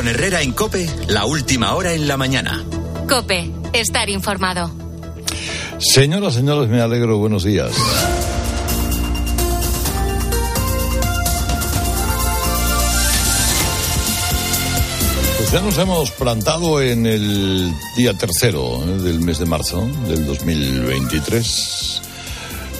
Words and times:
Con 0.00 0.08
Herrera 0.08 0.40
en 0.40 0.52
Cope, 0.52 0.88
la 1.08 1.26
última 1.26 1.74
hora 1.74 1.92
en 1.92 2.08
la 2.08 2.16
mañana. 2.16 2.64
Cope, 3.06 3.50
estar 3.74 4.08
informado. 4.08 4.70
Señoras, 5.78 6.32
señores, 6.32 6.70
me 6.70 6.80
alegro. 6.80 7.18
Buenos 7.18 7.44
días. 7.44 7.70
Pues 15.36 15.52
ya 15.52 15.60
nos 15.60 15.76
hemos 15.76 16.10
plantado 16.12 16.80
en 16.80 17.04
el 17.04 17.70
día 17.94 18.14
tercero 18.14 18.82
¿eh? 18.82 19.02
del 19.02 19.20
mes 19.20 19.38
de 19.38 19.44
marzo 19.44 19.86
del 20.08 20.24
2023. 20.24 21.99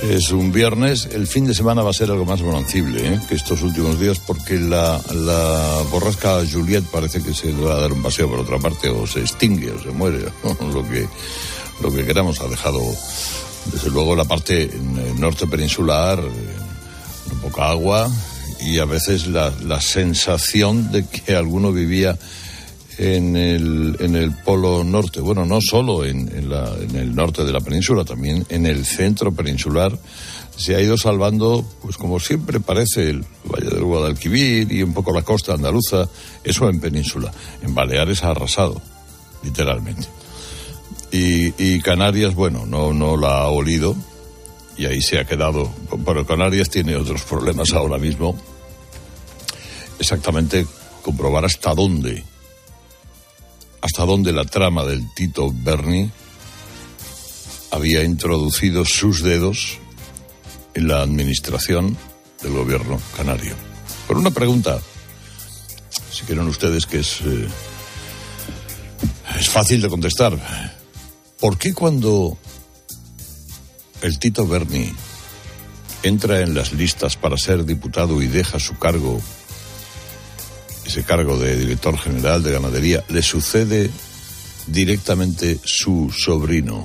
Es 0.02 0.30
un 0.30 0.50
viernes, 0.50 1.08
el 1.12 1.26
fin 1.26 1.44
de 1.44 1.54
semana 1.54 1.82
va 1.82 1.90
a 1.90 1.92
ser 1.92 2.10
algo 2.10 2.24
más 2.24 2.40
bonancible 2.40 3.06
¿eh? 3.06 3.20
que 3.28 3.34
estos 3.34 3.62
últimos 3.62 4.00
días 4.00 4.18
porque 4.18 4.58
la, 4.58 5.00
la 5.12 5.82
borrasca 5.90 6.40
Juliet 6.50 6.84
parece 6.84 7.22
que 7.22 7.34
se 7.34 7.52
va 7.52 7.74
a 7.74 7.80
dar 7.80 7.92
un 7.92 8.02
paseo 8.02 8.28
por 8.28 8.40
otra 8.40 8.58
parte 8.58 8.88
o 8.88 9.06
se 9.06 9.20
extingue 9.20 9.70
o 9.70 9.82
se 9.82 9.90
muere, 9.90 10.20
lo 10.72 10.88
que, 10.88 11.06
lo 11.82 11.92
que 11.92 12.04
queramos. 12.06 12.40
Ha 12.40 12.48
dejado, 12.48 12.80
desde 13.72 13.90
luego, 13.90 14.16
la 14.16 14.24
parte 14.24 14.70
norte 15.18 15.46
peninsular, 15.46 16.18
eh, 16.18 17.36
poca 17.42 17.68
agua 17.68 18.10
y 18.60 18.78
a 18.78 18.86
veces 18.86 19.26
la, 19.26 19.52
la 19.64 19.80
sensación 19.80 20.90
de 20.92 21.04
que 21.06 21.36
alguno 21.36 21.72
vivía 21.72 22.18
en 23.00 23.34
el, 23.34 23.96
en 23.98 24.14
el 24.14 24.30
polo 24.30 24.84
norte. 24.84 25.22
Bueno, 25.22 25.46
no 25.46 25.62
solo 25.62 26.04
en, 26.04 26.28
en, 26.36 26.50
la, 26.50 26.70
en, 26.78 26.94
el 26.96 27.14
norte 27.14 27.44
de 27.44 27.52
la 27.52 27.60
península, 27.60 28.04
también 28.04 28.44
en 28.50 28.66
el 28.66 28.84
centro 28.84 29.32
peninsular. 29.32 29.98
Se 30.54 30.76
ha 30.76 30.82
ido 30.82 30.98
salvando, 30.98 31.64
pues 31.80 31.96
como 31.96 32.20
siempre 32.20 32.60
parece, 32.60 33.08
el 33.08 33.24
Valle 33.44 33.70
del 33.70 33.84
Guadalquivir 33.84 34.70
y 34.70 34.82
un 34.82 34.92
poco 34.92 35.14
la 35.14 35.22
costa 35.22 35.54
andaluza, 35.54 36.10
eso 36.44 36.68
en 36.68 36.78
península. 36.78 37.32
En 37.62 37.74
Baleares 37.74 38.22
ha 38.22 38.32
arrasado, 38.32 38.82
literalmente. 39.42 40.06
Y, 41.10 41.54
y 41.56 41.80
Canarias, 41.80 42.34
bueno, 42.34 42.66
no, 42.66 42.92
no 42.92 43.16
la 43.16 43.38
ha 43.38 43.48
olido 43.48 43.96
y 44.76 44.84
ahí 44.84 45.00
se 45.00 45.18
ha 45.18 45.24
quedado. 45.24 45.70
Pero 46.04 46.26
Canarias 46.26 46.68
tiene 46.68 46.96
otros 46.96 47.22
problemas 47.22 47.72
ahora 47.72 47.96
mismo. 47.96 48.36
Exactamente 49.98 50.66
comprobar 51.02 51.46
hasta 51.46 51.74
dónde 51.74 52.24
hasta 53.80 54.04
dónde 54.04 54.32
la 54.32 54.44
trama 54.44 54.84
del 54.84 55.12
Tito 55.14 55.52
Berni 55.52 56.10
había 57.70 58.02
introducido 58.04 58.84
sus 58.84 59.22
dedos 59.22 59.78
en 60.74 60.88
la 60.88 61.02
administración 61.02 61.96
del 62.42 62.52
gobierno 62.52 63.00
canario. 63.16 63.54
Por 64.06 64.18
una 64.18 64.30
pregunta, 64.30 64.80
si 66.10 66.24
quieren 66.24 66.48
ustedes 66.48 66.86
que 66.86 67.00
es, 67.00 67.20
eh, 67.22 67.48
es 69.38 69.48
fácil 69.48 69.80
de 69.80 69.88
contestar. 69.88 70.38
¿Por 71.38 71.58
qué 71.58 71.72
cuando 71.72 72.36
el 74.02 74.18
Tito 74.18 74.46
Berni 74.46 74.92
entra 76.02 76.40
en 76.40 76.54
las 76.54 76.72
listas 76.72 77.16
para 77.16 77.36
ser 77.36 77.64
diputado 77.64 78.20
y 78.22 78.26
deja 78.26 78.58
su 78.58 78.78
cargo 78.78 79.20
ese 80.90 81.04
cargo 81.04 81.38
de 81.38 81.56
director 81.56 81.96
general 81.96 82.42
de 82.42 82.50
ganadería, 82.50 83.04
le 83.10 83.22
sucede 83.22 83.88
directamente 84.66 85.60
su 85.62 86.10
sobrino. 86.10 86.84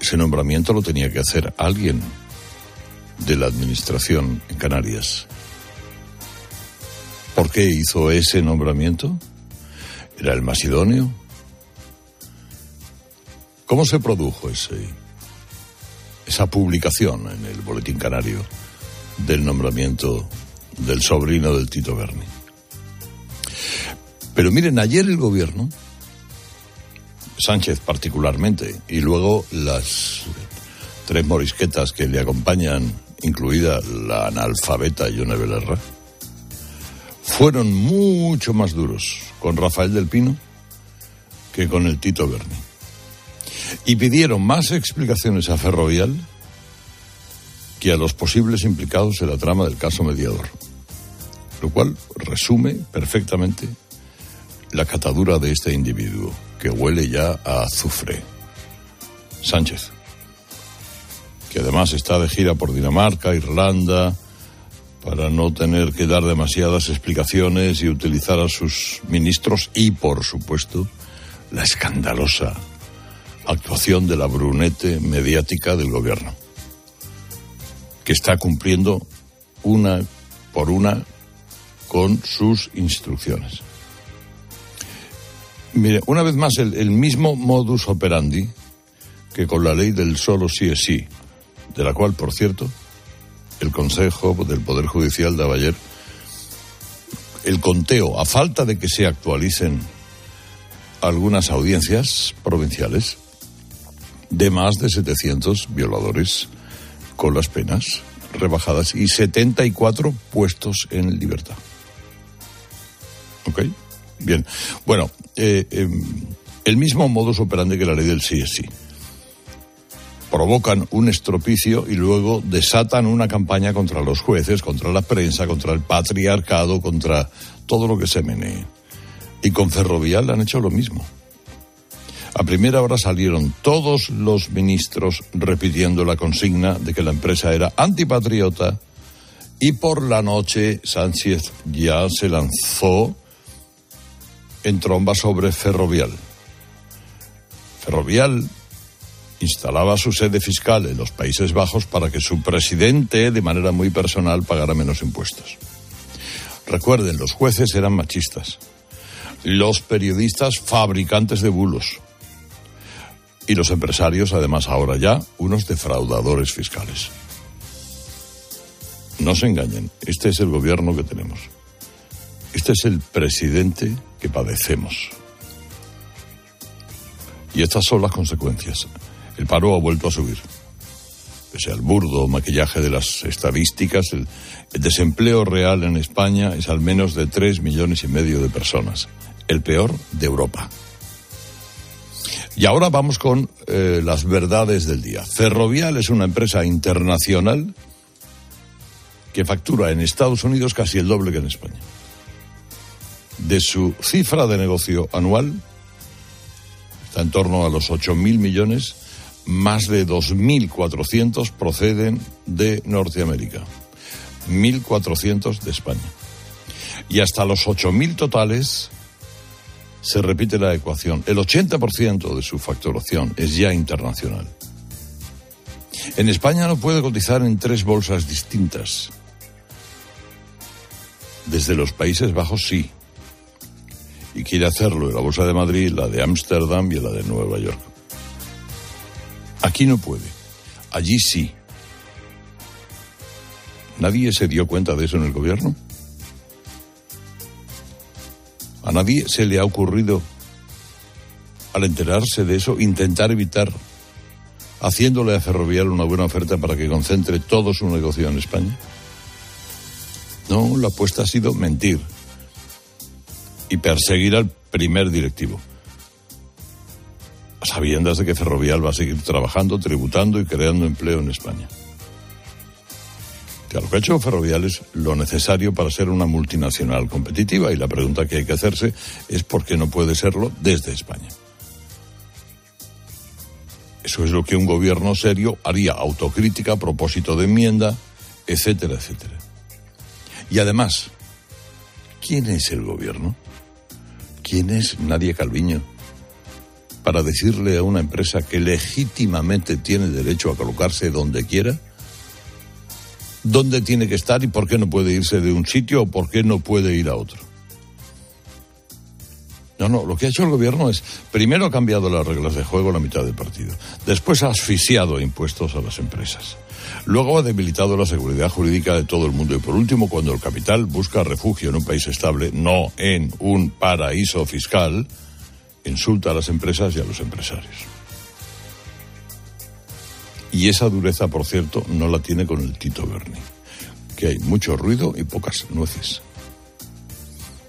Ese 0.00 0.16
nombramiento 0.16 0.72
lo 0.72 0.80
tenía 0.80 1.12
que 1.12 1.18
hacer 1.18 1.52
alguien 1.58 2.00
de 3.18 3.36
la 3.36 3.46
administración 3.46 4.42
en 4.48 4.56
Canarias. 4.56 5.26
¿Por 7.34 7.50
qué 7.50 7.66
hizo 7.66 8.10
ese 8.10 8.40
nombramiento? 8.40 9.18
¿Era 10.18 10.32
el 10.32 10.40
más 10.40 10.64
idóneo? 10.64 11.12
¿Cómo 13.66 13.84
se 13.84 14.00
produjo 14.00 14.48
ese, 14.48 14.88
esa 16.24 16.46
publicación 16.46 17.30
en 17.30 17.44
el 17.44 17.60
Boletín 17.60 17.98
Canario 17.98 18.42
del 19.26 19.44
nombramiento 19.44 20.26
del 20.78 21.02
sobrino 21.02 21.54
del 21.54 21.68
Tito 21.68 21.96
Berni. 21.96 22.24
Pero 24.34 24.50
miren, 24.50 24.78
ayer 24.78 25.04
el 25.04 25.16
gobierno, 25.16 25.68
Sánchez 27.38 27.80
particularmente, 27.80 28.80
y 28.88 29.00
luego 29.00 29.44
las 29.50 30.22
tres 31.06 31.26
morisquetas 31.26 31.92
que 31.92 32.06
le 32.06 32.20
acompañan, 32.20 32.92
incluida 33.22 33.80
la 34.06 34.28
analfabeta 34.28 35.08
Yone 35.08 35.36
Belerra, 35.36 35.78
fueron 37.22 37.72
mucho 37.72 38.52
más 38.52 38.72
duros 38.72 39.18
con 39.38 39.56
Rafael 39.56 39.92
del 39.92 40.08
Pino 40.08 40.36
que 41.52 41.68
con 41.68 41.86
el 41.86 41.98
Tito 41.98 42.28
Berni. 42.28 42.54
Y 43.84 43.96
pidieron 43.96 44.42
más 44.42 44.70
explicaciones 44.70 45.50
a 45.50 45.58
Ferrovial 45.58 46.16
a 47.90 47.96
los 47.96 48.14
posibles 48.14 48.64
implicados 48.64 49.20
en 49.22 49.30
la 49.30 49.38
trama 49.38 49.64
del 49.64 49.76
caso 49.76 50.04
mediador. 50.04 50.48
Lo 51.60 51.70
cual 51.70 51.96
resume 52.16 52.74
perfectamente 52.92 53.68
la 54.72 54.84
catadura 54.84 55.38
de 55.38 55.52
este 55.52 55.72
individuo, 55.72 56.32
que 56.58 56.70
huele 56.70 57.08
ya 57.08 57.40
a 57.44 57.62
azufre. 57.64 58.22
Sánchez, 59.42 59.90
que 61.52 61.60
además 61.60 61.92
está 61.92 62.18
de 62.18 62.28
gira 62.28 62.54
por 62.54 62.72
Dinamarca, 62.72 63.34
Irlanda, 63.34 64.14
para 65.04 65.30
no 65.30 65.52
tener 65.52 65.92
que 65.92 66.06
dar 66.06 66.22
demasiadas 66.22 66.88
explicaciones 66.88 67.82
y 67.82 67.88
utilizar 67.88 68.38
a 68.38 68.48
sus 68.48 69.00
ministros 69.08 69.70
y, 69.74 69.90
por 69.90 70.24
supuesto, 70.24 70.86
la 71.50 71.64
escandalosa 71.64 72.54
actuación 73.46 74.06
de 74.06 74.16
la 74.16 74.26
brunete 74.26 75.00
mediática 75.00 75.76
del 75.76 75.90
gobierno 75.90 76.41
que 78.04 78.12
está 78.12 78.36
cumpliendo 78.36 79.06
una 79.62 80.00
por 80.52 80.70
una 80.70 81.04
con 81.88 82.22
sus 82.24 82.70
instrucciones. 82.74 83.60
Mire, 85.74 86.00
una 86.06 86.22
vez 86.22 86.34
más, 86.34 86.58
el, 86.58 86.90
mismo 86.90 87.34
modus 87.34 87.88
operandi 87.88 88.48
que 89.32 89.46
con 89.46 89.64
la 89.64 89.74
ley 89.74 89.92
del 89.92 90.18
solo 90.18 90.48
sí 90.48 90.68
es 90.68 90.80
sí, 90.80 91.06
de 91.74 91.84
la 91.84 91.94
cual, 91.94 92.12
por 92.12 92.32
cierto, 92.32 92.70
el 93.60 93.70
Consejo 93.70 94.34
del 94.46 94.60
Poder 94.60 94.86
Judicial 94.86 95.36
daba 95.36 95.54
ayer 95.54 95.74
el 97.44 97.60
conteo, 97.60 98.20
a 98.20 98.24
falta 98.24 98.64
de 98.64 98.78
que 98.78 98.88
se 98.88 99.06
actualicen 99.06 99.80
algunas 101.00 101.50
audiencias 101.50 102.34
provinciales, 102.44 103.16
de 104.30 104.50
más 104.50 104.76
de 104.76 104.88
700 104.88 105.74
violadores 105.74 106.48
con 107.16 107.34
las 107.34 107.48
penas 107.48 108.02
rebajadas 108.38 108.94
y 108.94 109.08
74 109.08 110.12
puestos 110.30 110.88
en 110.90 111.18
libertad. 111.18 111.54
¿Ok? 113.46 113.62
Bien. 114.18 114.46
Bueno, 114.86 115.10
eh, 115.36 115.66
eh, 115.70 115.88
el 116.64 116.76
mismo 116.76 117.08
modus 117.08 117.40
operandi 117.40 117.78
que 117.78 117.84
la 117.84 117.94
ley 117.94 118.06
del 118.06 118.20
sí 118.20 118.40
es 118.40 118.52
sí. 118.52 118.64
Provocan 120.30 120.86
un 120.90 121.08
estropicio 121.08 121.84
y 121.88 121.94
luego 121.94 122.42
desatan 122.42 123.06
una 123.06 123.28
campaña 123.28 123.74
contra 123.74 124.00
los 124.00 124.20
jueces, 124.20 124.62
contra 124.62 124.90
la 124.90 125.02
prensa, 125.02 125.46
contra 125.46 125.72
el 125.72 125.80
patriarcado, 125.80 126.80
contra 126.80 127.28
todo 127.66 127.86
lo 127.86 127.98
que 127.98 128.06
se 128.06 128.22
menee. 128.22 128.64
Y 129.42 129.50
con 129.50 129.70
Ferrovial 129.70 130.30
han 130.30 130.40
hecho 130.40 130.60
lo 130.60 130.70
mismo. 130.70 131.04
A 132.34 132.44
primera 132.44 132.80
hora 132.80 132.96
salieron 132.96 133.52
todos 133.60 134.08
los 134.08 134.50
ministros 134.50 135.22
repitiendo 135.34 136.04
la 136.04 136.16
consigna 136.16 136.78
de 136.78 136.94
que 136.94 137.02
la 137.02 137.10
empresa 137.10 137.52
era 137.54 137.72
antipatriota 137.76 138.80
y 139.60 139.72
por 139.72 140.02
la 140.02 140.22
noche 140.22 140.80
Sánchez 140.82 141.52
ya 141.66 142.06
se 142.08 142.30
lanzó 142.30 143.14
en 144.64 144.80
tromba 144.80 145.14
sobre 145.14 145.52
Ferrovial. 145.52 146.10
Ferrovial 147.84 148.48
instalaba 149.40 149.98
su 149.98 150.12
sede 150.12 150.40
fiscal 150.40 150.86
en 150.86 150.96
los 150.96 151.10
Países 151.10 151.52
Bajos 151.52 151.84
para 151.84 152.10
que 152.10 152.20
su 152.20 152.40
presidente, 152.42 153.30
de 153.30 153.42
manera 153.42 153.72
muy 153.72 153.90
personal, 153.90 154.42
pagara 154.42 154.72
menos 154.72 155.02
impuestos. 155.02 155.58
Recuerden, 156.66 157.18
los 157.18 157.32
jueces 157.32 157.74
eran 157.74 157.92
machistas, 157.92 158.58
los 159.44 159.80
periodistas 159.80 160.60
fabricantes 160.60 161.42
de 161.42 161.50
bulos 161.50 162.00
y 163.46 163.54
los 163.54 163.70
empresarios, 163.70 164.32
además, 164.32 164.68
ahora 164.68 164.96
ya, 164.96 165.20
unos 165.38 165.66
defraudadores 165.66 166.52
fiscales. 166.52 167.10
No 169.18 169.34
se 169.34 169.46
engañen, 169.46 169.90
este 170.06 170.30
es 170.30 170.40
el 170.40 170.48
gobierno 170.48 170.96
que 170.96 171.04
tenemos. 171.04 171.40
Este 172.52 172.72
es 172.72 172.84
el 172.84 173.00
presidente 173.00 173.94
que 174.20 174.28
padecemos. 174.28 175.10
Y 177.54 177.62
estas 177.62 177.84
son 177.84 178.02
las 178.02 178.12
consecuencias. 178.12 178.86
El 179.36 179.46
paro 179.46 179.74
ha 179.74 179.78
vuelto 179.78 180.08
a 180.08 180.10
subir. 180.10 180.38
pese 181.52 181.70
al 181.70 181.82
burdo 181.82 182.28
maquillaje 182.28 182.80
de 182.80 182.88
las 182.88 183.24
estadísticas, 183.24 184.12
el, 184.12 184.26
desempleo 184.72 185.44
real 185.44 185.82
en 185.82 185.98
España 185.98 186.54
es 186.54 186.70
al 186.70 186.80
menos 186.80 187.14
de 187.14 187.26
tres 187.26 187.60
millones 187.60 188.04
y 188.04 188.08
medio 188.08 188.40
de 188.40 188.48
personas, 188.48 189.08
el 189.48 189.60
peor 189.60 189.94
de 190.12 190.26
Europa. 190.26 190.70
Y 192.56 192.66
ahora 192.66 192.88
vamos 192.90 193.18
con 193.18 193.48
eh, 193.66 194.00
las 194.04 194.24
verdades 194.24 194.86
del 194.86 195.02
día. 195.02 195.24
Ferrovial 195.24 195.96
es 195.96 196.10
una 196.10 196.24
empresa 196.24 196.64
internacional 196.64 197.74
que 199.32 199.44
factura 199.44 199.90
en 199.90 200.00
Estados 200.00 200.44
Unidos 200.44 200.74
casi 200.74 200.98
el 200.98 201.08
doble 201.08 201.32
que 201.32 201.38
en 201.38 201.46
España. 201.46 201.80
De 203.38 203.60
su 203.60 203.94
cifra 204.00 204.46
de 204.46 204.58
negocio 204.58 205.08
anual, 205.12 205.54
está 207.08 207.22
en 207.22 207.30
torno 207.30 207.64
a 207.64 207.70
los 207.70 207.90
8.000 207.90 208.14
millones, 208.38 208.94
más 209.46 209.88
de 209.88 210.06
2.400 210.06 211.50
proceden 211.50 212.20
de 212.46 212.82
Norteamérica, 212.84 213.64
1.400 214.50 215.60
de 215.60 215.70
España. 215.70 216.00
Y 217.08 217.20
hasta 217.20 217.44
los 217.44 217.66
8.000 217.66 218.16
totales 218.16 218.90
se 220.02 220.20
repite 220.20 220.58
la 220.58 220.74
ecuación. 220.74 221.22
El 221.26 221.38
80% 221.38 222.34
de 222.34 222.42
su 222.42 222.58
facturación 222.58 223.32
es 223.36 223.56
ya 223.56 223.72
internacional. 223.72 224.46
En 226.16 226.28
España 226.28 226.66
no 226.66 226.76
puede 226.76 227.00
cotizar 227.00 227.42
en 227.42 227.56
tres 227.58 227.84
bolsas 227.84 228.28
distintas. 228.28 229.10
Desde 231.46 231.74
los 231.74 231.92
Países 231.92 232.34
Bajos 232.34 232.66
sí. 232.66 232.90
Y 234.34 234.42
quiere 234.42 234.66
hacerlo 234.66 235.08
en 235.08 235.14
la 235.14 235.20
Bolsa 235.20 235.46
de 235.46 235.54
Madrid, 235.54 235.92
la 235.92 236.08
de 236.08 236.22
Ámsterdam 236.22 236.90
y 236.90 236.96
la 236.96 237.10
de 237.10 237.22
Nueva 237.22 237.58
York. 237.58 237.78
Aquí 239.62 239.86
no 239.86 239.98
puede. 239.98 240.26
Allí 240.90 241.18
sí. 241.18 241.52
¿Nadie 244.00 244.32
se 244.32 244.48
dio 244.48 244.66
cuenta 244.66 244.96
de 244.96 245.04
eso 245.04 245.16
en 245.16 245.24
el 245.24 245.32
gobierno? 245.32 245.74
A 248.92 248.94
nadie 248.94 249.24
se 249.26 249.46
le 249.46 249.58
ha 249.58 249.64
ocurrido, 249.64 250.20
al 251.72 251.84
enterarse 251.84 252.44
de 252.44 252.56
eso, 252.56 252.78
intentar 252.78 253.30
evitar, 253.30 253.72
haciéndole 254.82 255.34
a 255.34 255.40
Ferrovial 255.40 255.88
una 255.88 256.04
buena 256.04 256.26
oferta 256.26 256.58
para 256.58 256.76
que 256.76 256.90
concentre 256.90 257.40
todo 257.40 257.72
su 257.72 257.88
negocio 257.88 258.28
en 258.28 258.36
España. 258.36 258.78
No, 260.50 260.76
la 260.76 260.88
apuesta 260.88 261.22
ha 261.22 261.26
sido 261.26 261.54
mentir 261.54 262.00
y 263.70 263.78
perseguir 263.78 264.36
al 264.36 264.50
primer 264.70 265.08
directivo. 265.08 265.58
Sabiendas 267.62 268.18
de 268.18 268.26
que 268.26 268.34
Ferrovial 268.34 268.84
va 268.84 268.90
a 268.90 268.92
seguir 268.92 269.22
trabajando, 269.22 269.78
tributando 269.78 270.38
y 270.38 270.44
creando 270.44 270.84
empleo 270.84 271.20
en 271.20 271.30
España 271.30 271.66
lo 273.80 273.88
que 273.88 273.96
ha 273.96 273.98
hecho 274.00 274.18
Ferrovial 274.18 274.64
es 274.64 274.82
lo 274.92 275.16
necesario 275.16 275.72
para 275.72 275.90
ser 275.90 276.08
una 276.10 276.26
multinacional 276.26 277.08
competitiva 277.08 277.72
y 277.72 277.76
la 277.76 277.88
pregunta 277.88 278.26
que 278.26 278.36
hay 278.36 278.44
que 278.44 278.52
hacerse 278.52 278.92
es 279.28 279.42
por 279.44 279.64
qué 279.64 279.76
no 279.76 279.88
puede 279.88 280.14
serlo 280.14 280.52
desde 280.60 280.92
España. 280.92 281.28
Eso 284.04 284.24
es 284.24 284.30
lo 284.30 284.44
que 284.44 284.56
un 284.56 284.66
gobierno 284.66 285.14
serio 285.14 285.58
haría, 285.64 285.92
autocrítica, 285.92 286.76
propósito 286.76 287.36
de 287.36 287.44
enmienda, 287.44 287.96
etcétera, 288.46 288.94
etcétera. 288.94 289.38
Y 290.50 290.58
además, 290.58 291.10
¿quién 292.20 292.46
es 292.50 292.72
el 292.72 292.82
gobierno? 292.82 293.36
¿Quién 294.42 294.70
es 294.70 294.98
Nadia 295.00 295.34
Calviño? 295.34 295.82
Para 297.04 297.22
decirle 297.22 297.78
a 297.78 297.82
una 297.82 298.00
empresa 298.00 298.42
que 298.42 298.60
legítimamente 298.60 299.76
tiene 299.76 300.08
derecho 300.08 300.50
a 300.50 300.56
colocarse 300.56 301.10
donde 301.10 301.46
quiera 301.46 301.78
dónde 303.42 303.82
tiene 303.82 304.08
que 304.08 304.14
estar 304.14 304.42
y 304.42 304.46
por 304.46 304.68
qué 304.68 304.78
no 304.78 304.88
puede 304.88 305.12
irse 305.12 305.40
de 305.40 305.52
un 305.52 305.66
sitio 305.66 306.02
o 306.02 306.06
por 306.06 306.30
qué 306.30 306.42
no 306.42 306.60
puede 306.60 306.94
ir 306.94 307.08
a 307.08 307.16
otro. 307.16 307.38
No, 309.78 309.88
no, 309.88 310.06
lo 310.06 310.16
que 310.16 310.26
ha 310.26 310.28
hecho 310.28 310.44
el 310.44 310.50
gobierno 310.50 310.88
es, 310.88 311.02
primero 311.32 311.66
ha 311.66 311.70
cambiado 311.70 312.08
las 312.08 312.24
reglas 312.24 312.54
de 312.54 312.62
juego 312.62 312.90
a 312.90 312.92
la 312.92 313.00
mitad 313.00 313.24
del 313.24 313.34
partido, 313.34 313.74
después 314.06 314.44
ha 314.44 314.50
asfixiado 314.50 315.20
impuestos 315.20 315.74
a 315.74 315.80
las 315.80 315.98
empresas, 315.98 316.56
luego 317.04 317.38
ha 317.38 317.42
debilitado 317.42 317.96
la 317.96 318.06
seguridad 318.06 318.48
jurídica 318.48 318.94
de 318.94 319.02
todo 319.02 319.26
el 319.26 319.32
mundo 319.32 319.56
y 319.56 319.58
por 319.58 319.74
último, 319.74 320.08
cuando 320.08 320.32
el 320.32 320.40
capital 320.40 320.86
busca 320.86 321.24
refugio 321.24 321.70
en 321.70 321.76
un 321.76 321.84
país 321.84 322.06
estable, 322.06 322.50
no 322.52 322.92
en 322.96 323.34
un 323.40 323.70
paraíso 323.70 324.46
fiscal, 324.46 325.04
insulta 325.84 326.30
a 326.30 326.34
las 326.34 326.48
empresas 326.48 326.94
y 326.94 327.00
a 327.00 327.04
los 327.04 327.18
empresarios. 327.18 327.74
Y 330.52 330.68
esa 330.68 330.90
dureza, 330.90 331.28
por 331.28 331.46
cierto, 331.46 331.84
no 331.88 332.08
la 332.08 332.18
tiene 332.18 332.46
con 332.46 332.60
el 332.60 332.76
Tito 332.78 333.06
Berni, 333.06 333.38
que 334.14 334.28
hay 334.28 334.38
mucho 334.38 334.76
ruido 334.76 335.14
y 335.16 335.24
pocas 335.24 335.66
nueces. 335.70 336.20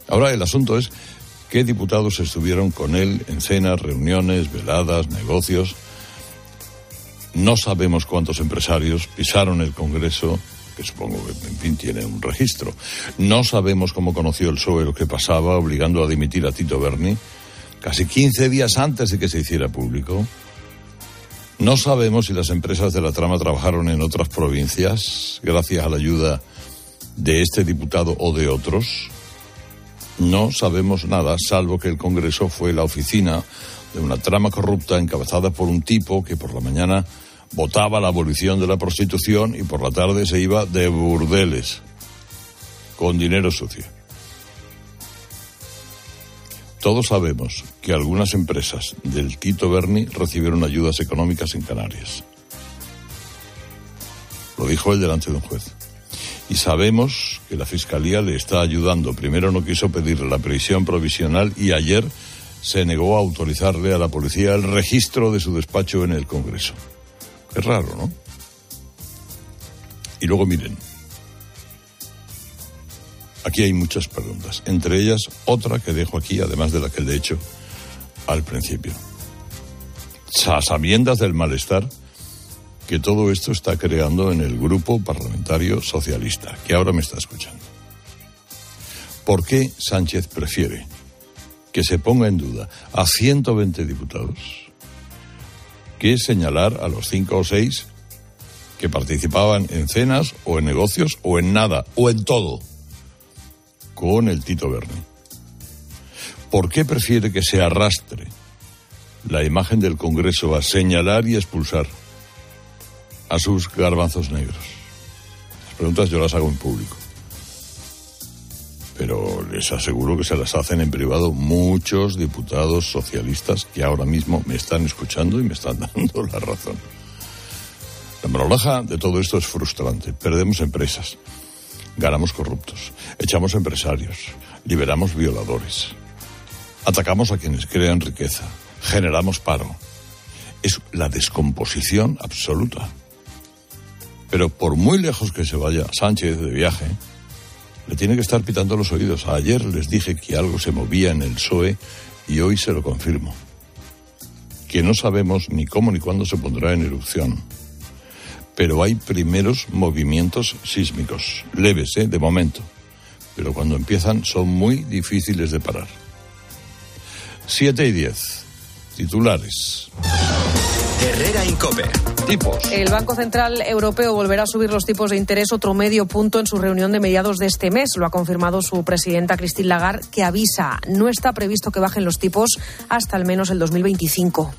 Ahora 0.10 0.32
el 0.32 0.42
asunto 0.42 0.78
es 0.78 0.92
qué 1.50 1.64
diputados 1.64 2.20
estuvieron 2.20 2.72
con 2.72 2.96
él 2.96 3.24
en 3.28 3.40
cenas, 3.40 3.82
reuniones, 3.82 4.52
veladas, 4.52 5.08
negocios. 5.08 5.76
No 7.34 7.56
sabemos 7.56 8.06
cuántos 8.06 8.40
empresarios 8.40 9.08
pisaron 9.08 9.62
el 9.62 9.72
Congreso, 9.72 10.38
que 10.76 10.84
supongo 10.84 11.26
que, 11.26 11.32
en 11.48 11.58
fin, 11.58 11.78
tiene 11.78 12.06
un 12.06 12.22
registro. 12.22 12.74
No 13.18 13.44
sabemos 13.44 13.94
cómo 13.94 14.14
conoció 14.14 14.50
el 14.50 14.56
PSOE 14.56 14.84
lo 14.84 14.94
que 14.94 15.06
pasaba, 15.06 15.58
obligando 15.58 16.04
a 16.04 16.08
dimitir 16.08 16.46
a 16.46 16.52
Tito 16.52 16.80
Berni, 16.80 17.16
casi 17.80 18.06
15 18.06 18.50
días 18.50 18.78
antes 18.78 19.10
de 19.10 19.20
que 19.20 19.30
se 19.30 19.40
hiciera 19.40 19.70
público. 19.70 20.28
No 21.60 21.78
sabemos 21.78 22.26
si 22.26 22.34
las 22.34 22.50
empresas 22.50 22.94
de 22.94 23.02
la 23.02 23.12
trama 23.12 23.38
trabajaron 23.38 23.88
en 23.90 24.02
otras 24.02 24.28
provincias 24.28 25.40
gracias 25.44 25.86
a 25.86 25.90
la 25.90 25.98
ayuda 25.98 26.42
de 27.16 27.42
este 27.42 27.64
diputado 27.64 28.16
o 28.20 28.34
de 28.34 28.48
otros. 28.48 29.10
No 30.20 30.52
sabemos 30.52 31.06
nada, 31.06 31.36
salvo 31.40 31.80
que 31.80 31.88
el 31.88 31.98
Congreso 31.98 32.50
fue 32.50 32.74
la 32.74 32.84
oficina 32.84 33.44
de 33.94 34.00
una 34.00 34.18
trama 34.18 34.50
corrupta 34.50 34.98
encabezada 34.98 35.52
por 35.52 35.68
un 35.68 35.82
tipo 35.82 36.24
que 36.24 36.36
por 36.36 36.54
la 36.54 36.60
mañana 36.60 37.06
votaba 37.54 38.00
la 38.00 38.08
abolición 38.08 38.60
de 38.60 38.68
la 38.68 38.78
prostitución 38.78 39.56
y 39.56 39.64
por 39.64 39.82
la 39.82 39.92
tarde 39.92 40.26
se 40.26 40.40
iba 40.40 40.66
de 40.66 40.88
burdeles 40.88 41.82
con 42.98 43.18
dinero 43.18 43.52
sucio. 43.52 43.93
Todos 46.84 47.08
sabemos 47.08 47.64
que 47.82 47.94
algunas 47.94 48.34
empresas 48.34 48.98
del 49.06 49.38
Tito 49.38 49.70
Berni 49.70 50.04
recibieron 50.04 50.66
ayudas 50.66 51.00
económicas 51.00 51.56
en 51.56 51.62
Canarias. 51.62 52.26
Lo 54.58 54.68
dijo 54.68 54.92
él 54.92 55.00
delante 55.00 55.30
de 55.30 55.38
un 55.38 55.42
juez. 55.44 55.72
Y 56.50 56.56
sabemos 56.56 57.40
que 57.48 57.56
la 57.56 57.66
Fiscalía 57.66 58.22
le 58.22 58.36
está 58.36 58.60
ayudando. 58.60 59.14
Primero 59.14 59.50
no 59.54 59.64
quiso 59.64 59.88
pedirle 59.94 60.28
la 60.28 60.40
prisión 60.40 60.84
provisional 60.84 61.54
y 61.56 61.72
ayer 61.72 62.04
se 62.62 62.84
negó 62.84 63.16
a 63.16 63.20
autorizarle 63.20 63.94
a 63.94 63.98
la 63.98 64.10
policía 64.10 64.54
el 64.54 64.64
registro 64.64 65.32
de 65.32 65.40
su 65.40 65.56
despacho 65.56 66.04
en 66.04 66.12
el 66.12 66.28
Congreso. 66.28 66.74
Qué 67.54 67.62
raro, 67.62 67.96
¿no? 67.96 68.12
Y 70.20 70.28
luego 70.28 70.46
miren, 70.46 70.78
Aquí 73.46 73.64
hay 73.64 73.74
muchas 73.74 74.08
preguntas, 74.08 74.64
entre 74.66 75.00
ellas 75.00 75.22
otra 75.46 75.80
que 75.80 75.94
dejo 75.94 76.18
aquí, 76.18 76.40
además 76.40 76.72
de 76.72 76.80
la 76.80 76.90
que 76.90 77.02
le 77.02 77.14
he 77.14 77.16
hecho 77.18 77.38
al 78.28 78.44
principio. 78.44 78.94
Sabiendas 80.30 81.20
del 81.20 81.34
malestar 81.34 81.88
que 82.88 83.00
todo 83.00 83.32
esto 83.32 83.52
está 83.52 83.78
creando 83.78 84.32
en 84.32 84.42
el 84.42 84.58
grupo 84.58 85.02
parlamentario 85.02 85.82
socialista, 85.82 86.58
que 86.66 86.74
ahora 86.74 86.92
me 86.92 87.02
está 87.02 87.18
escuchando. 87.18 87.64
¿Por 89.26 89.46
qué 89.46 89.72
Sánchez 89.78 90.28
prefiere 90.28 90.86
que 91.72 91.84
se 91.84 91.98
ponga 91.98 92.28
en 92.28 92.38
duda 92.38 92.70
a 92.92 93.06
120 93.06 93.86
diputados 93.86 94.38
que 95.98 96.18
señalar 96.18 96.80
a 96.82 96.90
los 96.90 97.08
cinco 97.08 97.38
o 97.38 97.44
seis 97.44 97.88
que 98.78 98.90
participaban 98.90 99.68
en 99.70 99.88
cenas 99.88 100.36
o 100.44 100.60
en 100.60 100.66
negocios 100.66 101.18
o 101.22 101.40
en 101.40 101.54
nada 101.54 101.86
o 101.96 102.10
en 102.10 102.26
todo? 102.26 102.60
Con 103.94 104.30
el 104.30 104.44
Tito 104.44 104.70
Berni. 104.70 105.02
¿Por 106.52 106.70
qué 106.70 106.86
prefiere 106.86 107.32
que 107.32 107.42
se 107.42 107.62
arrastre 107.62 108.28
la 109.28 109.44
imagen 109.44 109.80
del 109.80 109.98
Congreso 109.98 110.56
a 110.56 110.62
señalar 110.62 111.28
y 111.28 111.36
expulsar 111.36 111.88
a 113.30 113.40
sus 113.40 113.74
garbanzos 113.74 114.30
negros? 114.30 114.56
Las 115.66 115.76
preguntas 115.76 116.10
yo 116.10 116.20
las 116.20 116.34
hago 116.36 116.48
en 116.48 116.58
público. 116.58 116.96
Pero 118.98 119.44
les 119.52 119.72
aseguro 119.72 120.16
que 120.16 120.24
se 120.24 120.38
las 120.38 120.54
hacen 120.54 120.80
en 120.82 120.92
privado 120.92 121.32
muchos 121.32 122.16
diputados 122.16 122.92
socialistas 122.92 123.66
que 123.66 123.84
ahora 123.84 124.06
mismo 124.06 124.44
me 124.46 124.56
están 124.56 124.86
escuchando 124.86 125.40
y 125.40 125.44
me 125.44 125.54
están 125.54 125.80
dando 125.96 126.24
la 126.24 126.40
razón. 126.40 126.78
La 128.22 128.30
moraleja 128.30 128.84
de 128.84 128.98
todo 128.98 129.20
esto 129.20 129.38
es 129.38 129.46
frustrante. 129.48 130.14
Perdemos 130.14 130.62
empresas, 130.62 131.18
ganamos 131.98 132.34
corruptos, 132.34 132.92
echamos 133.20 133.54
empresarios, 133.54 134.18
liberamos 134.66 135.16
violadores, 135.16 135.90
atacamos 136.86 137.32
a 137.32 137.38
quienes 137.38 137.66
crean 137.66 138.02
riqueza, 138.02 138.44
generamos 138.82 139.40
paro. 139.40 139.76
Es 140.62 140.80
la 140.92 141.10
descomposición 141.10 142.18
absoluta. 142.22 142.90
Pero 144.30 144.50
por 144.50 144.76
muy 144.76 144.98
lejos 144.98 145.32
que 145.32 145.46
se 145.46 145.58
vaya 145.58 145.86
Sánchez 145.92 146.40
de 146.40 146.50
viaje, 146.50 146.86
le 147.88 147.96
tiene 147.96 148.16
que 148.16 148.22
estar 148.22 148.42
pitando 148.42 148.78
los 148.78 148.92
oídos. 148.92 149.28
Ayer 149.28 149.64
les 149.64 149.90
dije 149.90 150.16
que 150.16 150.38
algo 150.38 150.58
se 150.58 150.72
movía 150.72 151.12
en 151.12 151.22
el 151.22 151.34
PSOE 151.34 151.78
y 152.28 152.40
hoy 152.40 152.58
se 152.58 152.72
lo 152.72 152.82
confirmo. 152.82 153.34
Que 154.68 154.82
no 154.82 154.94
sabemos 154.94 155.50
ni 155.50 155.66
cómo 155.66 155.92
ni 155.92 156.00
cuándo 156.00 156.26
se 156.26 156.38
pondrá 156.38 156.74
en 156.74 156.84
erupción. 156.84 157.44
Pero 158.56 158.84
hay 158.84 158.96
primeros 158.96 159.68
movimientos 159.70 160.56
sísmicos, 160.64 161.44
leves, 161.54 161.98
¿eh? 161.98 162.08
de 162.08 162.20
momento. 162.20 162.62
Pero 163.36 163.54
cuando 163.54 163.76
empiezan 163.76 164.24
son 164.24 164.48
muy 164.48 164.84
difíciles 164.84 165.52
de 165.52 165.60
parar. 165.60 165.88
7 167.48 167.88
y 167.88 167.92
10. 167.92 168.44
Titulares. 168.96 169.90
Herrera 171.02 171.46
Incope. 171.46 171.84
Tipos. 172.28 172.72
El 172.72 172.90
Banco 172.90 173.16
Central 173.16 173.62
Europeo 173.62 174.14
volverá 174.14 174.44
a 174.44 174.48
subir 174.48 174.72
los 174.72 174.86
tipos 174.86 175.10
de 175.10 175.18
interés 175.18 175.52
otro 175.52 175.74
medio 175.74 176.06
punto 176.06 176.40
en 176.40 176.48
su 176.48 176.58
reunión 176.58 176.92
de 176.92 177.00
mediados 177.00 177.38
de 177.38 177.48
este 177.48 177.72
mes. 177.72 177.98
Lo 177.98 178.06
ha 178.06 178.12
confirmado 178.12 178.62
su 178.62 178.84
presidenta 178.86 179.36
Christine 179.36 179.68
Lagarde, 179.68 180.08
que 180.12 180.24
avisa 180.24 180.80
no 180.88 181.10
está 181.10 181.34
previsto 181.34 181.72
que 181.72 181.80
bajen 181.80 182.06
los 182.06 182.20
tipos 182.20 182.58
hasta 182.88 183.18
al 183.18 183.26
menos 183.26 183.50
el 183.50 183.60
2025 183.60 184.54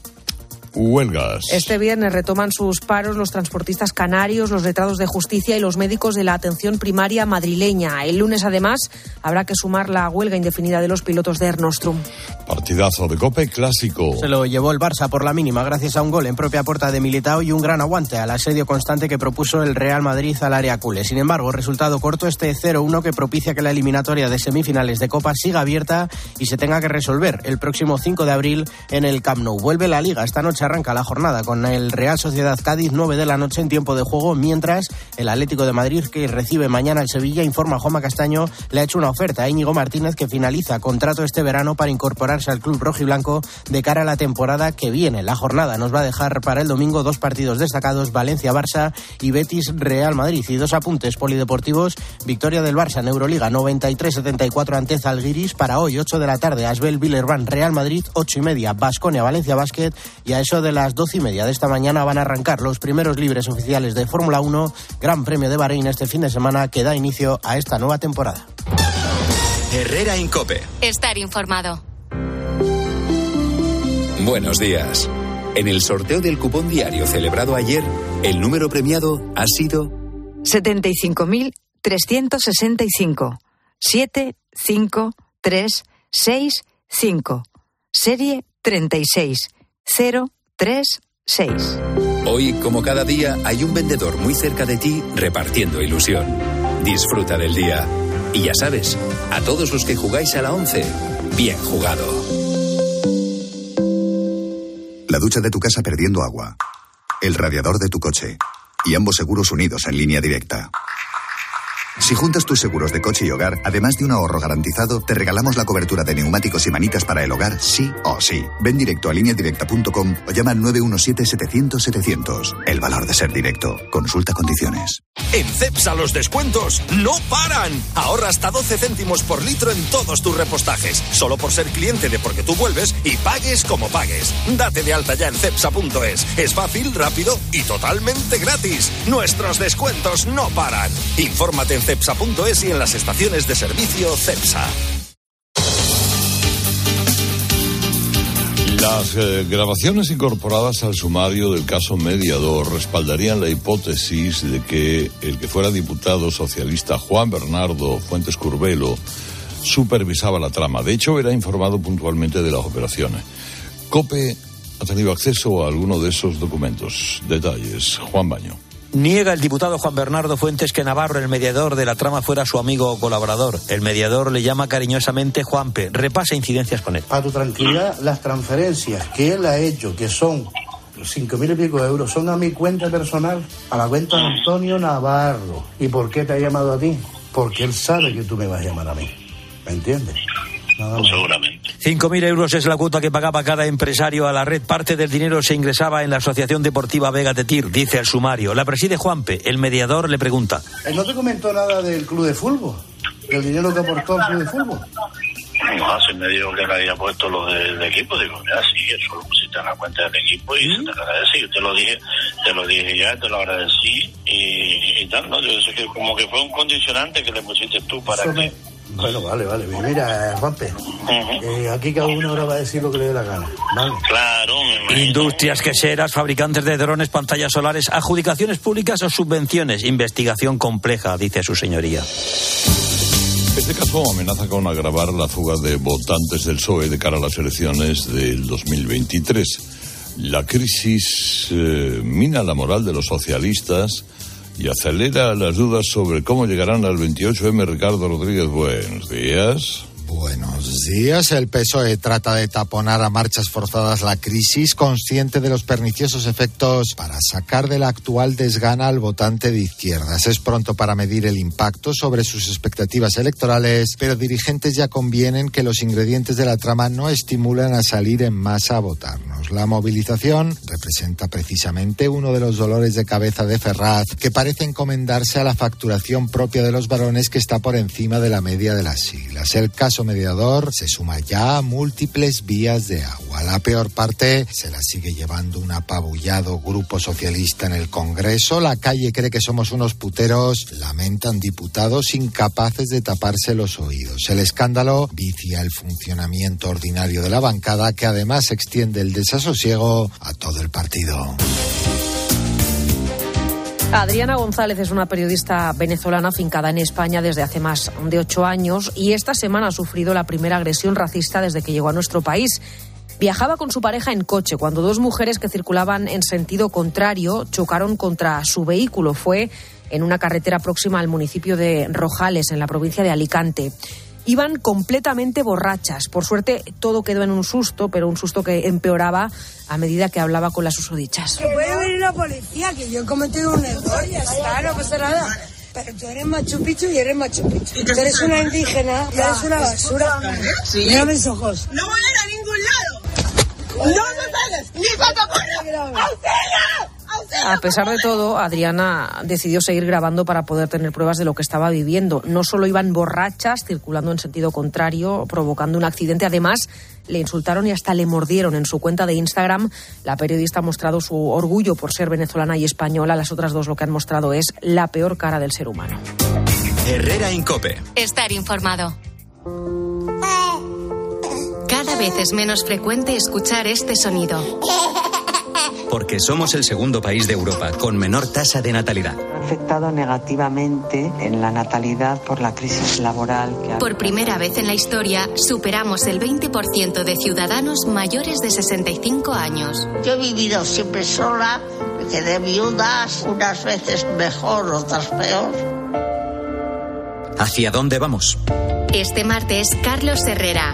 huelgas. 0.74 1.44
Este 1.52 1.78
viernes 1.78 2.12
retoman 2.12 2.50
sus 2.52 2.80
paros 2.80 3.16
los 3.16 3.30
transportistas 3.30 3.92
canarios, 3.92 4.50
los 4.50 4.62
letrados 4.62 4.98
de 4.98 5.06
justicia 5.06 5.56
y 5.56 5.60
los 5.60 5.76
médicos 5.76 6.14
de 6.14 6.24
la 6.24 6.34
atención 6.34 6.78
primaria 6.78 7.26
madrileña. 7.26 8.04
El 8.04 8.18
lunes, 8.18 8.44
además, 8.44 8.90
habrá 9.22 9.44
que 9.44 9.54
sumar 9.54 9.88
la 9.88 10.08
huelga 10.08 10.36
indefinida 10.36 10.80
de 10.80 10.88
los 10.88 11.02
pilotos 11.02 11.38
de 11.38 11.46
Ernostrum. 11.46 11.98
Partidazo 12.46 13.08
de 13.08 13.16
Cope 13.16 13.48
clásico. 13.48 14.16
Se 14.18 14.28
lo 14.28 14.46
llevó 14.46 14.72
el 14.72 14.78
Barça 14.78 15.08
por 15.08 15.24
la 15.24 15.32
mínima 15.32 15.64
gracias 15.64 15.96
a 15.96 16.02
un 16.02 16.10
gol 16.10 16.26
en 16.26 16.36
propia 16.36 16.62
puerta 16.62 16.90
de 16.90 17.00
Militao 17.00 17.42
y 17.42 17.52
un 17.52 17.60
gran 17.60 17.80
aguante 17.80 18.18
al 18.18 18.30
asedio 18.30 18.66
constante 18.66 19.08
que 19.08 19.18
propuso 19.18 19.62
el 19.62 19.74
Real 19.74 20.02
Madrid 20.02 20.36
al 20.42 20.54
área 20.54 20.78
culé. 20.78 21.04
Sin 21.04 21.18
embargo, 21.18 21.52
resultado 21.52 22.00
corto 22.00 22.26
este 22.26 22.52
0-1 22.54 23.02
que 23.02 23.12
propicia 23.12 23.54
que 23.54 23.62
la 23.62 23.70
eliminatoria 23.70 24.28
de 24.28 24.38
semifinales 24.38 24.98
de 24.98 25.08
Copa 25.08 25.32
siga 25.34 25.60
abierta 25.60 26.08
y 26.38 26.46
se 26.46 26.56
tenga 26.56 26.80
que 26.80 26.88
resolver 26.88 27.40
el 27.44 27.58
próximo 27.58 27.98
5 27.98 28.24
de 28.24 28.32
abril 28.32 28.64
en 28.90 29.04
el 29.04 29.22
Camp 29.22 29.42
Nou. 29.42 29.58
Vuelve 29.58 29.88
la 29.88 30.02
Liga 30.02 30.24
esta 30.24 30.42
noche 30.42 30.63
arranca 30.64 30.94
la 30.94 31.04
jornada 31.04 31.42
con 31.42 31.64
el 31.66 31.92
Real 31.92 32.18
Sociedad 32.18 32.58
Cádiz 32.62 32.92
9 32.92 33.16
de 33.16 33.26
la 33.26 33.38
noche 33.38 33.60
en 33.60 33.68
tiempo 33.68 33.94
de 33.94 34.02
juego, 34.02 34.34
mientras 34.34 34.86
el 35.16 35.28
Atlético 35.28 35.66
de 35.66 35.72
Madrid 35.72 36.04
que 36.06 36.26
recibe 36.26 36.68
mañana 36.68 37.00
el 37.00 37.08
Sevilla 37.08 37.42
informa 37.42 37.76
a 37.76 37.78
Juanma 37.78 38.00
Castaño 38.00 38.46
le 38.70 38.80
ha 38.80 38.84
hecho 38.84 38.98
una 38.98 39.10
oferta 39.10 39.42
a 39.42 39.48
Íñigo 39.48 39.74
Martínez 39.74 40.16
que 40.16 40.28
finaliza 40.28 40.80
contrato 40.80 41.24
este 41.24 41.42
verano 41.42 41.74
para 41.74 41.90
incorporarse 41.90 42.50
al 42.50 42.60
club 42.60 42.82
rojiblanco 42.82 43.42
de 43.70 43.82
cara 43.82 44.02
a 44.02 44.04
la 44.04 44.16
temporada 44.16 44.72
que 44.72 44.90
viene. 44.90 45.22
La 45.22 45.36
jornada 45.36 45.78
nos 45.78 45.94
va 45.94 46.00
a 46.00 46.04
dejar 46.04 46.40
para 46.40 46.62
el 46.62 46.68
domingo 46.68 47.02
dos 47.02 47.18
partidos 47.18 47.58
destacados, 47.58 48.12
Valencia-Barça 48.12 48.92
y 49.20 49.30
Betis-Real 49.30 50.14
Madrid. 50.14 50.44
Y 50.48 50.56
dos 50.56 50.72
apuntes 50.72 51.16
polideportivos, 51.16 51.94
victoria 52.26 52.62
del 52.62 52.76
Barça 52.76 53.00
en 53.00 53.08
Euroliga 53.08 53.50
93-74 53.50 54.76
ante 54.76 54.98
Zalgiris 54.98 55.54
para 55.54 55.78
hoy 55.78 55.98
8 55.98 56.18
de 56.18 56.26
la 56.26 56.38
tarde, 56.38 56.66
Asbel 56.66 56.98
Villerban 56.98 57.46
Real 57.46 57.72
Madrid 57.72 58.04
8 58.14 58.38
y 58.38 58.42
media, 58.42 58.72
Basconia 58.72 59.22
Valencia 59.22 59.54
Basket 59.54 59.92
y 60.24 60.32
a 60.32 60.40
eso 60.40 60.53
de 60.62 60.72
las 60.72 60.94
doce 60.94 61.18
y 61.18 61.20
media 61.20 61.46
de 61.46 61.52
esta 61.52 61.68
mañana 61.68 62.04
van 62.04 62.18
a 62.18 62.22
arrancar 62.22 62.60
los 62.60 62.78
primeros 62.78 63.18
libres 63.18 63.48
oficiales 63.48 63.94
de 63.94 64.06
Fórmula 64.06 64.40
1, 64.40 64.72
Gran 65.00 65.24
Premio 65.24 65.50
de 65.50 65.56
Bahrein 65.56 65.86
este 65.86 66.06
fin 66.06 66.20
de 66.20 66.30
semana 66.30 66.68
que 66.68 66.82
da 66.82 66.94
inicio 66.94 67.40
a 67.42 67.58
esta 67.58 67.78
nueva 67.78 67.98
temporada. 67.98 68.46
Herrera 69.72 70.16
Incope. 70.16 70.62
Estar 70.80 71.18
informado. 71.18 71.82
Buenos 74.24 74.58
días. 74.58 75.10
En 75.54 75.68
el 75.68 75.82
sorteo 75.82 76.20
del 76.20 76.38
cupón 76.38 76.68
diario 76.68 77.06
celebrado 77.06 77.54
ayer, 77.54 77.84
el 78.22 78.40
número 78.40 78.68
premiado 78.68 79.22
ha 79.36 79.46
sido 79.46 79.90
75.365. 80.42 83.38
7, 83.78 84.34
5, 84.52 85.12
3, 85.40 85.84
6, 86.10 86.64
5. 86.88 87.42
Serie 87.92 88.44
36. 88.62 89.48
0, 89.84 90.30
3, 90.56 90.86
6. 91.26 91.78
Hoy, 92.26 92.52
como 92.62 92.80
cada 92.80 93.04
día, 93.04 93.36
hay 93.44 93.64
un 93.64 93.74
vendedor 93.74 94.16
muy 94.18 94.34
cerca 94.34 94.64
de 94.64 94.76
ti 94.76 95.02
repartiendo 95.16 95.82
ilusión. 95.82 96.24
Disfruta 96.84 97.36
del 97.36 97.56
día. 97.56 97.84
Y 98.32 98.42
ya 98.44 98.52
sabes, 98.54 98.96
a 99.32 99.40
todos 99.40 99.72
los 99.72 99.84
que 99.84 99.96
jugáis 99.96 100.32
a 100.36 100.42
la 100.42 100.52
11, 100.52 100.84
bien 101.36 101.58
jugado. 101.58 102.06
La 105.08 105.18
ducha 105.18 105.40
de 105.40 105.50
tu 105.50 105.58
casa 105.58 105.82
perdiendo 105.82 106.22
agua. 106.22 106.56
El 107.20 107.34
radiador 107.34 107.78
de 107.78 107.88
tu 107.88 107.98
coche. 107.98 108.38
Y 108.84 108.94
ambos 108.94 109.16
seguros 109.16 109.50
unidos 109.50 109.88
en 109.88 109.96
línea 109.96 110.20
directa. 110.20 110.70
Si 112.00 112.14
juntas 112.14 112.44
tus 112.44 112.60
seguros 112.60 112.92
de 112.92 113.00
coche 113.00 113.24
y 113.24 113.30
hogar, 113.30 113.60
además 113.64 113.96
de 113.96 114.04
un 114.04 114.10
ahorro 114.10 114.40
garantizado, 114.40 115.00
te 115.00 115.14
regalamos 115.14 115.56
la 115.56 115.64
cobertura 115.64 116.02
de 116.02 116.16
neumáticos 116.16 116.66
y 116.66 116.70
manitas 116.70 117.04
para 117.04 117.22
el 117.22 117.30
hogar, 117.30 117.60
sí 117.60 117.92
o 118.02 118.20
sí. 118.20 118.44
Ven 118.60 118.76
directo 118.76 119.10
a 119.10 119.14
lineadirecta.com 119.14 120.16
o 120.26 120.30
llama 120.32 120.50
al 120.50 120.58
917-700-700. 120.58 122.64
El 122.66 122.80
valor 122.80 123.06
de 123.06 123.14
ser 123.14 123.32
directo. 123.32 123.80
Consulta 123.90 124.32
condiciones. 124.32 125.02
En 125.32 125.46
CEPSA 125.46 125.94
los 125.94 126.12
descuentos 126.12 126.82
no 126.96 127.12
paran. 127.30 127.70
Ahorra 127.94 128.28
hasta 128.28 128.50
12 128.50 128.76
céntimos 128.76 129.22
por 129.22 129.40
litro 129.42 129.70
en 129.70 129.80
todos 129.84 130.20
tus 130.20 130.36
repostajes. 130.36 131.00
Solo 131.12 131.36
por 131.36 131.52
ser 131.52 131.66
cliente 131.66 132.08
de 132.08 132.18
Porque 132.18 132.42
tú 132.42 132.56
vuelves 132.56 132.92
y 133.04 133.16
pagues 133.18 133.64
como 133.64 133.88
pagues. 133.88 134.34
Date 134.56 134.82
de 134.82 134.94
alta 134.94 135.14
ya 135.14 135.28
en 135.28 135.34
CEPSA.es. 135.34 136.38
Es 136.38 136.54
fácil, 136.54 136.92
rápido 136.92 137.38
y 137.52 137.62
totalmente 137.62 138.38
gratis. 138.38 138.90
Nuestros 139.06 139.60
descuentos 139.60 140.26
no 140.26 140.48
paran. 140.50 140.90
Infórmate 141.16 141.74
en 141.74 141.83
cepsa.es 141.84 142.64
y 142.64 142.70
en 142.70 142.78
las 142.78 142.94
estaciones 142.94 143.46
de 143.46 143.54
servicio 143.54 144.16
CEPSA. 144.16 144.66
Las 148.80 149.16
eh, 149.16 149.46
grabaciones 149.48 150.10
incorporadas 150.10 150.82
al 150.82 150.94
sumario 150.94 151.52
del 151.52 151.64
caso 151.64 151.96
mediador 151.96 152.72
respaldarían 152.72 153.40
la 153.40 153.48
hipótesis 153.48 154.50
de 154.50 154.60
que 154.60 155.10
el 155.22 155.38
que 155.38 155.48
fuera 155.48 155.70
diputado 155.70 156.30
socialista 156.30 156.98
Juan 156.98 157.30
Bernardo 157.30 157.98
Fuentes 157.98 158.36
Curbelo 158.36 158.96
supervisaba 159.62 160.38
la 160.38 160.50
trama. 160.50 160.82
De 160.82 160.92
hecho, 160.92 161.18
era 161.18 161.32
informado 161.32 161.78
puntualmente 161.78 162.42
de 162.42 162.50
las 162.50 162.64
operaciones. 162.64 163.22
COPE 163.88 164.36
ha 164.80 164.84
tenido 164.84 165.12
acceso 165.12 165.64
a 165.64 165.68
alguno 165.68 165.98
de 165.98 166.10
esos 166.10 166.38
documentos. 166.38 167.22
Detalles. 167.28 167.98
Juan 167.98 168.28
Baño. 168.28 168.58
Niega 168.94 169.32
el 169.32 169.40
diputado 169.40 169.76
Juan 169.76 169.94
Bernardo 169.96 170.36
Fuentes 170.36 170.72
que 170.72 170.84
Navarro, 170.84 171.18
el 171.18 171.28
mediador 171.28 171.74
de 171.74 171.84
la 171.84 171.96
trama, 171.96 172.22
fuera 172.22 172.46
su 172.46 172.58
amigo 172.60 172.92
o 172.92 173.00
colaborador. 173.00 173.58
El 173.68 173.80
mediador 173.80 174.30
le 174.30 174.42
llama 174.42 174.68
cariñosamente 174.68 175.42
Juanpe. 175.42 175.90
Repasa 175.92 176.36
incidencias 176.36 176.80
con 176.80 176.94
él. 176.94 177.02
A 177.10 177.20
tu 177.20 177.32
tranquilidad, 177.32 177.98
las 178.02 178.20
transferencias 178.20 179.08
que 179.08 179.32
él 179.32 179.46
ha 179.46 179.58
hecho, 179.58 179.96
que 179.96 180.08
son 180.08 180.48
cinco 181.02 181.36
mil 181.36 181.50
y 181.50 181.54
pico 181.56 181.82
de 181.82 181.88
euros, 181.88 182.12
son 182.12 182.28
a 182.28 182.36
mi 182.36 182.52
cuenta 182.52 182.88
personal, 182.88 183.42
a 183.68 183.76
la 183.76 183.88
cuenta 183.88 184.16
de 184.16 184.22
Antonio 184.22 184.78
Navarro. 184.78 185.64
¿Y 185.80 185.88
por 185.88 186.08
qué 186.08 186.24
te 186.24 186.34
ha 186.34 186.38
llamado 186.38 186.72
a 186.72 186.78
ti? 186.78 186.96
Porque 187.32 187.64
él 187.64 187.74
sabe 187.74 188.12
que 188.14 188.22
tú 188.22 188.36
me 188.36 188.46
vas 188.46 188.60
a 188.60 188.64
llamar 188.64 188.88
a 188.88 188.94
mí. 188.94 189.10
¿Me 189.66 189.72
entiendes? 189.72 190.14
Nada 190.78 190.98
más. 190.98 191.08
Seguramente. 191.08 191.53
5.000 191.84 192.24
euros 192.24 192.54
es 192.54 192.64
la 192.64 192.78
cuota 192.78 192.98
que 192.98 193.10
pagaba 193.10 193.44
cada 193.44 193.66
empresario 193.66 194.26
a 194.26 194.32
la 194.32 194.46
red. 194.46 194.62
Parte 194.62 194.96
del 194.96 195.10
dinero 195.10 195.42
se 195.42 195.54
ingresaba 195.54 196.02
en 196.02 196.08
la 196.08 196.16
Asociación 196.16 196.62
Deportiva 196.62 197.10
Vega 197.10 197.34
de 197.34 197.44
Tir, 197.44 197.70
dice 197.70 197.98
el 197.98 198.06
sumario. 198.06 198.54
La 198.54 198.64
preside 198.64 198.96
Juanpe. 198.96 199.42
El 199.44 199.58
mediador 199.58 200.08
le 200.08 200.18
pregunta. 200.18 200.62
Él 200.86 200.96
no 200.96 201.04
te 201.04 201.12
comentó 201.12 201.52
nada 201.52 201.82
del 201.82 202.06
club 202.06 202.24
de 202.24 202.32
fútbol, 202.32 202.76
del 203.28 203.42
dinero 203.42 203.74
que 203.74 203.80
aportó 203.80 204.16
el 204.18 204.24
club 204.24 204.38
de 204.38 204.46
fútbol. 204.46 204.80
No, 205.76 206.00
se 206.00 206.14
me 206.14 206.26
dijo 206.28 206.54
que 206.54 206.66
le 206.66 206.74
había 206.74 206.96
puesto 206.96 207.28
lo 207.28 207.52
del 207.52 207.82
equipo. 207.82 208.18
Digo, 208.18 208.40
mira, 208.40 208.62
sí, 208.62 208.82
eso 208.88 209.16
lo 209.16 209.20
pusiste 209.20 209.58
en 209.58 209.64
la 209.66 209.76
cuenta 209.76 210.04
del 210.04 210.16
equipo 210.16 210.56
y 210.56 210.62
se 210.62 210.84
te 210.84 210.90
agradece. 210.90 211.40
Yo 211.42 211.50
te 211.50 211.60
lo 211.60 211.74
dije, 211.74 211.98
te 212.46 212.54
lo 212.54 212.66
dije 212.66 212.96
ya, 212.96 213.14
te 213.20 213.28
lo 213.28 213.36
agradecí 213.36 214.10
y, 214.24 215.02
y 215.02 215.06
tal, 215.10 215.28
¿no? 215.28 215.38
Yo 215.42 215.60
sé 215.60 215.74
que 215.74 215.84
como 215.84 216.16
que 216.16 216.26
fue 216.28 216.40
un 216.40 216.50
condicionante 216.50 217.22
que 217.22 217.30
le 217.30 217.42
pusiste 217.42 217.78
tú 217.82 218.02
para 218.02 218.22
Eso 218.22 218.32
que... 218.32 218.73
Bueno, 218.96 219.22
vale, 219.22 219.44
vale. 219.44 219.66
Mira, 219.66 220.36
Juanpe, 220.38 220.72
eh, 221.10 221.68
aquí 221.68 221.92
cada 221.92 222.06
uno 222.06 222.30
ahora 222.30 222.44
va 222.44 222.54
a 222.54 222.58
decir 222.58 222.82
lo 222.82 222.90
que 222.90 222.98
le 222.98 223.06
dé 223.08 223.14
la 223.14 223.22
gana. 223.22 223.48
¿vale? 223.74 223.92
Claro, 224.06 224.56
me. 224.88 225.04
Industrias 225.04 225.60
queseras, 225.60 226.12
fabricantes 226.12 226.64
de 226.64 226.76
drones, 226.76 227.08
pantallas 227.08 227.52
solares, 227.52 227.88
adjudicaciones 227.88 228.58
públicas 228.58 229.02
o 229.02 229.10
subvenciones. 229.10 229.84
Investigación 229.84 230.58
compleja, 230.58 231.16
dice 231.18 231.42
su 231.42 231.54
señoría. 231.54 232.02
Este 233.56 233.74
caso 233.74 234.10
amenaza 234.10 234.48
con 234.48 234.66
agravar 234.66 235.12
la 235.12 235.28
fuga 235.28 235.54
de 235.56 235.76
votantes 235.76 236.44
del 236.44 236.56
PSOE 236.56 236.88
de 236.88 236.98
cara 236.98 237.18
a 237.18 237.20
las 237.20 237.38
elecciones 237.38 238.12
del 238.12 238.46
2023. 238.46 239.58
La 240.18 240.44
crisis 240.44 241.48
eh, 241.50 242.00
mina 242.04 242.42
la 242.42 242.54
moral 242.54 242.84
de 242.84 242.92
los 242.92 243.06
socialistas 243.06 244.04
y 244.58 244.68
acelera 244.68 245.34
las 245.34 245.56
dudas 245.56 245.86
sobre 245.90 246.22
cómo 246.22 246.46
llegarán 246.46 246.84
al 246.84 246.96
28M. 246.96 247.66
Ricardo 247.66 248.08
Rodríguez, 248.08 248.46
buenos 248.46 249.08
días. 249.08 249.84
Buenos 250.06 250.82
días. 250.82 251.32
El 251.32 251.48
PSOE 251.48 251.96
trata 251.96 252.34
de 252.34 252.46
taponar 252.46 253.02
a 253.02 253.10
marchas 253.10 253.48
forzadas 253.48 254.02
la 254.02 254.16
crisis, 254.16 254.74
consciente 254.74 255.40
de 255.40 255.48
los 255.48 255.64
perniciosos 255.64 256.26
efectos 256.26 256.94
para 256.94 257.18
sacar 257.20 257.68
de 257.68 257.78
la 257.78 257.88
actual 257.88 258.36
desgana 258.36 258.86
al 258.86 259.00
votante 259.00 259.50
de 259.50 259.60
izquierdas. 259.60 260.26
Es 260.26 260.38
pronto 260.38 260.74
para 260.74 260.94
medir 260.94 261.26
el 261.26 261.38
impacto 261.38 261.92
sobre 261.94 262.22
sus 262.22 262.48
expectativas 262.48 263.16
electorales, 263.16 263.94
pero 263.98 264.14
dirigentes 264.14 264.76
ya 264.76 264.88
convienen 264.88 265.48
que 265.48 265.62
los 265.62 265.82
ingredientes 265.82 266.36
de 266.36 266.44
la 266.44 266.58
trama 266.58 266.88
no 266.88 267.08
estimulan 267.08 267.72
a 267.72 267.82
salir 267.82 268.22
en 268.22 268.34
masa 268.34 268.76
a 268.76 268.80
votarnos. 269.44 269.50
La 269.50 269.66
movilización 269.66 270.56
representa 270.66 271.28
precisamente 271.28 272.08
uno 272.08 272.32
de 272.32 272.40
los 272.40 272.56
dolores 272.56 272.94
de 272.94 273.04
cabeza 273.04 273.46
de 273.46 273.58
Ferraz, 273.58 274.06
que 274.18 274.30
parece 274.30 274.64
encomendarse 274.64 275.40
a 275.40 275.44
la 275.44 275.54
facturación 275.54 276.28
propia 276.28 276.62
de 276.62 276.72
los 276.72 276.88
varones 276.88 277.28
que 277.28 277.38
está 277.38 277.58
por 277.58 277.76
encima 277.76 278.20
de 278.20 278.30
la 278.30 278.40
media 278.40 278.74
de 278.74 278.82
las 278.82 279.00
siglas. 279.00 279.54
El 279.54 279.70
caso 279.70 280.04
mediador 280.04 280.70
se 280.72 280.88
suma 280.88 281.18
ya 281.20 281.56
a 281.56 281.62
múltiples 281.62 282.44
vías 282.44 282.88
de 282.88 283.04
agua. 283.04 283.42
La 283.42 283.58
peor 283.58 283.90
parte 283.90 284.46
se 284.50 284.70
la 284.70 284.78
sigue 284.80 285.14
llevando 285.14 285.58
un 285.58 285.72
apabullado 285.72 286.58
grupo 286.58 287.00
socialista 287.00 287.66
en 287.66 287.72
el 287.72 287.88
Congreso. 287.88 288.60
La 288.60 288.76
calle 288.76 289.12
cree 289.12 289.30
que 289.30 289.40
somos 289.40 289.72
unos 289.72 289.94
puteros, 289.94 290.72
lamentan 290.72 291.40
diputados 291.40 292.14
incapaces 292.14 292.88
de 292.88 293.00
taparse 293.00 293.54
los 293.54 293.78
oídos. 293.78 294.28
El 294.28 294.38
escándalo 294.38 295.08
vicia 295.12 295.60
el 295.60 295.70
funcionamiento 295.70 296.68
ordinario 296.68 297.22
de 297.22 297.30
la 297.30 297.40
bancada 297.40 297.92
que 297.92 298.06
además 298.06 298.50
extiende 298.50 299.00
el 299.00 299.12
desasosiego 299.34 300.10
a 300.20 300.32
todo 300.34 300.60
el 300.60 300.70
partido. 300.70 301.36
Adriana 303.92 304.36
González 304.36 304.78
es 304.78 304.90
una 304.90 305.06
periodista 305.06 305.72
venezolana 305.72 306.30
fincada 306.30 306.70
en 306.70 306.78
España 306.78 307.20
desde 307.20 307.42
hace 307.42 307.60
más 307.60 307.90
de 308.04 308.18
ocho 308.18 308.44
años 308.44 308.92
y 308.94 309.12
esta 309.12 309.34
semana 309.34 309.68
ha 309.68 309.72
sufrido 309.72 310.14
la 310.14 310.24
primera 310.24 310.56
agresión 310.56 310.94
racista 310.94 311.40
desde 311.40 311.62
que 311.62 311.72
llegó 311.72 311.88
a 311.88 311.92
nuestro 311.92 312.22
país. 312.22 312.60
Viajaba 313.18 313.56
con 313.56 313.70
su 313.70 313.80
pareja 313.80 314.12
en 314.12 314.22
coche 314.22 314.56
cuando 314.56 314.82
dos 314.82 314.98
mujeres 314.98 315.38
que 315.38 315.48
circulaban 315.48 316.06
en 316.06 316.22
sentido 316.22 316.68
contrario 316.68 317.44
chocaron 317.50 317.96
contra 317.96 318.44
su 318.44 318.64
vehículo. 318.64 319.14
Fue 319.14 319.50
en 319.90 320.02
una 320.02 320.18
carretera 320.18 320.58
próxima 320.58 321.00
al 321.00 321.08
municipio 321.08 321.56
de 321.56 321.88
Rojales, 321.90 322.50
en 322.50 322.58
la 322.58 322.66
provincia 322.66 323.02
de 323.02 323.10
Alicante 323.10 323.72
iban 324.26 324.56
completamente 324.56 325.42
borrachas. 325.42 326.08
Por 326.08 326.24
suerte, 326.24 326.62
todo 326.80 327.02
quedó 327.02 327.22
en 327.22 327.30
un 327.30 327.44
susto, 327.44 327.88
pero 327.88 328.08
un 328.08 328.16
susto 328.16 328.42
que 328.42 328.66
empeoraba 328.66 329.30
a 329.68 329.78
medida 329.78 330.08
que 330.08 330.20
hablaba 330.20 330.50
con 330.50 330.64
las 330.64 330.78
usodichas. 330.78 331.36
Que 331.36 331.46
puede 331.46 331.76
venir 331.76 332.00
la 332.00 332.12
policía, 332.12 332.72
que 332.74 332.90
yo 332.90 333.02
he 333.02 333.04
cometido 333.06 333.52
un 333.54 333.64
error, 333.64 334.06
ya 334.08 334.22
está, 334.22 334.62
no 334.62 334.74
pasa 334.74 334.98
nada. 334.98 335.38
Pero 335.72 335.92
tú 335.98 336.06
eres 336.06 336.24
Machu 336.24 336.62
Picchu 336.62 336.86
y 336.86 336.98
eres 336.98 337.16
Machu 337.16 337.48
Picchu. 337.48 337.84
Tú 337.84 337.92
eres 337.98 338.20
una 338.20 338.40
indígena 338.40 339.08
y 339.12 339.18
eres 339.18 339.42
una 339.42 339.60
basura. 339.60 340.20
Sí. 340.64 340.84
Mira 340.86 341.04
mis 341.04 341.26
ojos. 341.26 341.68
No 341.72 341.84
voy 341.84 342.00
a 342.00 342.10
ir 342.10 342.16
a 342.22 342.26
ningún 342.36 342.58
lado. 342.62 343.04
No 343.76 343.84
me 343.84 344.24
pegues, 344.30 344.74
ni 344.74 344.96
cuando 344.96 345.20
¡Auxilio! 346.00 346.93
A 347.46 347.58
pesar 347.58 347.88
de 347.88 347.96
todo, 348.02 348.38
Adriana 348.38 349.20
decidió 349.24 349.60
seguir 349.60 349.84
grabando 349.86 350.24
para 350.24 350.44
poder 350.44 350.68
tener 350.68 350.92
pruebas 350.92 351.18
de 351.18 351.24
lo 351.24 351.34
que 351.34 351.42
estaba 351.42 351.70
viviendo. 351.70 352.22
No 352.24 352.42
solo 352.44 352.66
iban 352.66 352.92
borrachas 352.92 353.64
circulando 353.66 354.12
en 354.12 354.18
sentido 354.18 354.50
contrario, 354.50 355.26
provocando 355.28 355.78
un 355.78 355.84
accidente, 355.84 356.26
además 356.26 356.68
le 357.06 357.18
insultaron 357.18 357.66
y 357.66 357.70
hasta 357.70 357.94
le 357.94 358.06
mordieron. 358.06 358.54
En 358.54 358.66
su 358.66 358.78
cuenta 358.78 359.06
de 359.06 359.14
Instagram, 359.14 359.70
la 360.04 360.16
periodista 360.16 360.60
ha 360.60 360.62
mostrado 360.62 361.00
su 361.00 361.28
orgullo 361.30 361.74
por 361.74 361.92
ser 361.92 362.08
venezolana 362.08 362.56
y 362.56 362.64
española. 362.64 363.16
Las 363.16 363.32
otras 363.32 363.52
dos 363.52 363.66
lo 363.66 363.76
que 363.76 363.84
han 363.84 363.90
mostrado 363.90 364.32
es 364.32 364.46
la 364.60 364.88
peor 364.88 365.16
cara 365.16 365.38
del 365.38 365.52
ser 365.52 365.68
humano. 365.68 365.98
Herrera 366.86 367.30
Incope. 367.30 367.80
Estar 367.94 368.32
informado. 368.32 368.94
Cada 371.68 371.96
vez 371.96 372.14
es 372.18 372.32
menos 372.32 372.64
frecuente 372.64 373.16
escuchar 373.16 373.66
este 373.66 373.96
sonido. 373.96 374.60
Porque 375.90 376.18
somos 376.20 376.54
el 376.54 376.64
segundo 376.64 377.00
país 377.00 377.26
de 377.26 377.34
Europa 377.34 377.72
con 377.72 377.96
menor 377.96 378.26
tasa 378.26 378.60
de 378.62 378.72
natalidad. 378.72 379.16
Ha 379.34 379.44
afectado 379.44 379.92
negativamente 379.92 381.12
en 381.20 381.40
la 381.40 381.50
natalidad 381.50 382.20
por 382.22 382.40
la 382.40 382.54
crisis 382.54 382.98
laboral. 382.98 383.54
Que 383.62 383.72
ha... 383.72 383.78
Por 383.78 383.96
primera 383.96 384.38
vez 384.38 384.58
en 384.58 384.66
la 384.66 384.74
historia, 384.74 385.28
superamos 385.36 386.06
el 386.06 386.20
20% 386.20 387.04
de 387.04 387.16
ciudadanos 387.16 387.86
mayores 387.86 388.38
de 388.40 388.50
65 388.50 389.32
años. 389.32 389.86
Yo 390.04 390.14
he 390.14 390.18
vivido 390.18 390.64
siempre 390.64 391.04
sola, 391.04 391.60
me 391.98 392.06
quedé 392.08 392.38
viudas, 392.38 393.24
unas 393.28 393.64
veces 393.64 394.06
mejor, 394.16 394.72
otras 394.74 395.06
peor. 395.08 395.52
¿Hacia 397.38 397.70
dónde 397.70 397.98
vamos? 397.98 398.38
Este 398.92 399.24
martes, 399.24 399.70
Carlos 399.82 400.24
Herrera, 400.24 400.73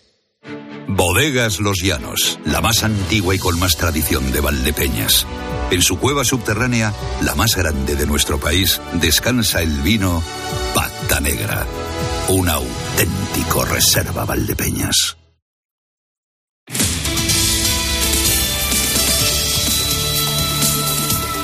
Bodegas 0.95 1.61
Los 1.61 1.81
Llanos, 1.81 2.37
la 2.43 2.59
más 2.59 2.83
antigua 2.83 3.33
y 3.33 3.39
con 3.39 3.57
más 3.59 3.77
tradición 3.77 4.31
de 4.33 4.41
Valdepeñas. 4.41 5.25
En 5.71 5.81
su 5.81 5.97
cueva 5.97 6.25
subterránea, 6.25 6.93
la 7.21 7.33
más 7.33 7.55
grande 7.55 7.95
de 7.95 8.05
nuestro 8.05 8.39
país, 8.39 8.81
descansa 8.99 9.61
el 9.61 9.71
vino 9.81 10.21
Pata 10.75 11.21
Negra, 11.21 11.65
un 12.27 12.49
auténtico 12.49 13.63
reserva 13.63 14.25
Valdepeñas. 14.25 15.15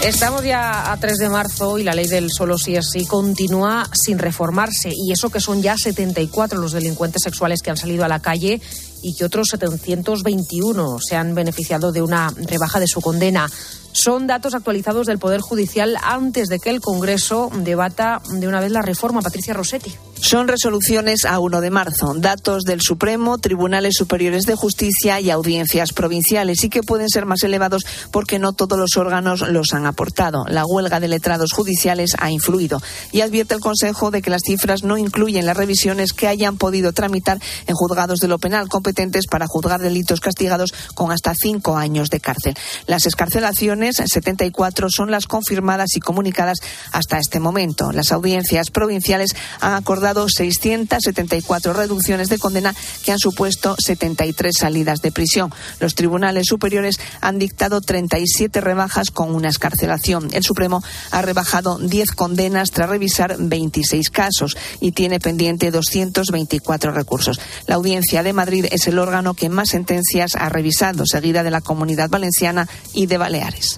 Estamos 0.03 0.43
ya 0.43 0.91
a 0.91 0.97
3 0.97 1.17
de 1.17 1.29
marzo 1.29 1.77
y 1.77 1.83
la 1.83 1.93
ley 1.93 2.07
del 2.07 2.29
solo 2.31 2.57
sí 2.57 2.75
es 2.75 2.91
sí 2.91 3.05
continúa 3.05 3.89
sin 3.93 4.19
reformarse. 4.19 4.89
Y 4.93 5.11
eso 5.11 5.29
que 5.29 5.41
son 5.41 5.61
ya 5.61 5.75
74 5.75 6.59
los 6.59 6.71
delincuentes 6.71 7.23
sexuales 7.23 7.61
que 7.61 7.71
han 7.71 7.77
salido 7.77 8.05
a 8.05 8.07
la 8.07 8.21
calle 8.21 8.61
y 9.01 9.15
que 9.15 9.25
otros 9.25 9.47
721 9.51 10.97
se 10.99 11.15
han 11.15 11.35
beneficiado 11.35 11.91
de 11.91 12.01
una 12.01 12.33
rebaja 12.35 12.79
de 12.79 12.87
su 12.87 13.01
condena. 13.01 13.49
Son 13.91 14.27
datos 14.27 14.53
actualizados 14.53 15.07
del 15.07 15.19
Poder 15.19 15.41
Judicial 15.41 15.97
antes 16.03 16.49
de 16.49 16.59
que 16.59 16.69
el 16.69 16.81
Congreso 16.81 17.49
debata 17.53 18.21
de 18.29 18.47
una 18.47 18.59
vez 18.59 18.71
la 18.71 18.81
reforma. 18.81 19.21
Patricia 19.21 19.53
Rossetti. 19.53 19.95
Son 20.19 20.47
resoluciones 20.47 21.25
a 21.25 21.39
1 21.39 21.61
de 21.61 21.69
marzo, 21.69 22.13
datos 22.17 22.63
del 22.63 22.81
Supremo, 22.81 23.37
Tribunales 23.37 23.95
Superiores 23.95 24.43
de 24.43 24.55
Justicia 24.55 25.21
y 25.21 25.29
audiencias 25.29 25.93
provinciales 25.93 26.63
y 26.63 26.69
que 26.69 26.81
pueden 26.81 27.07
ser 27.07 27.27
más 27.27 27.43
elevados 27.43 27.85
porque 28.11 28.39
no 28.39 28.53
todos 28.53 28.79
los 28.79 28.97
órganos 28.97 29.41
los 29.47 29.73
han 29.73 29.85
aportado. 29.85 30.43
La 30.47 30.65
huelga 30.65 30.99
de 30.99 31.07
letrados 31.07 31.53
judiciales 31.53 32.15
ha 32.17 32.31
influido 32.31 32.81
y 33.11 33.21
advierte 33.21 33.53
el 33.53 33.59
Consejo 33.59 34.09
de 34.09 34.23
que 34.23 34.31
las 34.31 34.41
cifras 34.43 34.83
no 34.83 34.97
incluyen 34.97 35.45
las 35.45 35.55
revisiones 35.55 36.13
que 36.13 36.27
hayan 36.27 36.57
podido 36.57 36.93
tramitar 36.93 37.39
en 37.67 37.75
juzgados 37.75 38.19
de 38.19 38.27
lo 38.27 38.39
penal 38.39 38.69
competentes 38.69 39.27
para 39.27 39.45
juzgar 39.47 39.81
delitos 39.81 40.19
castigados 40.19 40.73
con 40.95 41.11
hasta 41.11 41.33
cinco 41.35 41.77
años 41.77 42.09
de 42.09 42.19
cárcel. 42.19 42.55
Las 42.87 43.05
escarcelaciones, 43.05 43.97
74, 44.03 44.87
son 44.89 45.11
las 45.11 45.27
confirmadas 45.27 45.95
y 45.95 45.99
comunicadas 45.99 46.57
hasta 46.91 47.19
este 47.19 47.39
momento. 47.39 47.91
Las 47.91 48.11
audiencias 48.11 48.71
provinciales 48.71 49.35
han 49.61 49.73
acordado 49.73 50.06
674 50.13 51.73
reducciones 51.73 52.29
de 52.29 52.39
condena 52.39 52.75
que 53.03 53.11
han 53.11 53.19
supuesto 53.19 53.75
73 53.77 54.55
salidas 54.57 55.01
de 55.01 55.11
prisión. 55.11 55.53
Los 55.79 55.95
tribunales 55.95 56.47
superiores 56.47 56.99
han 57.21 57.39
dictado 57.39 57.81
37 57.81 58.61
rebajas 58.61 59.11
con 59.11 59.35
una 59.35 59.49
escarcelación. 59.49 60.29
El 60.31 60.43
Supremo 60.43 60.83
ha 61.11 61.21
rebajado 61.21 61.77
10 61.79 62.11
condenas 62.11 62.71
tras 62.71 62.89
revisar 62.89 63.35
26 63.37 64.09
casos 64.09 64.57
y 64.79 64.91
tiene 64.91 65.19
pendiente 65.19 65.71
224 65.71 66.91
recursos. 66.91 67.39
La 67.67 67.75
Audiencia 67.75 68.23
de 68.23 68.33
Madrid 68.33 68.65
es 68.71 68.87
el 68.87 68.99
órgano 68.99 69.33
que 69.33 69.49
más 69.49 69.69
sentencias 69.69 70.35
ha 70.35 70.49
revisado, 70.49 71.05
seguida 71.05 71.43
de 71.43 71.51
la 71.51 71.61
Comunidad 71.61 72.09
Valenciana 72.09 72.67
y 72.93 73.05
de 73.05 73.17
Baleares. 73.17 73.77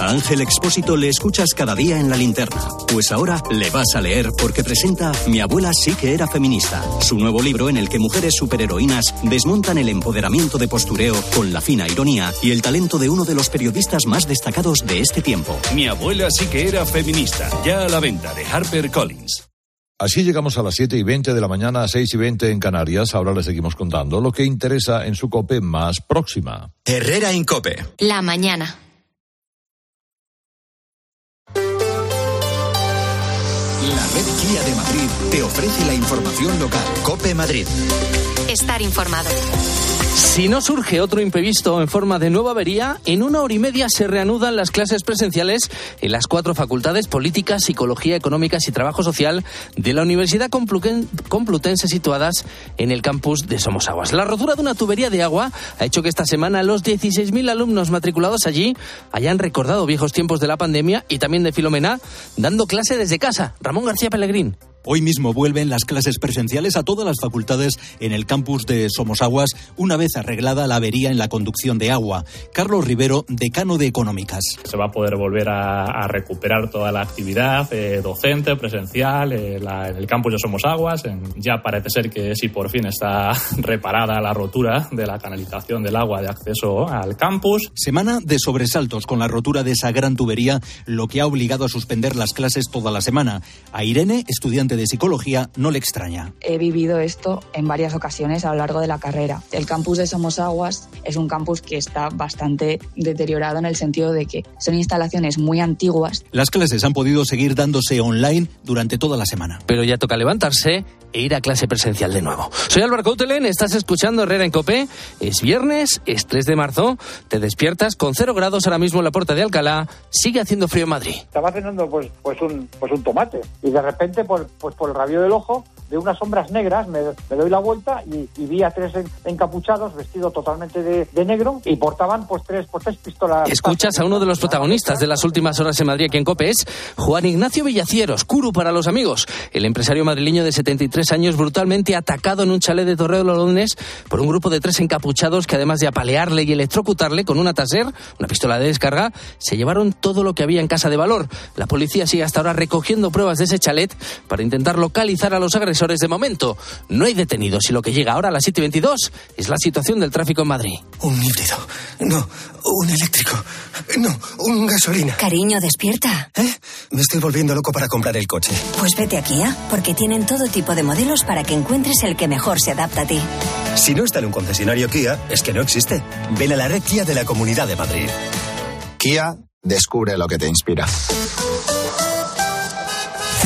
A 0.00 0.10
Ángel 0.10 0.40
Expósito 0.40 0.96
le 0.96 1.08
escuchas 1.08 1.50
cada 1.56 1.74
día 1.74 1.98
en 1.98 2.08
la 2.08 2.16
linterna. 2.16 2.68
Pues 2.92 3.10
ahora 3.10 3.42
le 3.50 3.68
vas 3.70 3.94
a 3.96 4.00
leer 4.00 4.30
porque 4.38 4.62
presenta 4.62 5.10
Mi 5.26 5.40
abuela 5.40 5.70
sí 5.72 5.94
que 5.94 6.14
era 6.14 6.28
feminista, 6.28 6.84
su 7.00 7.18
nuevo 7.18 7.42
libro 7.42 7.68
en 7.68 7.76
el 7.76 7.88
que 7.88 7.98
mujeres 7.98 8.34
superheroínas 8.36 9.12
desmontan 9.24 9.76
el 9.76 9.88
empoderamiento 9.88 10.56
de 10.56 10.68
postureo 10.68 11.14
con 11.34 11.52
la 11.52 11.60
fina 11.60 11.88
ironía 11.88 12.32
y 12.42 12.52
el 12.52 12.62
talento 12.62 12.98
de 12.98 13.10
uno 13.10 13.24
de 13.24 13.34
los 13.34 13.50
periodistas 13.50 14.06
más 14.06 14.28
destacados 14.28 14.86
de 14.86 15.00
este 15.00 15.20
tiempo. 15.20 15.58
Mi 15.74 15.88
abuela 15.88 16.30
sí 16.30 16.46
que 16.46 16.68
era 16.68 16.86
feminista, 16.86 17.50
ya 17.64 17.84
a 17.84 17.88
la 17.88 17.98
venta 17.98 18.32
de 18.34 18.44
Harper 18.44 18.90
Collins. 18.90 19.48
Así 20.00 20.22
llegamos 20.22 20.56
a 20.58 20.62
las 20.62 20.76
7 20.76 20.96
y 20.96 21.02
20 21.02 21.34
de 21.34 21.40
la 21.40 21.48
mañana, 21.48 21.82
a 21.82 21.88
6 21.88 22.14
y 22.14 22.16
20 22.16 22.52
en 22.52 22.60
Canarias. 22.60 23.16
Ahora 23.16 23.32
les 23.32 23.46
seguimos 23.46 23.74
contando 23.74 24.20
lo 24.20 24.30
que 24.30 24.44
interesa 24.44 25.04
en 25.06 25.16
su 25.16 25.28
COPE 25.28 25.60
más 25.60 25.96
próxima. 26.00 26.70
Herrera 26.84 27.32
en 27.32 27.44
COPE. 27.44 27.84
La 27.98 28.22
mañana. 28.22 28.76
La 33.82 34.06
red 34.08 34.24
Kia 34.40 34.62
de 34.64 34.74
Madrid 34.74 35.08
te 35.30 35.42
ofrece 35.42 35.84
la 35.84 35.94
información 35.94 36.58
local. 36.58 36.84
COPE 37.04 37.34
Madrid. 37.34 37.66
Estar 38.48 38.82
informado. 38.82 39.30
Si 40.18 40.48
no 40.48 40.60
surge 40.60 41.00
otro 41.00 41.20
imprevisto 41.20 41.80
en 41.80 41.86
forma 41.86 42.18
de 42.18 42.28
nueva 42.28 42.50
avería, 42.50 43.00
en 43.06 43.22
una 43.22 43.40
hora 43.40 43.54
y 43.54 43.60
media 43.60 43.86
se 43.88 44.08
reanudan 44.08 44.56
las 44.56 44.72
clases 44.72 45.04
presenciales 45.04 45.70
en 46.00 46.10
las 46.10 46.26
cuatro 46.26 46.56
facultades 46.56 47.06
Política, 47.06 47.60
Psicología, 47.60 48.16
Económicas 48.16 48.66
y 48.66 48.72
Trabajo 48.72 49.04
Social 49.04 49.44
de 49.76 49.94
la 49.94 50.02
Universidad 50.02 50.50
Complutense 50.50 51.86
situadas 51.86 52.44
en 52.78 52.90
el 52.90 53.00
campus 53.00 53.46
de 53.46 53.60
Somosaguas. 53.60 54.12
La 54.12 54.24
rotura 54.24 54.56
de 54.56 54.62
una 54.62 54.74
tubería 54.74 55.08
de 55.08 55.22
agua 55.22 55.52
ha 55.78 55.84
hecho 55.84 56.02
que 56.02 56.08
esta 56.08 56.26
semana 56.26 56.64
los 56.64 56.82
16.000 56.82 57.48
alumnos 57.48 57.90
matriculados 57.90 58.46
allí 58.46 58.76
hayan 59.12 59.38
recordado 59.38 59.86
viejos 59.86 60.12
tiempos 60.12 60.40
de 60.40 60.48
la 60.48 60.56
pandemia 60.56 61.04
y 61.08 61.20
también 61.20 61.44
de 61.44 61.52
Filomena, 61.52 62.00
dando 62.36 62.66
clase 62.66 62.96
desde 62.96 63.20
casa. 63.20 63.54
Ramón 63.60 63.84
García 63.84 64.10
Pellegrín. 64.10 64.56
Hoy 64.90 65.02
mismo 65.02 65.34
vuelven 65.34 65.68
las 65.68 65.84
clases 65.84 66.18
presenciales 66.18 66.74
a 66.74 66.82
todas 66.82 67.04
las 67.04 67.16
facultades 67.20 67.78
en 68.00 68.12
el 68.12 68.24
campus 68.24 68.64
de 68.64 68.88
Somosaguas, 68.88 69.50
una 69.76 69.98
vez 69.98 70.16
arreglada 70.16 70.66
la 70.66 70.76
avería 70.76 71.10
en 71.10 71.18
la 71.18 71.28
conducción 71.28 71.76
de 71.76 71.90
agua. 71.90 72.24
Carlos 72.54 72.86
Rivero, 72.86 73.26
decano 73.28 73.76
de 73.76 73.86
Económicas. 73.86 74.40
Se 74.64 74.78
va 74.78 74.86
a 74.86 74.90
poder 74.90 75.16
volver 75.16 75.50
a, 75.50 76.08
recuperar 76.08 76.70
toda 76.70 76.90
la 76.90 77.02
actividad 77.02 77.70
eh, 77.70 78.00
docente, 78.02 78.56
presencial, 78.56 79.34
eh, 79.34 79.56
en 79.56 79.96
el 79.98 80.06
campus 80.06 80.32
de 80.32 80.38
Somosaguas. 80.38 81.02
ya 81.36 81.60
parece 81.62 81.90
ser 81.90 82.08
que 82.08 82.34
sí, 82.34 82.48
por 82.48 82.70
fin 82.70 82.86
está 82.86 83.32
reparada 83.58 84.22
la 84.22 84.32
rotura 84.32 84.88
de 84.90 85.06
la 85.06 85.18
canalización 85.18 85.82
del 85.82 85.96
agua 85.96 86.22
de 86.22 86.28
acceso 86.28 86.88
al 86.88 87.14
campus. 87.14 87.70
Semana 87.74 88.20
de 88.24 88.38
sobresaltos 88.38 89.04
con 89.04 89.18
la 89.18 89.28
rotura 89.28 89.64
de 89.64 89.72
esa 89.72 89.92
gran 89.92 90.16
tubería, 90.16 90.62
lo 90.86 91.08
que 91.08 91.20
ha 91.20 91.26
obligado 91.26 91.66
a 91.66 91.68
suspender 91.68 92.16
las 92.16 92.32
clases 92.32 92.70
toda 92.72 92.90
la 92.90 93.02
semana. 93.02 93.42
A 93.74 93.84
Irene, 93.84 94.24
estudiante 94.28 94.77
de 94.78 94.86
psicología 94.86 95.50
no 95.56 95.70
le 95.70 95.78
extraña. 95.78 96.32
He 96.40 96.56
vivido 96.56 96.98
esto 96.98 97.40
en 97.52 97.68
varias 97.68 97.94
ocasiones 97.94 98.44
a 98.44 98.52
lo 98.52 98.56
largo 98.56 98.80
de 98.80 98.86
la 98.86 98.98
carrera. 98.98 99.42
El 99.52 99.66
campus 99.66 99.98
de 99.98 100.06
Somosaguas 100.06 100.88
es 101.04 101.16
un 101.16 101.28
campus 101.28 101.60
que 101.60 101.76
está 101.76 102.08
bastante 102.08 102.78
deteriorado 102.96 103.58
en 103.58 103.66
el 103.66 103.76
sentido 103.76 104.12
de 104.12 104.26
que 104.26 104.44
son 104.58 104.74
instalaciones 104.74 105.38
muy 105.38 105.60
antiguas. 105.60 106.24
Las 106.32 106.50
clases 106.50 106.84
han 106.84 106.92
podido 106.92 107.24
seguir 107.24 107.54
dándose 107.54 108.00
online 108.00 108.48
durante 108.64 108.98
toda 108.98 109.16
la 109.16 109.26
semana. 109.26 109.58
Pero 109.66 109.84
ya 109.84 109.98
toca 109.98 110.16
levantarse 110.16 110.84
e 111.12 111.20
ir 111.20 111.34
a 111.34 111.40
clase 111.40 111.66
presencial 111.66 112.12
de 112.12 112.22
nuevo. 112.22 112.50
Soy 112.68 112.82
Álvaro 112.82 113.02
Coutelen, 113.02 113.46
estás 113.46 113.74
escuchando 113.74 114.22
Herrera 114.22 114.44
en 114.44 114.50
Copé. 114.50 114.88
Es 115.20 115.40
viernes, 115.40 116.00
es 116.06 116.26
3 116.26 116.44
de 116.44 116.56
marzo, 116.56 116.98
te 117.28 117.38
despiertas 117.38 117.96
con 117.96 118.14
cero 118.14 118.34
grados 118.34 118.66
ahora 118.66 118.78
mismo 118.78 119.00
en 119.00 119.04
la 119.04 119.10
puerta 119.10 119.34
de 119.34 119.42
Alcalá, 119.42 119.88
sigue 120.10 120.40
haciendo 120.40 120.68
frío 120.68 120.84
en 120.84 120.90
Madrid. 120.90 121.14
Estaba 121.14 121.50
cenando 121.52 121.88
pues, 121.88 122.08
pues, 122.22 122.40
un, 122.42 122.68
pues 122.78 122.92
un 122.92 123.02
tomate 123.02 123.40
y 123.62 123.70
de 123.70 123.82
repente 123.82 124.24
pues, 124.24 124.42
pues 124.58 124.74
por 124.74 124.90
el 124.90 124.94
rabio 124.94 125.22
del 125.22 125.32
ojo 125.32 125.64
de 125.90 125.96
unas 125.96 126.18
sombras 126.18 126.50
negras, 126.50 126.86
me, 126.88 127.00
doy 127.00 127.50
la 127.50 127.58
vuelta 127.58 128.02
y, 128.06 128.28
vi 128.48 128.62
a 128.62 128.70
tres 128.70 128.92
encapuchados 129.24 129.94
vestidos 129.94 130.32
totalmente 130.32 130.82
de, 130.82 131.24
negro 131.24 131.60
y 131.64 131.76
portaban 131.76 132.26
pues 132.26 132.42
tres, 132.46 132.66
pues, 132.70 132.84
tres 132.84 132.96
pistolas. 132.96 133.48
Escuchas 133.50 133.98
a 133.98 134.04
uno 134.04 134.18
de 134.18 134.26
los 134.26 134.38
protagonistas 134.38 134.98
de 134.98 135.06
las 135.06 135.24
últimas 135.24 135.58
horas 135.60 135.78
en 135.80 135.86
Madrid 135.86 136.06
aquí 136.06 136.16
en 136.16 136.24
COPE, 136.24 136.50
es 136.50 136.66
Juan 136.96 137.26
Ignacio 137.26 137.64
Villacieros, 137.64 138.24
Curu 138.24 138.52
para 138.52 138.72
los 138.72 138.86
amigos, 138.86 139.26
el 139.52 139.64
empresario 139.64 140.04
madrileño 140.04 140.44
de 140.44 140.52
73 140.52 141.12
años 141.12 141.36
brutalmente 141.36 141.96
atacado 141.96 142.42
en 142.42 142.50
un 142.50 142.60
chalet 142.60 142.86
de 142.86 142.96
Torreo 142.96 143.18
de 143.18 143.24
Londres 143.24 143.76
por 144.08 144.20
un 144.20 144.28
grupo 144.28 144.50
de 144.50 144.60
tres 144.60 144.80
encapuchados 144.80 145.46
que 145.46 145.56
además 145.56 145.80
de 145.80 145.88
apalearle 145.88 146.44
y 146.44 146.52
electrocutarle 146.52 147.24
con 147.24 147.38
una 147.38 147.54
taser, 147.54 147.86
una 148.18 148.28
pistola 148.28 148.58
de 148.58 148.66
descarga, 148.66 149.12
se 149.38 149.56
llevaron 149.56 149.92
todo 149.92 150.22
lo 150.22 150.34
que 150.34 150.42
había 150.42 150.60
en 150.60 150.68
casa 150.68 150.90
de 150.90 150.96
valor. 150.96 151.28
La 151.56 151.66
policía 151.66 152.06
sigue 152.06 152.24
hasta 152.24 152.40
ahora 152.40 152.52
recogiendo 152.52 153.10
pruebas 153.10 153.38
de 153.38 153.44
ese 153.44 153.58
chalet 153.58 153.94
para 154.28 154.42
intentar 154.42 154.78
localizar 154.78 155.34
a 155.34 155.38
los 155.38 155.54
agresores 155.54 155.77
de 155.86 156.08
momento. 156.08 156.56
No 156.88 157.04
hay 157.04 157.14
detenidos 157.14 157.62
y 157.68 157.72
lo 157.72 157.82
que 157.82 157.92
llega 157.92 158.12
ahora 158.12 158.28
a 158.28 158.32
las 158.32 158.44
7.22 158.44 159.10
es 159.36 159.48
la 159.48 159.56
situación 159.56 160.00
del 160.00 160.10
tráfico 160.10 160.42
en 160.42 160.48
Madrid. 160.48 160.78
Un 161.00 161.22
híbrido. 161.22 161.56
No, 162.00 162.28
un 162.64 162.90
eléctrico. 162.90 163.42
No, 163.98 164.18
un 164.38 164.66
gasolina. 164.66 165.16
Cariño, 165.16 165.60
despierta. 165.60 166.30
¿Eh? 166.34 166.52
Me 166.90 167.00
estoy 167.00 167.20
volviendo 167.20 167.54
loco 167.54 167.72
para 167.72 167.86
comprar 167.86 168.16
el 168.16 168.26
coche. 168.26 168.52
Pues 168.78 168.96
vete 168.96 169.16
a 169.16 169.22
Kia, 169.22 169.56
porque 169.70 169.94
tienen 169.94 170.26
todo 170.26 170.46
tipo 170.48 170.74
de 170.74 170.82
modelos 170.82 171.22
para 171.24 171.44
que 171.44 171.54
encuentres 171.54 172.02
el 172.02 172.16
que 172.16 172.28
mejor 172.28 172.60
se 172.60 172.72
adapta 172.72 173.02
a 173.02 173.06
ti. 173.06 173.20
Si 173.76 173.94
no 173.94 174.04
está 174.04 174.18
en 174.18 174.26
un 174.26 174.32
concesionario 174.32 174.88
Kia, 174.88 175.18
es 175.30 175.42
que 175.42 175.52
no 175.52 175.62
existe. 175.62 176.02
Ven 176.36 176.52
a 176.52 176.56
la 176.56 176.68
red 176.68 176.82
Kia 176.82 177.04
de 177.04 177.14
la 177.14 177.24
Comunidad 177.24 177.68
de 177.68 177.76
Madrid. 177.76 178.08
Kia, 178.98 179.36
descubre 179.62 180.18
lo 180.18 180.26
que 180.26 180.38
te 180.38 180.48
inspira. 180.48 180.86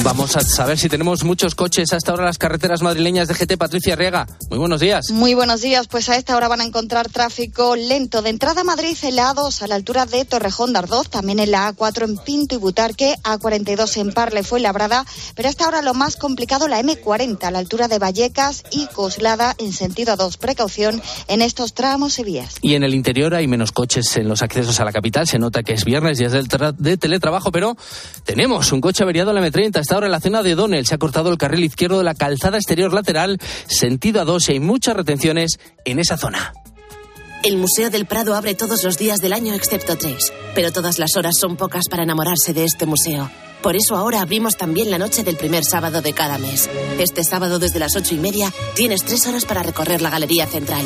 Vamos 0.05 0.37
a 0.37 0.41
saber 0.41 0.79
si 0.79 0.88
tenemos 0.88 1.23
muchos 1.23 1.55
coches 1.55 1.93
hasta 1.93 2.11
ahora 2.11 2.25
las 2.25 2.37
carreteras 2.37 2.83
madrileñas 2.83 3.29
de 3.29 3.35
GT. 3.35 3.57
Patricia 3.57 3.95
Riega, 3.95 4.27
muy 4.51 4.59
buenos 4.59 4.81
días. 4.81 5.11
Muy 5.12 5.35
buenos 5.35 5.61
días. 5.61 5.87
Pues 5.87 6.09
a 6.09 6.17
esta 6.17 6.37
hora 6.37 6.49
van 6.49 6.61
a 6.61 6.65
encontrar 6.65 7.09
tráfico 7.09 7.77
lento 7.77 8.21
de 8.21 8.31
entrada 8.31 8.62
a 8.62 8.65
Madrid 8.65 8.97
en 9.03 9.15
la 9.15 9.33
A2 9.33 9.62
a 9.62 9.69
la 9.69 9.77
altura 9.77 10.05
de 10.07 10.25
Torrejón 10.25 10.73
de 10.73 10.81
Ardoz, 10.81 11.09
también 11.09 11.38
en 11.38 11.53
la 11.53 11.73
A4 11.73 12.05
en 12.05 12.17
Pinto 12.17 12.57
y 12.57 12.59
Butarque, 12.59 13.15
A42 13.23 13.97
en 13.99 14.12
Parle 14.12 14.43
fue 14.43 14.59
labrada, 14.59 15.07
pero 15.37 15.49
hasta 15.49 15.67
ahora 15.67 15.83
lo 15.83 15.95
más 15.95 16.17
complicado 16.17 16.67
la 16.67 16.83
M40 16.83 17.45
a 17.45 17.51
la 17.53 17.61
altura 17.61 17.87
de 17.87 18.01
Vallecas 18.01 18.65
y 18.73 18.87
Coslada 18.87 19.55
en 19.59 19.73
sentido 19.73 20.17
A2. 20.17 20.37
Precaución 20.37 21.01
en 21.29 21.43
estos 21.43 21.75
tramos 21.75 22.19
y 22.19 22.25
vías. 22.25 22.57
Y 22.61 22.75
en 22.75 22.83
el 22.83 22.95
interior 22.95 23.37
hay 23.37 23.47
menos 23.47 23.71
coches 23.71 24.17
en 24.17 24.29
los 24.29 24.43
accesos 24.43 24.81
a 24.81 24.85
la 24.85 24.93
capital. 24.93 25.29
Se 25.29 25.38
nota 25.38 25.62
que 25.62 25.75
es 25.75 25.85
viernes 25.85 26.21
y 26.21 26.25
es 26.25 26.33
de 26.33 26.97
teletrabajo, 26.97 27.53
pero 27.53 27.77
tenemos 28.25 28.73
un 28.73 28.81
coche 28.81 29.05
averiado 29.05 29.31
en 29.31 29.41
la 29.41 29.49
M30 29.49 29.92
ahora 29.95 30.07
en 30.07 30.13
la 30.13 30.21
zona 30.21 30.43
de 30.43 30.55
Donel. 30.55 30.87
Se 30.87 30.95
ha 30.95 30.99
cortado 30.99 31.31
el 31.31 31.39
carril 31.39 31.65
izquierdo 31.65 31.99
de 31.99 32.05
la 32.05 32.15
calzada 32.15 32.57
exterior 32.57 32.93
lateral, 32.93 33.39
sentido 33.67 34.21
a 34.21 34.25
dos 34.25 34.49
y 34.49 34.53
hay 34.53 34.61
muchas 34.61 34.97
retenciones 34.97 35.59
en 35.85 35.99
esa 35.99 36.17
zona. 36.17 36.53
El 37.45 37.57
Museo 37.57 37.91
del 37.91 38.07
Prado 38.07 38.37
abre 38.37 38.55
todos 38.55 38.85
los 38.85 38.99
días 38.99 39.19
del 39.19 39.33
año 39.33 39.53
excepto 39.55 39.97
tres, 39.97 40.33
pero 40.55 40.71
todas 40.71 41.01
las 41.01 41.17
horas 41.17 41.35
son 41.41 41.57
pocas 41.57 41.89
para 41.91 42.05
enamorarse 42.05 42.53
de 42.53 42.65
este 42.65 42.87
museo. 42.87 43.29
Por 43.63 43.77
eso 43.77 43.97
ahora 43.97 44.21
abrimos 44.21 44.57
también 44.57 44.91
la 44.91 44.99
noche 44.99 45.23
del 45.23 45.37
primer 45.37 45.65
sábado 45.65 46.03
de 46.03 46.13
cada 46.13 46.39
mes. 46.39 46.69
Este 46.99 47.23
sábado 47.23 47.59
desde 47.59 47.79
las 47.79 47.95
ocho 47.97 48.15
y 48.15 48.19
media 48.19 48.53
tienes 48.75 49.05
tres 49.05 49.27
horas 49.27 49.45
para 49.45 49.63
recorrer 49.63 50.03
la 50.03 50.11
Galería 50.11 50.47
Central. 50.47 50.85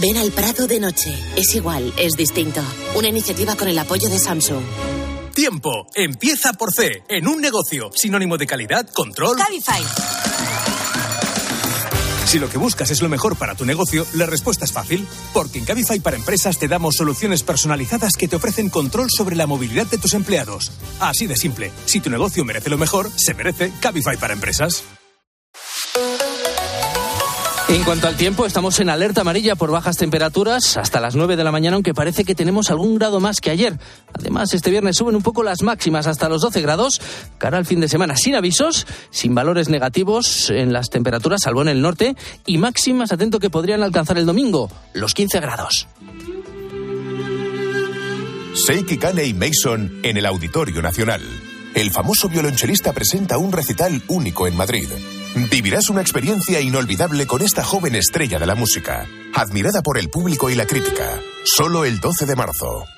Ven 0.00 0.18
al 0.18 0.30
Prado 0.32 0.66
de 0.66 0.78
noche. 0.78 1.14
Es 1.36 1.54
igual, 1.54 1.92
es 1.96 2.14
distinto. 2.14 2.60
Una 2.94 3.08
iniciativa 3.08 3.56
con 3.56 3.68
el 3.68 3.78
apoyo 3.78 4.08
de 4.10 4.18
Samsung. 4.18 4.62
Tiempo. 5.38 5.86
Empieza 5.94 6.52
por 6.54 6.72
C. 6.72 7.04
En 7.08 7.28
un 7.28 7.40
negocio. 7.40 7.92
Sinónimo 7.94 8.36
de 8.36 8.44
calidad, 8.44 8.88
control. 8.88 9.36
Cabify. 9.36 9.84
Si 12.26 12.40
lo 12.40 12.50
que 12.50 12.58
buscas 12.58 12.90
es 12.90 13.00
lo 13.00 13.08
mejor 13.08 13.36
para 13.36 13.54
tu 13.54 13.64
negocio, 13.64 14.04
la 14.14 14.26
respuesta 14.26 14.64
es 14.64 14.72
fácil. 14.72 15.06
Porque 15.32 15.60
en 15.60 15.64
Cabify 15.64 16.00
para 16.00 16.16
Empresas 16.16 16.58
te 16.58 16.66
damos 16.66 16.96
soluciones 16.96 17.44
personalizadas 17.44 18.14
que 18.14 18.26
te 18.26 18.34
ofrecen 18.34 18.68
control 18.68 19.10
sobre 19.12 19.36
la 19.36 19.46
movilidad 19.46 19.86
de 19.86 19.98
tus 19.98 20.14
empleados. 20.14 20.72
Así 20.98 21.28
de 21.28 21.36
simple. 21.36 21.70
Si 21.84 22.00
tu 22.00 22.10
negocio 22.10 22.44
merece 22.44 22.68
lo 22.68 22.76
mejor, 22.76 23.08
se 23.14 23.32
merece 23.32 23.70
Cabify 23.80 24.16
para 24.16 24.34
Empresas. 24.34 24.82
En 27.70 27.84
cuanto 27.84 28.08
al 28.08 28.16
tiempo, 28.16 28.46
estamos 28.46 28.80
en 28.80 28.88
alerta 28.88 29.20
amarilla 29.20 29.54
por 29.54 29.70
bajas 29.70 29.98
temperaturas 29.98 30.78
hasta 30.78 31.00
las 31.00 31.16
9 31.16 31.36
de 31.36 31.44
la 31.44 31.52
mañana, 31.52 31.74
aunque 31.74 31.92
parece 31.92 32.24
que 32.24 32.34
tenemos 32.34 32.70
algún 32.70 32.94
grado 32.94 33.20
más 33.20 33.42
que 33.42 33.50
ayer. 33.50 33.78
Además, 34.14 34.54
este 34.54 34.70
viernes 34.70 34.96
suben 34.96 35.14
un 35.14 35.22
poco 35.22 35.42
las 35.42 35.62
máximas 35.62 36.06
hasta 36.06 36.30
los 36.30 36.40
12 36.40 36.62
grados, 36.62 36.98
cara 37.36 37.58
al 37.58 37.66
fin 37.66 37.80
de 37.80 37.88
semana, 37.88 38.16
sin 38.16 38.36
avisos, 38.36 38.86
sin 39.10 39.34
valores 39.34 39.68
negativos 39.68 40.48
en 40.48 40.72
las 40.72 40.88
temperaturas, 40.88 41.42
salvo 41.44 41.60
en 41.60 41.68
el 41.68 41.82
norte, 41.82 42.16
y 42.46 42.56
máximas, 42.56 43.12
atento, 43.12 43.38
que 43.38 43.50
podrían 43.50 43.82
alcanzar 43.82 44.16
el 44.16 44.24
domingo, 44.24 44.70
los 44.94 45.12
15 45.12 45.38
grados. 45.40 45.88
Seiki 48.54 48.96
Kane 48.96 49.26
y 49.26 49.34
Mason 49.34 50.00
en 50.04 50.16
el 50.16 50.24
Auditorio 50.24 50.80
Nacional. 50.80 51.20
El 51.74 51.90
famoso 51.90 52.30
violonchelista 52.30 52.94
presenta 52.94 53.36
un 53.36 53.52
recital 53.52 54.02
único 54.08 54.46
en 54.46 54.56
Madrid. 54.56 54.88
Vivirás 55.34 55.90
una 55.90 56.00
experiencia 56.00 56.60
inolvidable 56.60 57.26
con 57.26 57.42
esta 57.42 57.62
joven 57.62 57.94
estrella 57.94 58.38
de 58.38 58.46
la 58.46 58.54
música, 58.54 59.06
admirada 59.34 59.82
por 59.82 59.98
el 59.98 60.08
público 60.08 60.50
y 60.50 60.54
la 60.54 60.66
crítica, 60.66 61.20
solo 61.44 61.84
el 61.84 62.00
12 62.00 62.26
de 62.26 62.36
marzo. 62.36 62.97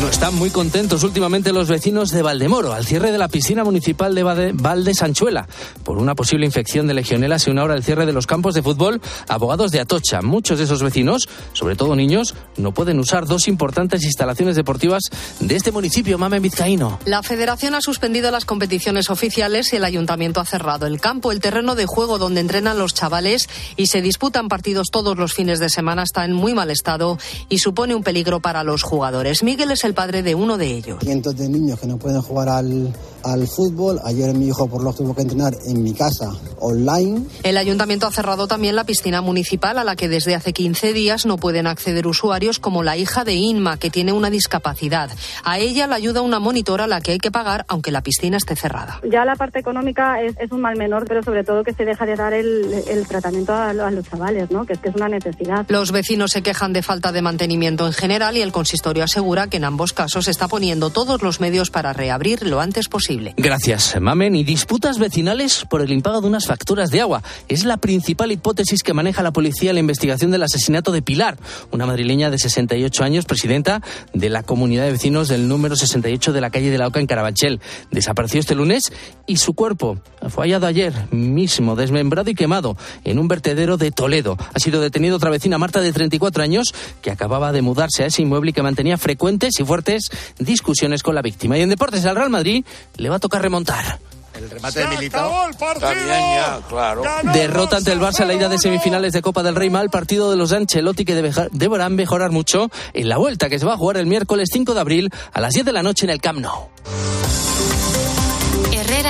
No 0.00 0.08
están 0.10 0.34
muy 0.34 0.50
contentos 0.50 1.04
últimamente 1.04 1.54
los 1.54 1.68
vecinos 1.68 2.10
de 2.10 2.20
Valdemoro 2.20 2.74
al 2.74 2.84
cierre 2.84 3.12
de 3.12 3.16
la 3.16 3.28
piscina 3.28 3.64
municipal 3.64 4.14
de 4.14 4.52
Valde 4.52 4.94
Sanchuela 4.94 5.48
por 5.84 5.96
una 5.96 6.14
posible 6.14 6.44
infección 6.44 6.86
de 6.86 6.92
legionelas 6.92 7.46
y 7.46 7.50
una 7.50 7.64
hora 7.64 7.72
del 7.72 7.82
cierre 7.82 8.04
de 8.04 8.12
los 8.12 8.26
campos 8.26 8.54
de 8.54 8.62
fútbol. 8.62 9.00
Abogados 9.26 9.70
de 9.70 9.80
Atocha, 9.80 10.20
muchos 10.20 10.58
de 10.58 10.64
esos 10.64 10.82
vecinos, 10.82 11.30
sobre 11.54 11.76
todo 11.76 11.96
niños, 11.96 12.34
no 12.58 12.72
pueden 12.72 12.98
usar 12.98 13.24
dos 13.26 13.48
importantes 13.48 14.04
instalaciones 14.04 14.54
deportivas 14.54 15.04
de 15.40 15.56
este 15.56 15.72
municipio, 15.72 16.18
Mame 16.18 16.40
Vizcaíno. 16.40 17.00
La 17.06 17.22
Federación 17.22 17.74
ha 17.74 17.80
suspendido 17.80 18.30
las 18.30 18.44
competiciones 18.44 19.08
oficiales 19.08 19.72
y 19.72 19.76
el 19.76 19.84
ayuntamiento 19.84 20.40
ha 20.40 20.44
cerrado 20.44 20.86
el 20.86 21.00
campo, 21.00 21.32
el 21.32 21.40
terreno 21.40 21.74
de 21.74 21.86
juego 21.86 22.18
donde 22.18 22.42
entrenan 22.42 22.78
los 22.78 22.92
chavales 22.92 23.48
y 23.76 23.86
se 23.86 24.02
disputan 24.02 24.48
partidos 24.48 24.88
todos 24.92 25.16
los 25.16 25.32
fines 25.32 25.58
de 25.58 25.70
semana 25.70 26.02
está 26.02 26.26
en 26.26 26.34
muy 26.34 26.52
mal 26.52 26.70
estado 26.70 27.16
y 27.48 27.58
supone 27.58 27.94
un 27.94 28.02
peligro 28.02 28.40
para 28.40 28.62
los 28.62 28.82
jugadores. 28.82 29.42
Miguel 29.42 29.70
es 29.70 29.85
el 29.86 29.94
padre 29.94 30.22
de 30.22 30.34
uno 30.34 30.58
de 30.58 30.66
ellos. 30.66 30.98
Cientos 31.00 31.36
de 31.36 31.48
niños 31.48 31.80
que 31.80 31.86
no 31.86 31.98
pueden 31.98 32.20
jugar 32.20 32.48
al, 32.48 32.92
al 33.26 33.46
fútbol. 33.48 34.00
Ayer 34.04 34.34
mi 34.34 34.48
hijo 34.48 34.68
por 34.68 34.82
lo 34.82 34.92
tuvo 34.92 35.14
que 35.14 35.22
entrenar 35.22 35.54
en 35.66 35.82
mi 35.82 35.92
casa 35.92 36.32
online. 36.58 37.24
El 37.42 37.56
ayuntamiento 37.56 38.06
ha 38.06 38.12
cerrado 38.12 38.46
también 38.46 38.76
la 38.76 38.84
piscina 38.84 39.20
municipal 39.20 39.78
a 39.78 39.84
la 39.84 39.96
que 39.96 40.08
desde 40.08 40.34
hace 40.34 40.52
15 40.52 40.92
días 40.92 41.26
no 41.26 41.36
pueden 41.36 41.66
acceder 41.66 42.06
usuarios 42.06 42.58
como 42.58 42.82
la 42.82 42.96
hija 42.96 43.24
de 43.24 43.34
Inma, 43.34 43.78
que 43.78 43.90
tiene 43.90 44.12
una 44.12 44.30
discapacidad. 44.30 45.10
A 45.44 45.58
ella 45.58 45.86
la 45.86 45.96
ayuda 45.96 46.20
una 46.20 46.38
monitora 46.38 46.84
a 46.84 46.88
la 46.88 47.00
que 47.00 47.12
hay 47.12 47.18
que 47.18 47.30
pagar 47.30 47.64
aunque 47.68 47.90
la 47.90 48.02
piscina 48.02 48.36
esté 48.36 48.56
cerrada. 48.56 49.00
Ya 49.10 49.24
la 49.24 49.36
parte 49.36 49.58
económica 49.58 50.20
es, 50.22 50.34
es 50.38 50.52
un 50.52 50.60
mal 50.60 50.76
menor, 50.76 51.04
pero 51.06 51.22
sobre 51.22 51.44
todo 51.44 51.64
que 51.64 51.72
se 51.72 51.84
deja 51.84 52.06
de 52.06 52.16
dar 52.16 52.32
el, 52.32 52.72
el 52.88 53.06
tratamiento 53.06 53.52
a, 53.52 53.70
a, 53.70 53.90
los 53.90 54.08
chavales, 54.08 54.50
¿no? 54.50 54.64
que 54.64 54.74
es 54.74 54.78
que 54.78 54.88
es 54.88 54.94
una 54.94 55.08
necesidad. 55.08 55.66
Los 55.68 55.92
vecinos 55.92 56.32
se 56.32 56.42
quejan 56.42 56.72
de 56.72 56.82
falta 56.82 57.12
de 57.12 57.22
mantenimiento 57.22 57.86
en 57.86 57.92
general 57.92 58.36
y 58.36 58.42
el 58.42 58.52
consistorio 58.52 59.04
asegura 59.04 59.48
que 59.48 59.56
en 59.56 59.64
ambos 59.64 59.75
casos 59.92 60.28
está 60.28 60.48
poniendo 60.48 60.90
todos 60.90 61.22
los 61.22 61.40
medios 61.40 61.70
para 61.70 61.92
reabrir 61.92 62.46
lo 62.46 62.60
antes 62.60 62.88
posible. 62.88 63.34
Gracias, 63.36 64.00
Mamen. 64.00 64.34
Y 64.34 64.44
disputas 64.44 64.98
vecinales 64.98 65.64
por 65.68 65.82
el 65.82 65.92
impago 65.92 66.20
de 66.20 66.28
unas 66.28 66.46
facturas 66.46 66.90
de 66.90 67.00
agua. 67.00 67.22
Es 67.48 67.64
la 67.64 67.76
principal 67.76 68.32
hipótesis 68.32 68.82
que 68.82 68.94
maneja 68.94 69.22
la 69.22 69.32
policía 69.32 69.70
en 69.70 69.76
la 69.76 69.80
investigación 69.80 70.30
del 70.30 70.42
asesinato 70.42 70.92
de 70.92 71.02
Pilar, 71.02 71.36
una 71.70 71.86
madrileña 71.86 72.30
de 72.30 72.38
68 72.38 73.04
años, 73.04 73.24
presidenta 73.24 73.82
de 74.12 74.30
la 74.30 74.42
comunidad 74.42 74.84
de 74.84 74.92
vecinos 74.92 75.28
del 75.28 75.48
número 75.48 75.76
68 75.76 76.32
de 76.32 76.40
la 76.40 76.50
calle 76.50 76.70
de 76.70 76.78
la 76.78 76.86
Oca 76.86 77.00
en 77.00 77.06
Carabanchel. 77.06 77.60
Desapareció 77.90 78.40
este 78.40 78.54
lunes 78.54 78.92
y 79.26 79.36
su 79.36 79.54
cuerpo 79.54 79.98
fue 80.30 80.44
hallado 80.44 80.66
ayer 80.66 80.94
mismo, 81.10 81.76
desmembrado 81.76 82.30
y 82.30 82.34
quemado, 82.34 82.76
en 83.04 83.18
un 83.18 83.28
vertedero 83.28 83.76
de 83.76 83.90
Toledo. 83.90 84.36
Ha 84.54 84.58
sido 84.58 84.80
detenido 84.80 85.16
otra 85.16 85.30
vecina, 85.30 85.58
Marta, 85.58 85.80
de 85.80 85.92
34 85.92 86.42
años, 86.42 86.74
que 87.02 87.10
acababa 87.10 87.52
de 87.52 87.62
mudarse 87.62 88.04
a 88.04 88.06
ese 88.06 88.22
inmueble 88.22 88.50
y 88.50 88.52
que 88.52 88.62
mantenía 88.62 88.98
frecuentes 88.98 89.58
y 89.58 89.64
fuertes 89.64 90.10
discusiones 90.38 91.02
con 91.02 91.14
la 91.14 91.22
víctima. 91.22 91.58
Y 91.58 91.62
en 91.62 91.68
deportes 91.68 92.04
al 92.06 92.16
Real 92.16 92.30
Madrid 92.30 92.64
le 92.96 93.08
va 93.08 93.16
a 93.16 93.20
tocar 93.20 93.42
remontar. 93.42 93.98
El 94.36 94.50
remate 94.50 94.80
de 94.80 94.86
Militao. 94.88 95.50
Ya, 95.80 96.60
claro. 96.68 97.02
Derrota 97.32 97.78
ante 97.78 97.92
el 97.92 98.00
Barça 98.00 98.20
en 98.20 98.28
la 98.28 98.34
ida 98.34 98.48
de 98.48 98.58
semifinales 98.58 99.12
de 99.12 99.22
Copa 99.22 99.42
del 99.42 99.54
Rey 99.54 99.70
mal 99.70 99.88
partido 99.88 100.30
de 100.30 100.36
los 100.36 100.50
de 100.50 100.58
Ancelotti 100.58 101.04
que 101.04 101.14
deberán 101.52 101.94
mejorar 101.94 102.32
mucho 102.32 102.70
en 102.92 103.08
la 103.08 103.16
vuelta 103.16 103.48
que 103.48 103.58
se 103.58 103.64
va 103.64 103.74
a 103.74 103.76
jugar 103.78 103.96
el 103.96 104.06
miércoles 104.06 104.50
5 104.52 104.74
de 104.74 104.80
abril 104.80 105.10
a 105.32 105.40
las 105.40 105.54
10 105.54 105.64
de 105.66 105.72
la 105.72 105.82
noche 105.82 106.04
en 106.04 106.10
el 106.10 106.20
Camp 106.20 106.40
Nou. 106.40 106.68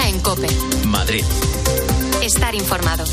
En 0.07 0.21
Cope. 0.21 0.47
Madrid. 0.87 1.25
Estar 2.23 2.55
informado. 2.55 3.05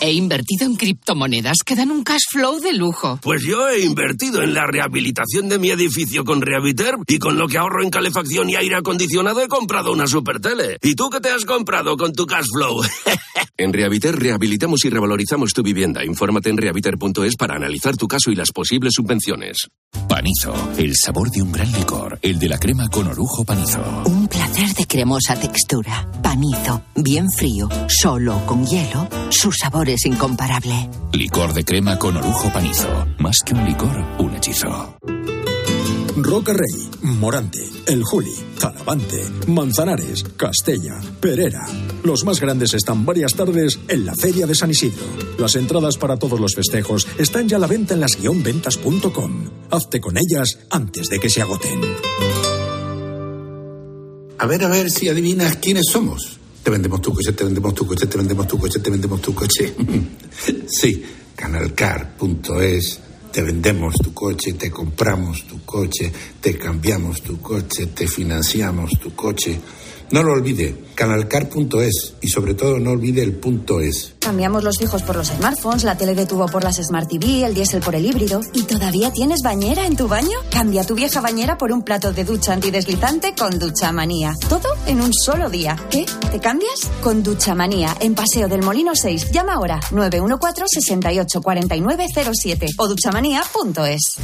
He 0.00 0.12
invertido 0.12 0.64
en 0.64 0.76
criptomonedas 0.76 1.58
que 1.64 1.76
dan 1.76 1.90
un 1.90 2.02
cash 2.02 2.22
flow 2.30 2.58
de 2.58 2.72
lujo. 2.72 3.20
Pues 3.22 3.42
yo 3.42 3.68
he 3.68 3.84
invertido 3.84 4.42
en 4.42 4.54
la 4.54 4.66
rehabilitación 4.66 5.48
de 5.48 5.58
mi 5.58 5.70
edificio 5.70 6.24
con 6.24 6.40
Rehabiter 6.40 6.96
y 7.06 7.18
con 7.18 7.38
lo 7.38 7.46
que 7.46 7.58
ahorro 7.58 7.82
en 7.82 7.90
calefacción 7.90 8.48
y 8.48 8.56
aire 8.56 8.76
acondicionado 8.76 9.42
he 9.42 9.48
comprado 9.48 9.92
una 9.92 10.06
super 10.06 10.40
tele. 10.40 10.78
¿Y 10.82 10.94
tú 10.94 11.10
qué 11.10 11.20
te 11.20 11.30
has 11.30 11.44
comprado 11.44 11.96
con 11.96 12.14
tu 12.14 12.26
cash 12.26 12.46
flow? 12.52 12.80
en 13.58 13.72
Rehabiter 13.72 14.18
rehabilitamos 14.18 14.84
y 14.86 14.90
revalorizamos 14.90 15.52
tu 15.52 15.62
vivienda. 15.62 16.02
Infórmate 16.02 16.48
en 16.48 16.56
rehabiter.es 16.56 17.36
para 17.36 17.56
analizar 17.56 17.96
tu 17.96 18.08
caso 18.08 18.30
y 18.30 18.34
las 18.34 18.52
posibles 18.52 18.94
subvenciones. 18.94 19.68
Panizo, 20.08 20.54
el 20.78 20.94
sabor 20.96 21.30
de 21.30 21.42
un 21.42 21.52
gran 21.52 21.70
licor, 21.72 22.18
el 22.22 22.38
de 22.38 22.48
la 22.48 22.58
crema 22.58 22.88
con 22.88 23.06
orujo 23.06 23.44
panizo. 23.44 23.82
Un 24.06 24.28
placer 24.28 24.72
de 24.74 24.86
cremosa 24.90 25.36
textura. 25.36 26.10
Panizo, 26.20 26.82
bien 26.96 27.26
frío, 27.30 27.68
solo 27.88 28.44
con 28.44 28.66
hielo, 28.66 29.08
su 29.30 29.52
sabor 29.52 29.88
es 29.88 30.04
incomparable. 30.04 30.90
Licor 31.12 31.54
de 31.54 31.64
crema 31.64 31.96
con 31.96 32.16
orujo 32.16 32.52
panizo. 32.52 33.06
Más 33.18 33.36
que 33.46 33.54
un 33.54 33.64
licor, 33.64 34.04
un 34.18 34.34
hechizo. 34.34 34.96
Roca 36.16 36.52
Rey, 36.52 36.90
Morante, 37.02 37.60
El 37.86 38.02
Juli, 38.02 38.34
Talavante, 38.58 39.22
Manzanares, 39.46 40.24
Castella, 40.36 41.00
Perera. 41.20 41.64
Los 42.02 42.24
más 42.24 42.40
grandes 42.40 42.74
están 42.74 43.06
varias 43.06 43.34
tardes 43.34 43.78
en 43.86 44.04
la 44.04 44.14
Feria 44.16 44.46
de 44.46 44.56
San 44.56 44.70
Isidro. 44.70 45.04
Las 45.38 45.54
entradas 45.54 45.96
para 45.98 46.16
todos 46.16 46.40
los 46.40 46.56
festejos 46.56 47.06
están 47.16 47.48
ya 47.48 47.58
a 47.58 47.60
la 47.60 47.68
venta 47.68 47.94
en 47.94 48.00
las-ventas.com. 48.00 49.50
Hazte 49.70 50.00
con 50.00 50.16
ellas 50.16 50.58
antes 50.68 51.08
de 51.08 51.20
que 51.20 51.30
se 51.30 51.42
agoten. 51.42 51.80
A 54.40 54.46
ver, 54.46 54.64
a 54.64 54.68
ver 54.68 54.90
si 54.90 55.06
adivinas 55.06 55.56
quiénes 55.56 55.84
somos. 55.92 56.38
Te 56.62 56.70
vendemos 56.70 57.02
tu 57.02 57.12
coche, 57.12 57.32
te 57.32 57.44
vendemos 57.44 57.74
tu 57.74 57.86
coche, 57.86 58.06
te 58.06 58.16
vendemos 58.16 58.48
tu 58.48 58.56
coche, 58.56 58.80
te 58.80 58.88
vendemos 58.88 59.20
tu 59.20 59.34
coche. 59.34 59.74
sí, 60.66 61.04
canalcar.es. 61.36 63.00
Te 63.30 63.42
vendemos 63.42 63.94
tu 64.02 64.14
coche, 64.14 64.54
te 64.54 64.70
compramos 64.70 65.46
tu 65.46 65.62
coche, 65.62 66.10
te 66.40 66.56
cambiamos 66.56 67.20
tu 67.20 67.38
coche, 67.38 67.88
te 67.88 68.08
financiamos 68.08 68.92
tu 68.98 69.14
coche. 69.14 69.60
No 70.12 70.22
lo 70.24 70.32
olvide, 70.32 70.74
canalcar.es 70.96 72.14
y 72.20 72.26
sobre 72.28 72.54
todo 72.54 72.80
no 72.80 72.90
olvide 72.90 73.22
el 73.22 73.34
punto 73.34 73.78
es. 73.80 74.14
Cambiamos 74.18 74.64
los 74.64 74.76
fijos 74.78 75.04
por 75.04 75.14
los 75.16 75.28
smartphones, 75.28 75.84
la 75.84 75.96
tele 75.96 76.16
de 76.16 76.26
tubo 76.26 76.46
por 76.46 76.64
las 76.64 76.76
Smart 76.76 77.08
TV, 77.08 77.44
el 77.44 77.54
diésel 77.54 77.80
por 77.80 77.94
el 77.94 78.04
híbrido. 78.04 78.40
¿Y 78.52 78.64
todavía 78.64 79.12
tienes 79.12 79.42
bañera 79.42 79.86
en 79.86 79.96
tu 79.96 80.08
baño? 80.08 80.36
Cambia 80.50 80.82
tu 80.84 80.96
vieja 80.96 81.20
bañera 81.20 81.56
por 81.56 81.70
un 81.70 81.82
plato 81.82 82.12
de 82.12 82.24
ducha 82.24 82.52
antideslizante 82.52 83.34
con 83.38 83.56
Ducha 83.58 83.92
Manía. 83.92 84.34
Todo 84.48 84.68
en 84.86 85.00
un 85.00 85.14
solo 85.14 85.48
día. 85.48 85.76
¿Qué? 85.90 86.04
¿Te 86.32 86.40
cambias? 86.40 86.90
Con 87.02 87.22
Ducha 87.22 87.54
Manía, 87.54 87.96
en 88.00 88.16
Paseo 88.16 88.48
del 88.48 88.62
Molino 88.62 88.96
6. 88.96 89.30
Llama 89.30 89.52
ahora 89.54 89.78
914-684907 89.90 92.70
o 92.76 92.88
duchamanía.es. 92.88 94.16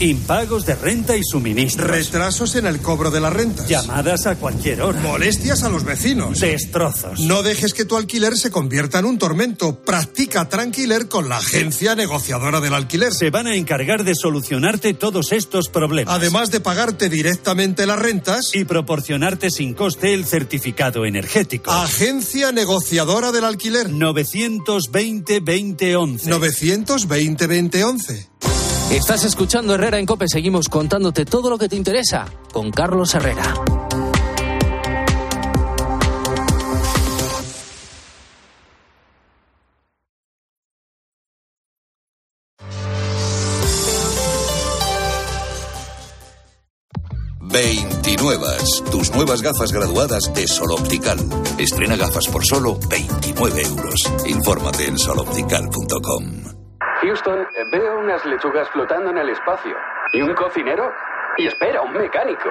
Impagos 0.00 0.66
de 0.66 0.74
renta 0.74 1.16
y 1.16 1.22
suministros. 1.24 1.88
Retrasos 1.88 2.54
en 2.56 2.66
el 2.66 2.80
cobro 2.80 3.10
de 3.10 3.18
la 3.18 3.30
rentas. 3.30 3.66
Llamadas 3.66 4.26
a 4.26 4.36
cualquier 4.36 4.82
hora. 4.82 5.00
Molestias 5.00 5.62
a 5.62 5.70
los 5.70 5.84
vecinos. 5.84 6.38
Destrozos. 6.38 7.20
No 7.20 7.42
dejes 7.42 7.72
que 7.72 7.86
tu 7.86 7.96
alquiler 7.96 8.36
se 8.36 8.50
convierta 8.50 8.98
en 8.98 9.06
un 9.06 9.16
tormento. 9.16 9.82
Practica 9.84 10.50
Tranquiler 10.50 11.08
con 11.08 11.30
la 11.30 11.38
agencia 11.38 11.94
negociadora 11.94 12.60
del 12.60 12.74
alquiler. 12.74 13.14
Se 13.14 13.30
van 13.30 13.46
a 13.46 13.56
encargar 13.56 14.04
de 14.04 14.14
solucionarte 14.14 14.92
todos 14.92 15.32
estos 15.32 15.70
problemas. 15.70 16.14
Además 16.14 16.50
de 16.50 16.60
pagarte 16.60 17.08
directamente 17.08 17.86
las 17.86 17.98
rentas. 17.98 18.50
Y 18.52 18.66
proporcionarte 18.66 19.50
sin 19.50 19.72
coste 19.72 20.12
el 20.12 20.26
certificado 20.26 21.06
energético. 21.06 21.70
Agencia 21.70 22.52
negociadora 22.52 23.32
del 23.32 23.44
alquiler. 23.44 23.88
920-2011. 23.88 26.26
920-2011. 26.26 28.35
Estás 28.90 29.24
escuchando 29.24 29.74
Herrera 29.74 29.98
en 29.98 30.06
Cope. 30.06 30.28
Seguimos 30.28 30.68
contándote 30.68 31.24
todo 31.24 31.50
lo 31.50 31.58
que 31.58 31.68
te 31.68 31.76
interesa 31.76 32.26
con 32.52 32.70
Carlos 32.70 33.14
Herrera. 33.14 33.54
Veintinuevas, 47.40 48.82
tus 48.90 49.10
nuevas 49.12 49.40
gafas 49.40 49.72
graduadas 49.72 50.32
de 50.34 50.46
Sol 50.46 50.72
Optical. 50.72 51.18
Estrena 51.58 51.96
gafas 51.96 52.26
por 52.28 52.44
solo 52.44 52.78
29 52.88 53.62
euros. 53.62 54.00
Infórmate 54.26 54.86
en 54.86 54.98
soloptical.com. 54.98 56.55
Houston, 57.02 57.46
veo 57.70 57.98
unas 57.98 58.24
lechugas 58.24 58.68
flotando 58.70 59.10
en 59.10 59.18
el 59.18 59.28
espacio. 59.28 59.76
¿Y 60.12 60.22
un 60.22 60.34
cocinero? 60.34 60.92
Y 61.36 61.46
espera, 61.46 61.82
un 61.82 61.92
mecánico. 61.92 62.50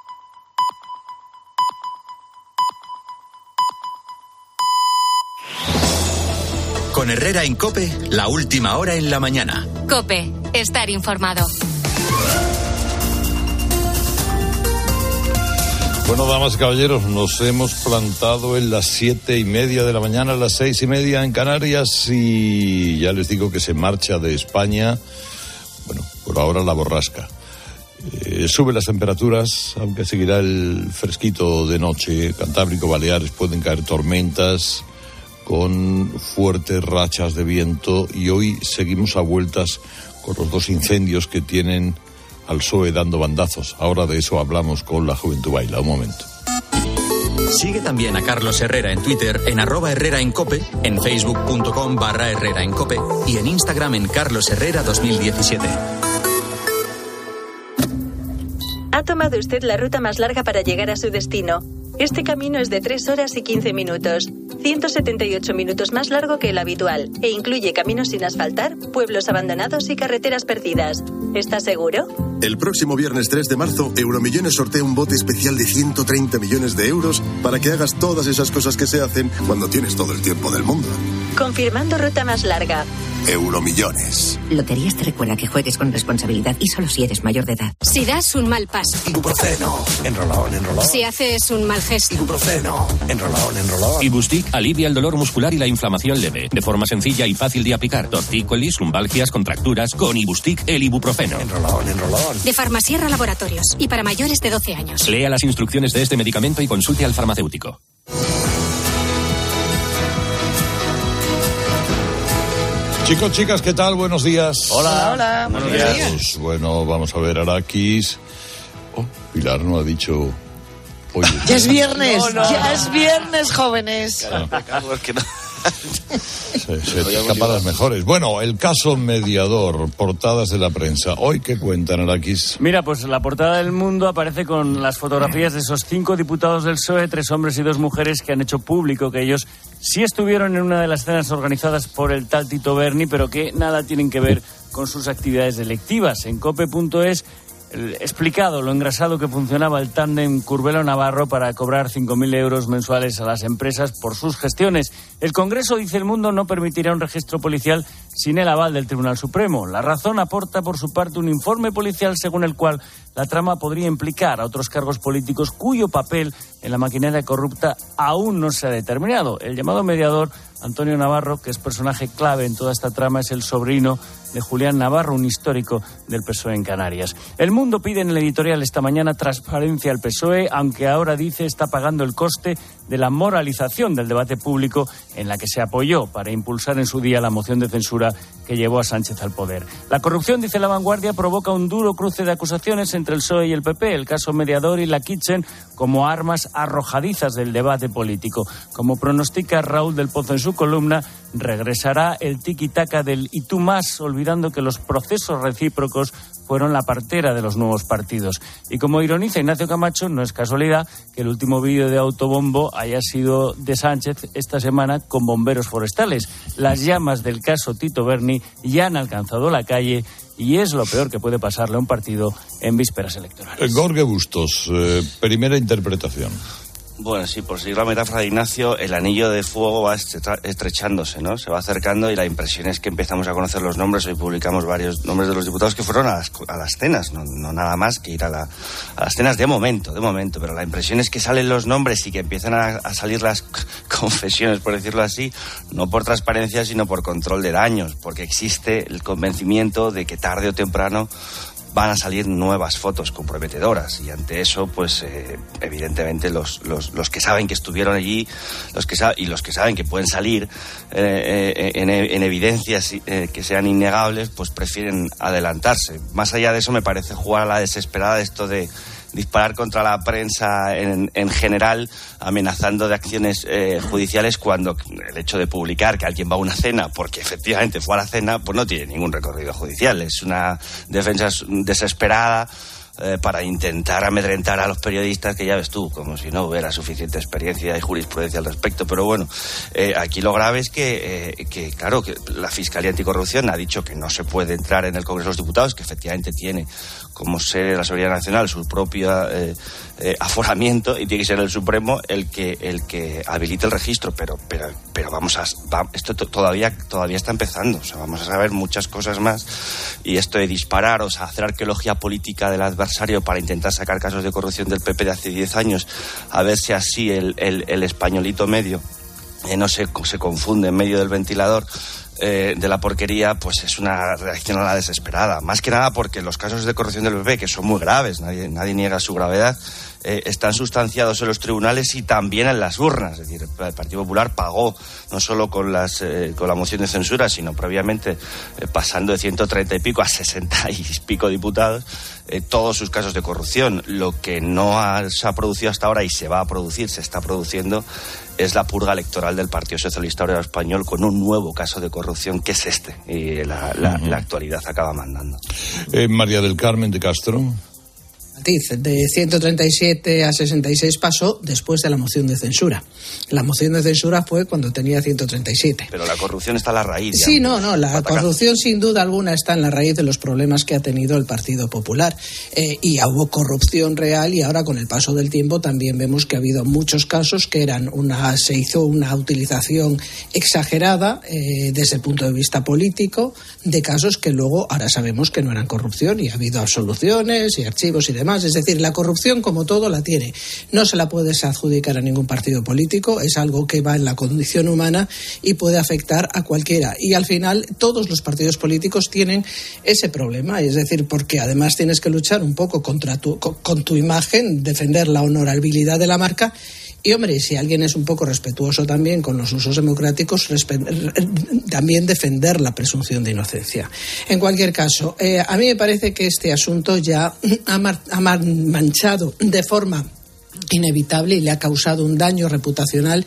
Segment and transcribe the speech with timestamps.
[7.01, 9.67] Con Herrera en Cope, la última hora en la mañana.
[9.89, 11.43] Cope, estar informado.
[16.05, 20.33] Bueno, damas y caballeros, nos hemos plantado en las siete y media de la mañana,
[20.33, 24.35] a las seis y media en Canarias y ya les digo que se marcha de
[24.35, 24.99] España,
[25.87, 27.27] bueno, por ahora la borrasca.
[28.25, 32.35] Eh, sube las temperaturas, aunque seguirá el fresquito de noche.
[32.35, 34.83] Cantábrico, Baleares pueden caer tormentas
[35.43, 39.79] con fuertes rachas de viento y hoy seguimos a vueltas
[40.21, 41.95] con los dos incendios que tienen
[42.47, 43.75] al PSOE dando bandazos.
[43.79, 45.81] Ahora de eso hablamos con la Juventud Baila.
[45.81, 46.25] Un momento.
[47.51, 52.31] Sigue también a Carlos Herrera en Twitter en arroba Herrera en Cope, en facebook.com barra
[52.31, 55.67] Herrera en Cope y en Instagram en Carlos Herrera 2017.
[58.93, 61.80] Ha tomado usted la ruta más larga para llegar a su destino.
[61.99, 66.57] Este camino es de 3 horas y 15 minutos, 178 minutos más largo que el
[66.57, 71.03] habitual, e incluye caminos sin asfaltar, pueblos abandonados y carreteras perdidas.
[71.35, 72.07] ¿Está seguro?
[72.41, 76.87] El próximo viernes 3 de marzo, Euromillones sortea un bote especial de 130 millones de
[76.87, 80.49] euros para que hagas todas esas cosas que se hacen cuando tienes todo el tiempo
[80.51, 80.87] del mundo.
[81.41, 82.85] Confirmando ruta más larga.
[83.27, 84.39] Euromillones.
[84.51, 87.73] Loterías te recuerda que juegues con responsabilidad y solo si eres mayor de edad.
[87.81, 88.95] Si das un mal paso.
[89.09, 89.83] Ibuprofeno.
[90.03, 90.85] Enrolón, enrolón.
[90.85, 92.13] Si haces un mal gesto.
[92.13, 92.87] Ibuprofeno.
[93.07, 94.03] Enrolón, enrolón.
[94.03, 96.47] Ibustic alivia el dolor muscular y la inflamación leve.
[96.51, 98.07] De forma sencilla y fácil de aplicar.
[98.07, 99.95] Tortícolis, lumbalgias, contracturas.
[99.97, 101.39] Con Ibustic, el ibuprofeno.
[101.39, 102.43] Enrolón, enrolón.
[102.43, 103.77] De Farmasierra Laboratorios.
[103.79, 105.07] Y para mayores de 12 años.
[105.07, 107.81] Lea las instrucciones de este medicamento y consulte al farmacéutico.
[113.11, 113.95] Chicos, chicas, ¿qué tal?
[113.95, 114.71] Buenos días.
[114.71, 115.11] Hola.
[115.11, 115.47] Hola.
[115.51, 116.37] Buenos días.
[116.39, 118.17] Bueno, vamos a ver Araquis.
[118.95, 120.33] Oh, Pilar no ha dicho.
[121.13, 124.15] Oye, Ya es viernes, ya es viernes, jóvenes.
[126.53, 128.05] se, se te escapan las mejores.
[128.05, 131.15] Bueno, el caso mediador, portadas de la prensa.
[131.17, 132.61] Hoy, ¿qué cuentan, Araquis?
[132.61, 136.75] Mira, pues la portada del mundo aparece con las fotografías de esos cinco diputados del
[136.75, 139.47] PSOE, tres hombres y dos mujeres que han hecho público que ellos
[139.81, 143.51] sí estuvieron en una de las cenas organizadas por el tal Tito Berni, pero que
[143.51, 144.41] nada tienen que ver
[144.71, 146.25] con sus actividades electivas.
[146.25, 147.25] En cope.es
[147.73, 153.43] explicado lo engrasado que funcionaba el tándem Curbelo-Navarro para cobrar 5.000 euros mensuales a las
[153.43, 154.91] empresas por sus gestiones.
[155.19, 159.17] El Congreso, dice el mundo, no permitirá un registro policial sin el aval del Tribunal
[159.17, 159.65] Supremo.
[159.67, 162.81] La razón aporta, por su parte, un informe policial según el cual
[163.15, 168.39] la trama podría implicar a otros cargos políticos cuyo papel en la maquinaria corrupta aún
[168.39, 169.39] no se ha determinado.
[169.39, 170.29] El llamado mediador,
[170.61, 173.99] Antonio Navarro, que es personaje clave en toda esta trama, es el sobrino
[174.33, 177.15] de Julián Navarro, un histórico del PSOE en Canarias.
[177.37, 181.67] El Mundo pide en el editorial esta mañana transparencia al PSOE, aunque ahora dice está
[181.67, 186.31] pagando el coste de la moralización del debate público en la que se apoyó para
[186.31, 188.13] impulsar en su día la moción de censura
[188.45, 189.65] que llevó a Sánchez al poder.
[189.89, 193.53] La corrupción, dice la vanguardia, provoca un duro cruce de acusaciones entre el PSOE y
[193.53, 198.45] el PP, el caso mediador y la Kitchen como armas arrojadizas del debate político.
[198.73, 204.01] Como pronostica Raúl del Pozo en su columna, regresará el tiki-taka del y tú más,
[204.01, 206.13] olvidando que los procesos recíprocos
[206.45, 208.41] fueron la partera de los nuevos partidos.
[208.69, 212.99] Y como ironiza Ignacio Camacho, no es casualidad que el último vídeo de autobombo haya
[213.01, 216.27] sido de Sánchez esta semana con bomberos forestales.
[216.57, 220.03] Las llamas del caso Tito Berni ya han alcanzado la calle
[220.37, 223.73] y es lo peor que puede pasarle a un partido en vísperas electorales.
[223.73, 226.31] Gorge Bustos, eh, primera interpretación.
[227.03, 231.19] Bueno, sí, por seguir la metáfora de Ignacio, el anillo de fuego va estre- estrechándose,
[231.19, 231.35] ¿no?
[231.35, 234.05] Se va acercando y la impresión es que empezamos a conocer los nombres.
[234.05, 237.23] Hoy publicamos varios nombres de los diputados que fueron a las, a las cenas, no,
[237.25, 238.47] no nada más que ir a, la-
[238.95, 240.39] a las cenas de momento, de momento.
[240.39, 243.41] Pero la impresión es que salen los nombres y que empiezan a salir las
[243.99, 245.33] confesiones, por decirlo así,
[245.71, 250.49] no por transparencia, sino por control de daños, porque existe el convencimiento de que tarde
[250.49, 251.09] o temprano
[251.73, 254.01] van a salir nuevas fotos comprometedoras.
[254.01, 258.27] Y ante eso pues eh, evidentemente los, los, los que saben que estuvieron allí
[258.73, 260.47] los que y los que saben que pueden salir
[260.91, 265.99] eh, eh, en, en evidencias eh, que sean innegables pues prefieren adelantarse.
[266.13, 268.69] Más allá de eso me parece jugar a la desesperada esto de
[269.13, 271.89] disparar contra la prensa en, en general,
[272.19, 274.75] amenazando de acciones eh, judiciales cuando
[275.09, 278.07] el hecho de publicar que alguien va a una cena porque efectivamente fue a la
[278.07, 280.01] cena, pues no tiene ningún recorrido judicial.
[280.01, 282.47] Es una defensa desesperada
[283.03, 286.71] eh, para intentar amedrentar a los periodistas, que ya ves tú, como si no hubiera
[286.73, 288.85] suficiente experiencia y jurisprudencia al respecto.
[288.85, 289.27] Pero bueno,
[289.73, 293.83] eh, aquí lo grave es que, eh, que, claro, que la Fiscalía Anticorrupción ha dicho
[293.83, 296.67] que no se puede entrar en el Congreso de los Diputados, que efectivamente tiene
[297.13, 299.55] como de la Seguridad Nacional su propio eh,
[299.99, 304.11] eh, aforamiento y tiene que ser el Supremo el que el que habilite el registro
[304.11, 305.43] pero pero pero vamos a
[305.73, 309.45] va- esto to- todavía todavía está empezando o sea vamos a saber muchas cosas más
[310.03, 314.23] y esto de disparar o sea hacer arqueología política del adversario para intentar sacar casos
[314.23, 315.87] de corrupción del PP de hace 10 años
[316.29, 318.81] a ver si así el, el, el españolito medio
[319.49, 321.65] eh, no se, se confunde en medio del ventilador
[322.21, 325.41] eh, de la porquería, pues es una reacción a la desesperada.
[325.41, 328.47] Más que nada porque los casos de corrupción del PP, que son muy graves, nadie,
[328.47, 329.57] nadie niega su gravedad,
[330.03, 333.13] eh, están sustanciados en los tribunales y también en las urnas.
[333.19, 334.75] Es decir, el Partido Popular pagó
[335.11, 338.11] no solo con, las, eh, con la moción de censura, sino previamente
[338.57, 341.85] eh, pasando de 130 y pico a 60 y pico diputados,
[342.27, 343.83] eh, todos sus casos de corrupción.
[343.85, 347.01] Lo que no ha- se ha producido hasta ahora y se va a producir, se
[347.01, 347.83] está produciendo,
[348.37, 352.39] es la purga electoral del Partido Socialista Obrero Español con un nuevo caso de corrupción
[352.41, 352.95] que es este.
[353.07, 355.37] Y la, la- la actualidad acaba mandando.
[356.09, 357.41] María del Carmen de Castro.
[358.41, 362.83] Matiz, de 137 a 66 pasó después de la moción de censura.
[363.29, 365.87] La moción de censura fue cuando tenía 137.
[365.91, 367.19] Pero la corrupción está a la raíz.
[367.19, 367.25] ya.
[367.25, 368.17] Sí, no, no, la Atacar.
[368.19, 371.25] corrupción sin duda alguna está en la raíz de los problemas que ha tenido el
[371.25, 372.15] Partido Popular.
[372.53, 376.35] Eh, y hubo corrupción real y ahora con el paso del tiempo también vemos que
[376.35, 379.99] ha habido muchos casos que eran una, se hizo una utilización
[380.33, 383.33] exagerada eh, desde el punto de vista político
[383.63, 387.65] de casos que luego ahora sabemos que no eran corrupción y ha habido absoluciones y
[387.65, 388.30] archivos y demás.
[388.37, 390.33] Es decir, la corrupción como todo la tiene.
[390.71, 394.15] No se la puedes adjudicar a ningún partido político, es algo que va en la
[394.15, 395.07] condición humana
[395.41, 396.95] y puede afectar a cualquiera.
[396.99, 399.45] Y al final todos los partidos políticos tienen
[399.83, 403.83] ese problema, es decir, porque además tienes que luchar un poco contra tu, con, con
[403.83, 406.53] tu imagen, defender la honorabilidad de la marca.
[407.03, 410.47] Y hombre, si alguien es un poco respetuoso también con los usos democráticos,
[411.69, 413.89] también defender la presunción de inocencia.
[414.29, 417.33] En cualquier caso, eh, a mí me parece que este asunto ya
[417.65, 420.05] ha, ha manchado de forma
[420.69, 423.25] inevitable y le ha causado un daño reputacional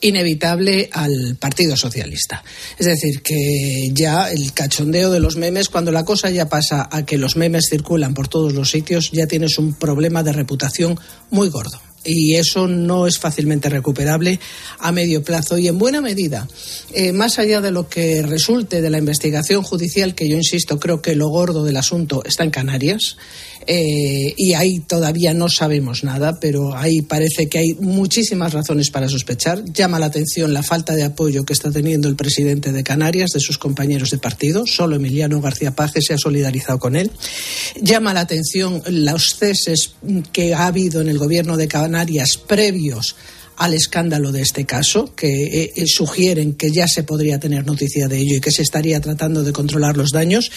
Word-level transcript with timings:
inevitable 0.00 0.90
al 0.92 1.36
Partido 1.40 1.76
Socialista. 1.76 2.44
Es 2.78 2.86
decir, 2.86 3.22
que 3.22 3.90
ya 3.92 4.30
el 4.30 4.52
cachondeo 4.52 5.10
de 5.10 5.20
los 5.20 5.36
memes, 5.36 5.70
cuando 5.70 5.92
la 5.92 6.04
cosa 6.04 6.30
ya 6.30 6.48
pasa 6.48 6.88
a 6.90 7.06
que 7.06 7.16
los 7.16 7.36
memes 7.36 7.68
circulan 7.70 8.12
por 8.12 8.28
todos 8.28 8.52
los 8.52 8.70
sitios, 8.70 9.10
ya 9.12 9.26
tienes 9.26 9.58
un 9.58 9.74
problema 9.74 10.22
de 10.22 10.32
reputación 10.32 10.98
muy 11.30 11.48
gordo. 11.48 11.80
Y 12.04 12.34
eso 12.36 12.68
no 12.68 13.06
es 13.06 13.18
fácilmente 13.18 13.68
recuperable 13.68 14.38
a 14.78 14.92
medio 14.92 15.22
plazo. 15.22 15.58
Y 15.58 15.68
en 15.68 15.78
buena 15.78 16.00
medida, 16.00 16.46
eh, 16.92 17.12
más 17.12 17.38
allá 17.38 17.60
de 17.60 17.70
lo 17.70 17.88
que 17.88 18.22
resulte 18.22 18.82
de 18.82 18.90
la 18.90 18.98
investigación 18.98 19.62
judicial, 19.62 20.14
que 20.14 20.28
yo 20.28 20.36
insisto, 20.36 20.78
creo 20.78 21.00
que 21.00 21.16
lo 21.16 21.28
gordo 21.28 21.64
del 21.64 21.76
asunto 21.76 22.22
está 22.24 22.44
en 22.44 22.50
Canarias, 22.50 23.16
eh, 23.66 24.34
y 24.36 24.54
ahí 24.54 24.80
todavía 24.80 25.34
no 25.34 25.48
sabemos 25.48 26.04
nada, 26.04 26.38
pero 26.40 26.76
ahí 26.76 27.02
parece 27.02 27.48
que 27.48 27.58
hay 27.58 27.74
muchísimas 27.74 28.52
razones 28.52 28.90
para 28.90 29.08
sospechar. 29.08 29.64
Llama 29.64 29.98
la 29.98 30.06
atención 30.06 30.52
la 30.52 30.62
falta 30.62 30.94
de 30.94 31.04
apoyo 31.04 31.44
que 31.44 31.52
está 31.52 31.70
teniendo 31.70 32.08
el 32.08 32.16
presidente 32.16 32.72
de 32.72 32.84
Canarias, 32.84 33.30
de 33.30 33.40
sus 33.40 33.58
compañeros 33.58 34.10
de 34.10 34.18
partido. 34.18 34.66
Solo 34.66 34.96
Emiliano 34.96 35.40
García 35.40 35.74
Paje 35.74 36.00
se 36.02 36.14
ha 36.14 36.18
solidarizado 36.18 36.78
con 36.78 36.96
él. 36.96 37.10
Llama 37.80 38.14
la 38.14 38.20
atención 38.20 38.82
los 38.88 39.36
ceses 39.36 39.94
que 40.32 40.54
ha 40.54 40.66
habido 40.66 41.00
en 41.00 41.08
el 41.08 41.18
gobierno 41.18 41.56
de 41.56 41.68
Canarias 41.68 42.36
previos 42.36 43.16
al 43.56 43.74
escándalo 43.74 44.32
de 44.32 44.42
este 44.42 44.64
caso, 44.64 45.14
que 45.14 45.44
eh, 45.44 45.72
eh, 45.76 45.86
sugieren 45.86 46.54
que 46.54 46.70
ya 46.70 46.86
se 46.88 47.02
podría 47.02 47.38
tener 47.38 47.66
noticia 47.66 48.08
de 48.08 48.18
ello 48.18 48.36
y 48.36 48.40
que 48.40 48.50
se 48.50 48.62
estaría 48.62 49.00
tratando 49.00 49.42
de 49.42 49.52
controlar 49.52 49.96
los 49.96 50.10
daños. 50.10 50.50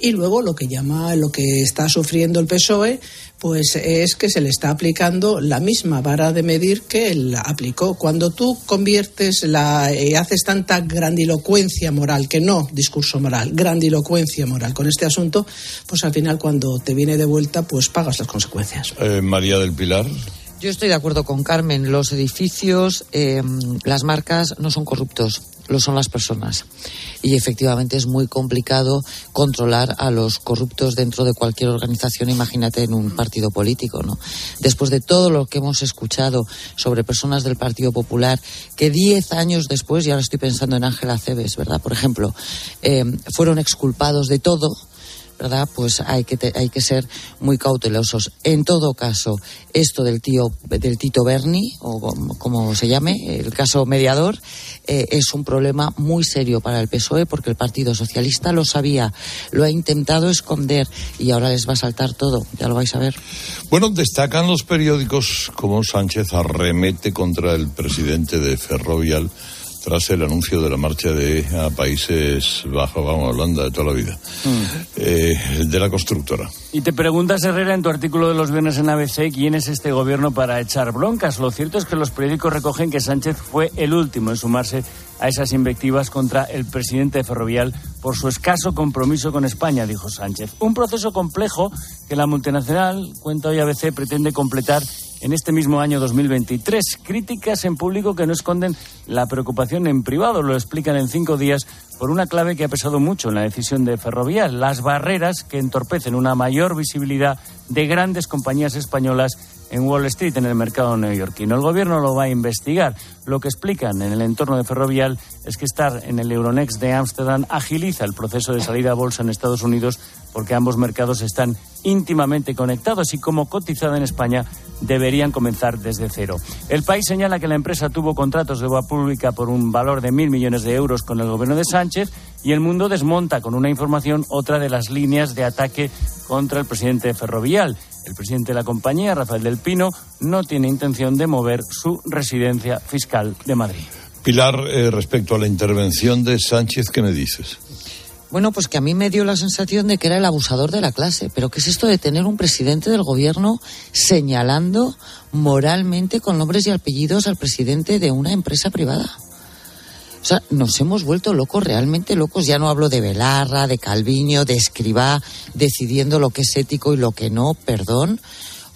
Y 0.00 0.12
luego 0.12 0.42
lo 0.42 0.54
que 0.54 0.68
llama, 0.68 1.16
lo 1.16 1.30
que 1.30 1.62
está 1.62 1.88
sufriendo 1.88 2.38
el 2.38 2.46
PSOE, 2.46 3.00
pues 3.38 3.76
es 3.76 4.14
que 4.14 4.30
se 4.30 4.40
le 4.40 4.48
está 4.48 4.70
aplicando 4.70 5.40
la 5.40 5.60
misma 5.60 6.00
vara 6.00 6.32
de 6.32 6.42
medir 6.42 6.82
que 6.82 7.10
él 7.10 7.34
aplicó. 7.36 7.94
Cuando 7.94 8.30
tú 8.30 8.58
conviertes 8.66 9.44
la, 9.44 9.92
eh, 9.92 10.16
haces 10.16 10.42
tanta 10.42 10.80
grandilocuencia 10.80 11.92
moral, 11.92 12.28
que 12.28 12.40
no 12.40 12.68
discurso 12.72 13.20
moral, 13.20 13.50
grandilocuencia 13.52 14.46
moral 14.46 14.74
con 14.74 14.86
este 14.86 15.06
asunto, 15.06 15.46
pues 15.86 16.04
al 16.04 16.12
final 16.12 16.38
cuando 16.38 16.78
te 16.78 16.94
viene 16.94 17.16
de 17.16 17.24
vuelta, 17.24 17.62
pues 17.62 17.88
pagas 17.88 18.18
las 18.18 18.28
consecuencias. 18.28 18.94
Eh, 19.00 19.20
María 19.22 19.58
del 19.58 19.72
Pilar. 19.72 20.06
Yo 20.58 20.70
estoy 20.70 20.88
de 20.88 20.94
acuerdo 20.94 21.24
con 21.24 21.42
Carmen. 21.42 21.92
Los 21.92 22.12
edificios, 22.12 23.04
eh, 23.12 23.42
las 23.84 24.04
marcas 24.04 24.54
no 24.58 24.70
son 24.70 24.86
corruptos, 24.86 25.42
lo 25.68 25.80
son 25.80 25.94
las 25.94 26.08
personas. 26.08 26.64
Y 27.20 27.36
efectivamente 27.36 27.98
es 27.98 28.06
muy 28.06 28.26
complicado 28.26 29.02
controlar 29.32 29.94
a 29.98 30.10
los 30.10 30.38
corruptos 30.38 30.94
dentro 30.94 31.24
de 31.24 31.34
cualquier 31.34 31.68
organización, 31.68 32.30
imagínate 32.30 32.84
en 32.84 32.94
un 32.94 33.10
partido 33.10 33.50
político, 33.50 34.02
¿no? 34.02 34.18
Después 34.60 34.88
de 34.90 35.00
todo 35.00 35.28
lo 35.28 35.44
que 35.44 35.58
hemos 35.58 35.82
escuchado 35.82 36.46
sobre 36.76 37.04
personas 37.04 37.44
del 37.44 37.56
Partido 37.56 37.92
Popular, 37.92 38.40
que 38.76 38.88
diez 38.88 39.32
años 39.32 39.66
después, 39.68 40.06
y 40.06 40.10
ahora 40.10 40.22
estoy 40.22 40.38
pensando 40.38 40.76
en 40.76 40.84
Ángela 40.84 41.18
Cebes, 41.18 41.56
¿verdad? 41.56 41.82
Por 41.82 41.92
ejemplo, 41.92 42.34
eh, 42.80 43.04
fueron 43.34 43.58
exculpados 43.58 44.28
de 44.28 44.38
todo. 44.38 44.74
¿Verdad? 45.38 45.68
Pues 45.74 46.00
hay 46.00 46.24
que, 46.24 46.36
te- 46.36 46.52
hay 46.56 46.68
que 46.68 46.80
ser 46.80 47.06
muy 47.40 47.58
cautelosos. 47.58 48.32
En 48.44 48.64
todo 48.64 48.94
caso, 48.94 49.36
esto 49.72 50.02
del 50.04 50.20
tío, 50.20 50.44
del 50.68 50.98
Tito 50.98 51.24
Berni, 51.24 51.72
o 51.80 52.00
como, 52.00 52.38
como 52.38 52.74
se 52.74 52.88
llame, 52.88 53.14
el 53.38 53.52
caso 53.52 53.86
mediador, 53.86 54.38
eh, 54.86 55.06
es 55.10 55.32
un 55.34 55.44
problema 55.44 55.92
muy 55.96 56.24
serio 56.24 56.60
para 56.60 56.80
el 56.80 56.88
PSOE 56.88 57.26
porque 57.26 57.50
el 57.50 57.56
Partido 57.56 57.94
Socialista 57.94 58.52
lo 58.52 58.64
sabía, 58.64 59.12
lo 59.50 59.64
ha 59.64 59.70
intentado 59.70 60.30
esconder 60.30 60.86
y 61.18 61.30
ahora 61.30 61.48
les 61.50 61.68
va 61.68 61.72
a 61.74 61.76
saltar 61.76 62.14
todo, 62.14 62.46
ya 62.58 62.68
lo 62.68 62.74
vais 62.74 62.94
a 62.94 62.98
ver. 62.98 63.14
Bueno, 63.70 63.90
destacan 63.90 64.46
los 64.46 64.62
periódicos 64.62 65.50
cómo 65.56 65.82
Sánchez 65.84 66.32
arremete 66.32 67.12
contra 67.12 67.54
el 67.54 67.68
presidente 67.68 68.38
de 68.38 68.56
Ferrovial 68.56 69.30
tras 69.86 70.10
el 70.10 70.20
anuncio 70.24 70.60
de 70.60 70.68
la 70.68 70.76
marcha 70.76 71.12
de 71.12 71.46
a 71.56 71.70
Países 71.70 72.64
Bajos, 72.66 73.06
vamos, 73.06 73.32
Holanda 73.32 73.62
de 73.62 73.70
toda 73.70 73.86
la 73.86 73.92
vida, 73.92 74.18
eh, 74.96 75.38
de 75.64 75.78
la 75.78 75.88
constructora. 75.88 76.50
Y 76.72 76.80
te 76.80 76.92
preguntas, 76.92 77.44
Herrera, 77.44 77.72
en 77.72 77.82
tu 77.82 77.88
artículo 77.88 78.28
de 78.28 78.34
los 78.34 78.50
viernes 78.50 78.78
en 78.78 78.88
ABC, 78.88 79.30
¿quién 79.32 79.54
es 79.54 79.68
este 79.68 79.92
gobierno 79.92 80.32
para 80.32 80.60
echar 80.60 80.90
broncas? 80.90 81.38
Lo 81.38 81.52
cierto 81.52 81.78
es 81.78 81.84
que 81.84 81.94
los 81.94 82.10
periódicos 82.10 82.52
recogen 82.52 82.90
que 82.90 82.98
Sánchez 83.00 83.36
fue 83.36 83.70
el 83.76 83.94
último 83.94 84.32
en 84.32 84.36
sumarse 84.36 84.82
a 85.20 85.28
esas 85.28 85.52
invectivas 85.52 86.10
contra 86.10 86.42
el 86.42 86.64
presidente 86.64 87.18
de 87.18 87.24
Ferrovial 87.24 87.72
por 88.02 88.16
su 88.16 88.26
escaso 88.26 88.74
compromiso 88.74 89.30
con 89.30 89.44
España, 89.44 89.86
dijo 89.86 90.10
Sánchez. 90.10 90.54
Un 90.58 90.74
proceso 90.74 91.12
complejo 91.12 91.70
que 92.08 92.16
la 92.16 92.26
multinacional, 92.26 93.12
cuenta 93.20 93.50
hoy 93.50 93.60
ABC, 93.60 93.94
pretende 93.94 94.32
completar 94.32 94.82
en 95.20 95.32
este 95.32 95.52
mismo 95.52 95.80
año 95.80 96.00
2023. 96.00 96.98
Críticas 97.02 97.64
en 97.64 97.76
público 97.76 98.14
que 98.14 98.26
no 98.26 98.32
esconden 98.32 98.76
la 99.06 99.26
preocupación 99.26 99.86
en 99.86 100.02
privado, 100.02 100.42
lo 100.42 100.54
explican 100.54 100.96
en 100.96 101.08
cinco 101.08 101.36
días 101.36 101.66
por 101.98 102.10
una 102.10 102.26
clave 102.26 102.56
que 102.56 102.64
ha 102.64 102.68
pesado 102.68 103.00
mucho 103.00 103.28
en 103.28 103.36
la 103.36 103.42
decisión 103.42 103.84
de 103.84 103.96
Ferrovial, 103.96 104.60
las 104.60 104.82
barreras 104.82 105.44
que 105.44 105.58
entorpecen 105.58 106.14
una 106.14 106.34
mayor 106.34 106.76
visibilidad 106.76 107.38
de 107.68 107.86
grandes 107.86 108.26
compañías 108.26 108.76
españolas 108.76 109.55
en 109.70 109.82
Wall 109.82 110.06
Street, 110.06 110.36
en 110.36 110.46
el 110.46 110.54
mercado 110.54 110.96
neoyorquino. 110.96 111.54
El 111.54 111.60
gobierno 111.60 112.00
lo 112.00 112.14
va 112.14 112.24
a 112.24 112.28
investigar. 112.28 112.94
Lo 113.24 113.40
que 113.40 113.48
explican 113.48 114.00
en 114.02 114.12
el 114.12 114.22
entorno 114.22 114.56
de 114.56 114.64
Ferrovial 114.64 115.18
es 115.44 115.56
que 115.56 115.64
estar 115.64 116.02
en 116.04 116.18
el 116.18 116.30
Euronext 116.30 116.80
de 116.80 116.92
Ámsterdam 116.92 117.44
agiliza 117.48 118.04
el 118.04 118.12
proceso 118.12 118.52
de 118.52 118.60
salida 118.60 118.92
a 118.92 118.94
bolsa 118.94 119.22
en 119.22 119.30
Estados 119.30 119.62
Unidos 119.62 119.98
porque 120.32 120.54
ambos 120.54 120.76
mercados 120.76 121.22
están 121.22 121.56
íntimamente 121.82 122.54
conectados 122.54 123.14
y 123.14 123.18
como 123.18 123.48
cotizada 123.48 123.96
en 123.96 124.02
España 124.02 124.44
deberían 124.80 125.32
comenzar 125.32 125.78
desde 125.78 126.08
cero. 126.10 126.36
El 126.68 126.82
país 126.82 127.04
señala 127.06 127.38
que 127.38 127.48
la 127.48 127.54
empresa 127.54 127.88
tuvo 127.88 128.14
contratos 128.14 128.60
de 128.60 128.66
boa 128.66 128.82
pública 128.82 129.32
por 129.32 129.48
un 129.48 129.72
valor 129.72 130.00
de 130.00 130.12
mil 130.12 130.30
millones 130.30 130.62
de 130.62 130.74
euros 130.74 131.02
con 131.02 131.20
el 131.20 131.28
gobierno 131.28 131.56
de 131.56 131.64
Sánchez 131.64 132.10
y 132.42 132.52
el 132.52 132.60
mundo 132.60 132.88
desmonta 132.88 133.40
con 133.40 133.54
una 133.54 133.70
información 133.70 134.24
otra 134.28 134.58
de 134.58 134.68
las 134.68 134.90
líneas 134.90 135.34
de 135.34 135.44
ataque 135.44 135.90
contra 136.28 136.60
el 136.60 136.66
presidente 136.66 137.14
Ferrovial. 137.14 137.76
El 138.06 138.14
presidente 138.14 138.52
de 138.52 138.54
la 138.54 138.64
compañía, 138.64 139.14
Rafael 139.14 139.42
del 139.42 139.58
Pino, 139.58 139.90
no 140.20 140.44
tiene 140.44 140.68
intención 140.68 141.16
de 141.16 141.26
mover 141.26 141.60
su 141.68 142.00
residencia 142.06 142.78
fiscal 142.80 143.34
de 143.44 143.54
Madrid. 143.54 143.84
Pilar, 144.22 144.54
eh, 144.68 144.90
respecto 144.90 145.34
a 145.34 145.38
la 145.38 145.46
intervención 145.46 146.24
de 146.24 146.38
Sánchez, 146.38 146.90
¿qué 146.90 147.02
me 147.02 147.12
dices? 147.12 147.58
Bueno, 148.30 148.52
pues 148.52 148.68
que 148.68 148.78
a 148.78 148.80
mí 148.80 148.94
me 148.94 149.10
dio 149.10 149.24
la 149.24 149.36
sensación 149.36 149.86
de 149.86 149.98
que 149.98 150.08
era 150.08 150.18
el 150.18 150.24
abusador 150.24 150.70
de 150.70 150.80
la 150.80 150.92
clase. 150.92 151.30
Pero 151.34 151.48
¿qué 151.48 151.60
es 151.60 151.68
esto 151.68 151.86
de 151.86 151.98
tener 151.98 152.24
un 152.24 152.36
presidente 152.36 152.90
del 152.90 153.02
gobierno 153.02 153.60
señalando 153.92 154.96
moralmente 155.32 156.20
con 156.20 156.38
nombres 156.38 156.66
y 156.66 156.70
apellidos 156.70 157.26
al 157.26 157.36
presidente 157.36 157.98
de 157.98 158.10
una 158.10 158.32
empresa 158.32 158.70
privada? 158.70 159.16
O 160.26 160.28
sea, 160.28 160.42
nos 160.50 160.80
hemos 160.80 161.04
vuelto 161.04 161.34
locos, 161.34 161.62
realmente 161.62 162.16
locos. 162.16 162.46
Ya 162.46 162.58
no 162.58 162.68
hablo 162.68 162.88
de 162.88 163.00
Belarra, 163.00 163.68
de 163.68 163.78
Calviño, 163.78 164.44
de 164.44 164.56
Escribá, 164.56 165.22
decidiendo 165.54 166.18
lo 166.18 166.30
que 166.30 166.40
es 166.40 166.56
ético 166.56 166.92
y 166.92 166.96
lo 166.96 167.12
que 167.12 167.30
no, 167.30 167.54
perdón. 167.54 168.20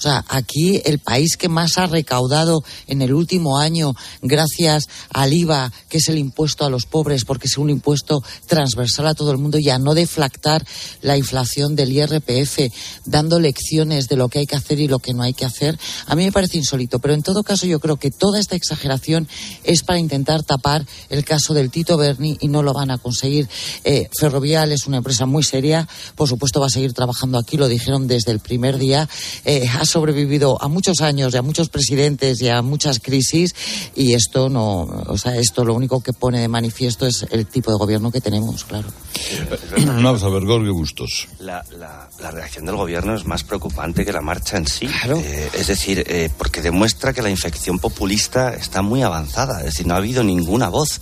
O 0.00 0.02
sea, 0.02 0.24
aquí 0.28 0.80
el 0.86 0.98
país 0.98 1.36
que 1.36 1.50
más 1.50 1.76
ha 1.76 1.86
recaudado 1.86 2.64
en 2.86 3.02
el 3.02 3.12
último 3.12 3.58
año 3.58 3.92
gracias 4.22 4.88
al 5.12 5.34
IVA, 5.34 5.70
que 5.90 5.98
es 5.98 6.08
el 6.08 6.16
impuesto 6.16 6.64
a 6.64 6.70
los 6.70 6.86
pobres, 6.86 7.26
porque 7.26 7.48
es 7.48 7.58
un 7.58 7.68
impuesto 7.68 8.22
transversal 8.46 9.08
a 9.08 9.14
todo 9.14 9.30
el 9.30 9.36
mundo 9.36 9.58
y 9.58 9.68
a 9.68 9.78
no 9.78 9.92
deflactar 9.92 10.64
la 11.02 11.18
inflación 11.18 11.76
del 11.76 11.92
IRPF, 11.92 12.72
dando 13.04 13.38
lecciones 13.40 14.08
de 14.08 14.16
lo 14.16 14.30
que 14.30 14.38
hay 14.38 14.46
que 14.46 14.56
hacer 14.56 14.80
y 14.80 14.88
lo 14.88 15.00
que 15.00 15.12
no 15.12 15.22
hay 15.22 15.34
que 15.34 15.44
hacer, 15.44 15.78
a 16.06 16.16
mí 16.16 16.24
me 16.24 16.32
parece 16.32 16.56
insólito. 16.56 16.98
Pero 16.98 17.12
en 17.12 17.22
todo 17.22 17.42
caso 17.42 17.66
yo 17.66 17.78
creo 17.78 17.98
que 17.98 18.10
toda 18.10 18.40
esta 18.40 18.56
exageración 18.56 19.28
es 19.64 19.82
para 19.82 19.98
intentar 19.98 20.44
tapar 20.44 20.86
el 21.10 21.26
caso 21.26 21.52
del 21.52 21.70
Tito 21.70 21.98
Berni 21.98 22.38
y 22.40 22.48
no 22.48 22.62
lo 22.62 22.72
van 22.72 22.90
a 22.90 22.96
conseguir. 22.96 23.50
Eh, 23.84 24.08
Ferrovial 24.18 24.72
es 24.72 24.86
una 24.86 24.96
empresa 24.96 25.26
muy 25.26 25.42
seria, 25.42 25.86
por 26.14 26.26
supuesto 26.26 26.58
va 26.58 26.68
a 26.68 26.70
seguir 26.70 26.94
trabajando 26.94 27.36
aquí, 27.36 27.58
lo 27.58 27.68
dijeron 27.68 28.06
desde 28.06 28.32
el 28.32 28.40
primer 28.40 28.78
día. 28.78 29.06
Eh, 29.44 29.66
sobrevivido 29.90 30.60
a 30.62 30.68
muchos 30.68 31.00
años 31.00 31.34
y 31.34 31.36
a 31.36 31.42
muchos 31.42 31.68
presidentes 31.68 32.40
y 32.40 32.48
a 32.48 32.62
muchas 32.62 33.00
crisis 33.00 33.54
y 33.94 34.14
esto 34.14 34.48
no, 34.48 34.82
o 34.82 35.18
sea, 35.18 35.36
esto 35.36 35.64
lo 35.64 35.74
único 35.74 36.02
que 36.02 36.12
pone 36.12 36.40
de 36.40 36.48
manifiesto 36.48 37.06
es 37.06 37.26
el 37.30 37.46
tipo 37.46 37.70
de 37.70 37.76
gobierno 37.76 38.10
que 38.10 38.20
tenemos, 38.20 38.64
claro. 38.64 38.88
Vamos 39.86 40.22
a 40.22 40.28
ver, 40.28 40.44
Gorgio 40.44 40.74
Bustos. 40.74 41.28
La, 41.40 41.64
la, 41.78 42.08
la 42.20 42.30
reacción 42.30 42.64
del 42.64 42.76
gobierno 42.76 43.14
es 43.14 43.26
más 43.26 43.44
preocupante 43.44 44.04
que 44.04 44.12
la 44.12 44.20
marcha 44.20 44.56
en 44.56 44.66
sí. 44.66 44.88
Eh, 45.08 45.50
es 45.54 45.66
decir, 45.66 46.04
eh, 46.06 46.30
porque 46.36 46.62
demuestra 46.62 47.12
que 47.12 47.22
la 47.22 47.30
infección 47.30 47.78
populista 47.78 48.54
está 48.54 48.82
muy 48.82 49.02
avanzada. 49.02 49.58
Es 49.60 49.66
decir, 49.66 49.86
no 49.86 49.94
ha 49.94 49.98
habido 49.98 50.22
ninguna 50.22 50.68
voz 50.68 51.00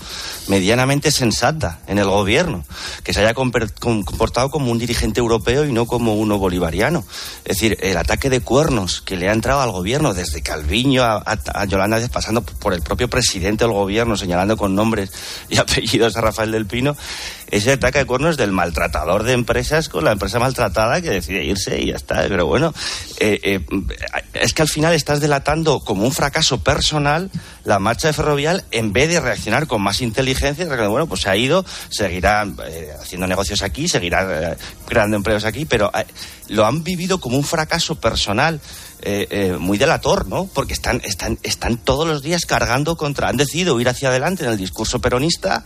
medianamente 0.49 1.11
sensata 1.11 1.80
en 1.86 1.99
el 1.99 2.07
gobierno 2.07 2.64
que 3.05 3.12
se 3.12 3.20
haya 3.20 3.34
comportado 3.34 4.51
como 4.51 4.70
un 4.70 4.78
dirigente 4.78 5.20
europeo 5.20 5.64
y 5.64 5.72
no 5.72 5.86
como 5.86 6.14
uno 6.14 6.39
bolivariano. 6.39 7.05
Es 7.45 7.57
decir, 7.57 7.78
el 7.80 7.97
ataque 7.97 8.30
de 8.30 8.41
que 9.05 9.16
le 9.16 9.29
ha 9.29 9.33
entrado 9.33 9.61
al 9.61 9.70
gobierno 9.72 10.14
desde 10.14 10.43
Calviño 10.43 11.03
a, 11.03 11.16
a- 11.24 11.39
a 11.62 11.64
Yolanda 11.64 11.99
pasando 12.12 12.43
por 12.43 12.72
el 12.74 12.83
propio 12.83 13.09
presidente 13.09 13.64
del 13.64 13.72
gobierno, 13.72 14.16
señalando 14.16 14.57
con 14.57 14.74
nombres 14.74 15.11
y 15.49 15.57
apellidos 15.59 16.16
a 16.16 16.20
Rafael 16.20 16.53
del 16.53 16.66
Pino, 16.66 16.97
ese 17.51 17.72
ataque 17.72 17.99
de 18.01 18.05
cuernos 18.05 18.36
del 18.36 18.53
maltratador 18.53 19.22
de 19.22 19.32
empresas 19.32 19.88
con 19.88 20.05
la 20.05 20.12
empresa 20.12 20.38
maltratada 20.38 21.01
que 21.01 21.11
decide 21.11 21.44
irse 21.44 21.80
y 21.80 21.86
ya 21.86 21.96
está. 21.96 22.26
Pero 22.28 22.46
bueno, 22.46 22.74
eh, 23.20 23.40
eh, 23.42 23.61
es 24.34 24.53
que 24.53 24.62
al 24.62 24.68
final 24.68 24.94
estás 24.94 25.20
delatando 25.20 25.80
como 25.80 26.05
un 26.05 26.12
fracaso 26.12 26.62
personal 26.62 27.30
la 27.64 27.78
marcha 27.78 28.09
de 28.09 28.14
Ferrovial 28.14 28.64
en 28.70 28.92
vez 28.92 29.09
de 29.09 29.20
reaccionar 29.20 29.66
con 29.66 29.82
más 29.82 30.01
inteligencia. 30.01 30.66
Bueno, 30.88 31.07
pues 31.07 31.22
se 31.22 31.30
ha 31.30 31.36
ido, 31.36 31.64
seguirá 31.88 32.46
eh, 32.66 32.90
haciendo 33.01 33.26
negocios 33.26 33.62
aquí, 33.62 33.88
seguirá 33.88 34.57
creando 34.86 35.16
empleos 35.16 35.44
aquí, 35.44 35.64
pero 35.64 35.90
lo 36.49 36.66
han 36.66 36.82
vivido 36.84 37.18
como 37.20 37.36
un 37.36 37.44
fracaso 37.44 37.94
personal. 37.94 38.61
eh, 39.01 39.57
muy 39.61 39.78
delator, 39.78 40.26
¿no? 40.26 40.51
Porque 40.53 40.72
están, 40.72 41.01
están, 41.05 41.38
están 41.44 41.76
todos 41.76 42.07
los 42.07 42.20
días 42.20 42.46
cargando 42.46 42.96
contra. 42.96 43.28
Han 43.28 43.36
decidido 43.36 43.78
ir 43.80 43.88
hacia 43.88 44.09
adelante 44.09 44.44
en 44.44 44.51
el 44.51 44.59
discurso 44.59 44.99
peronista 44.99 45.62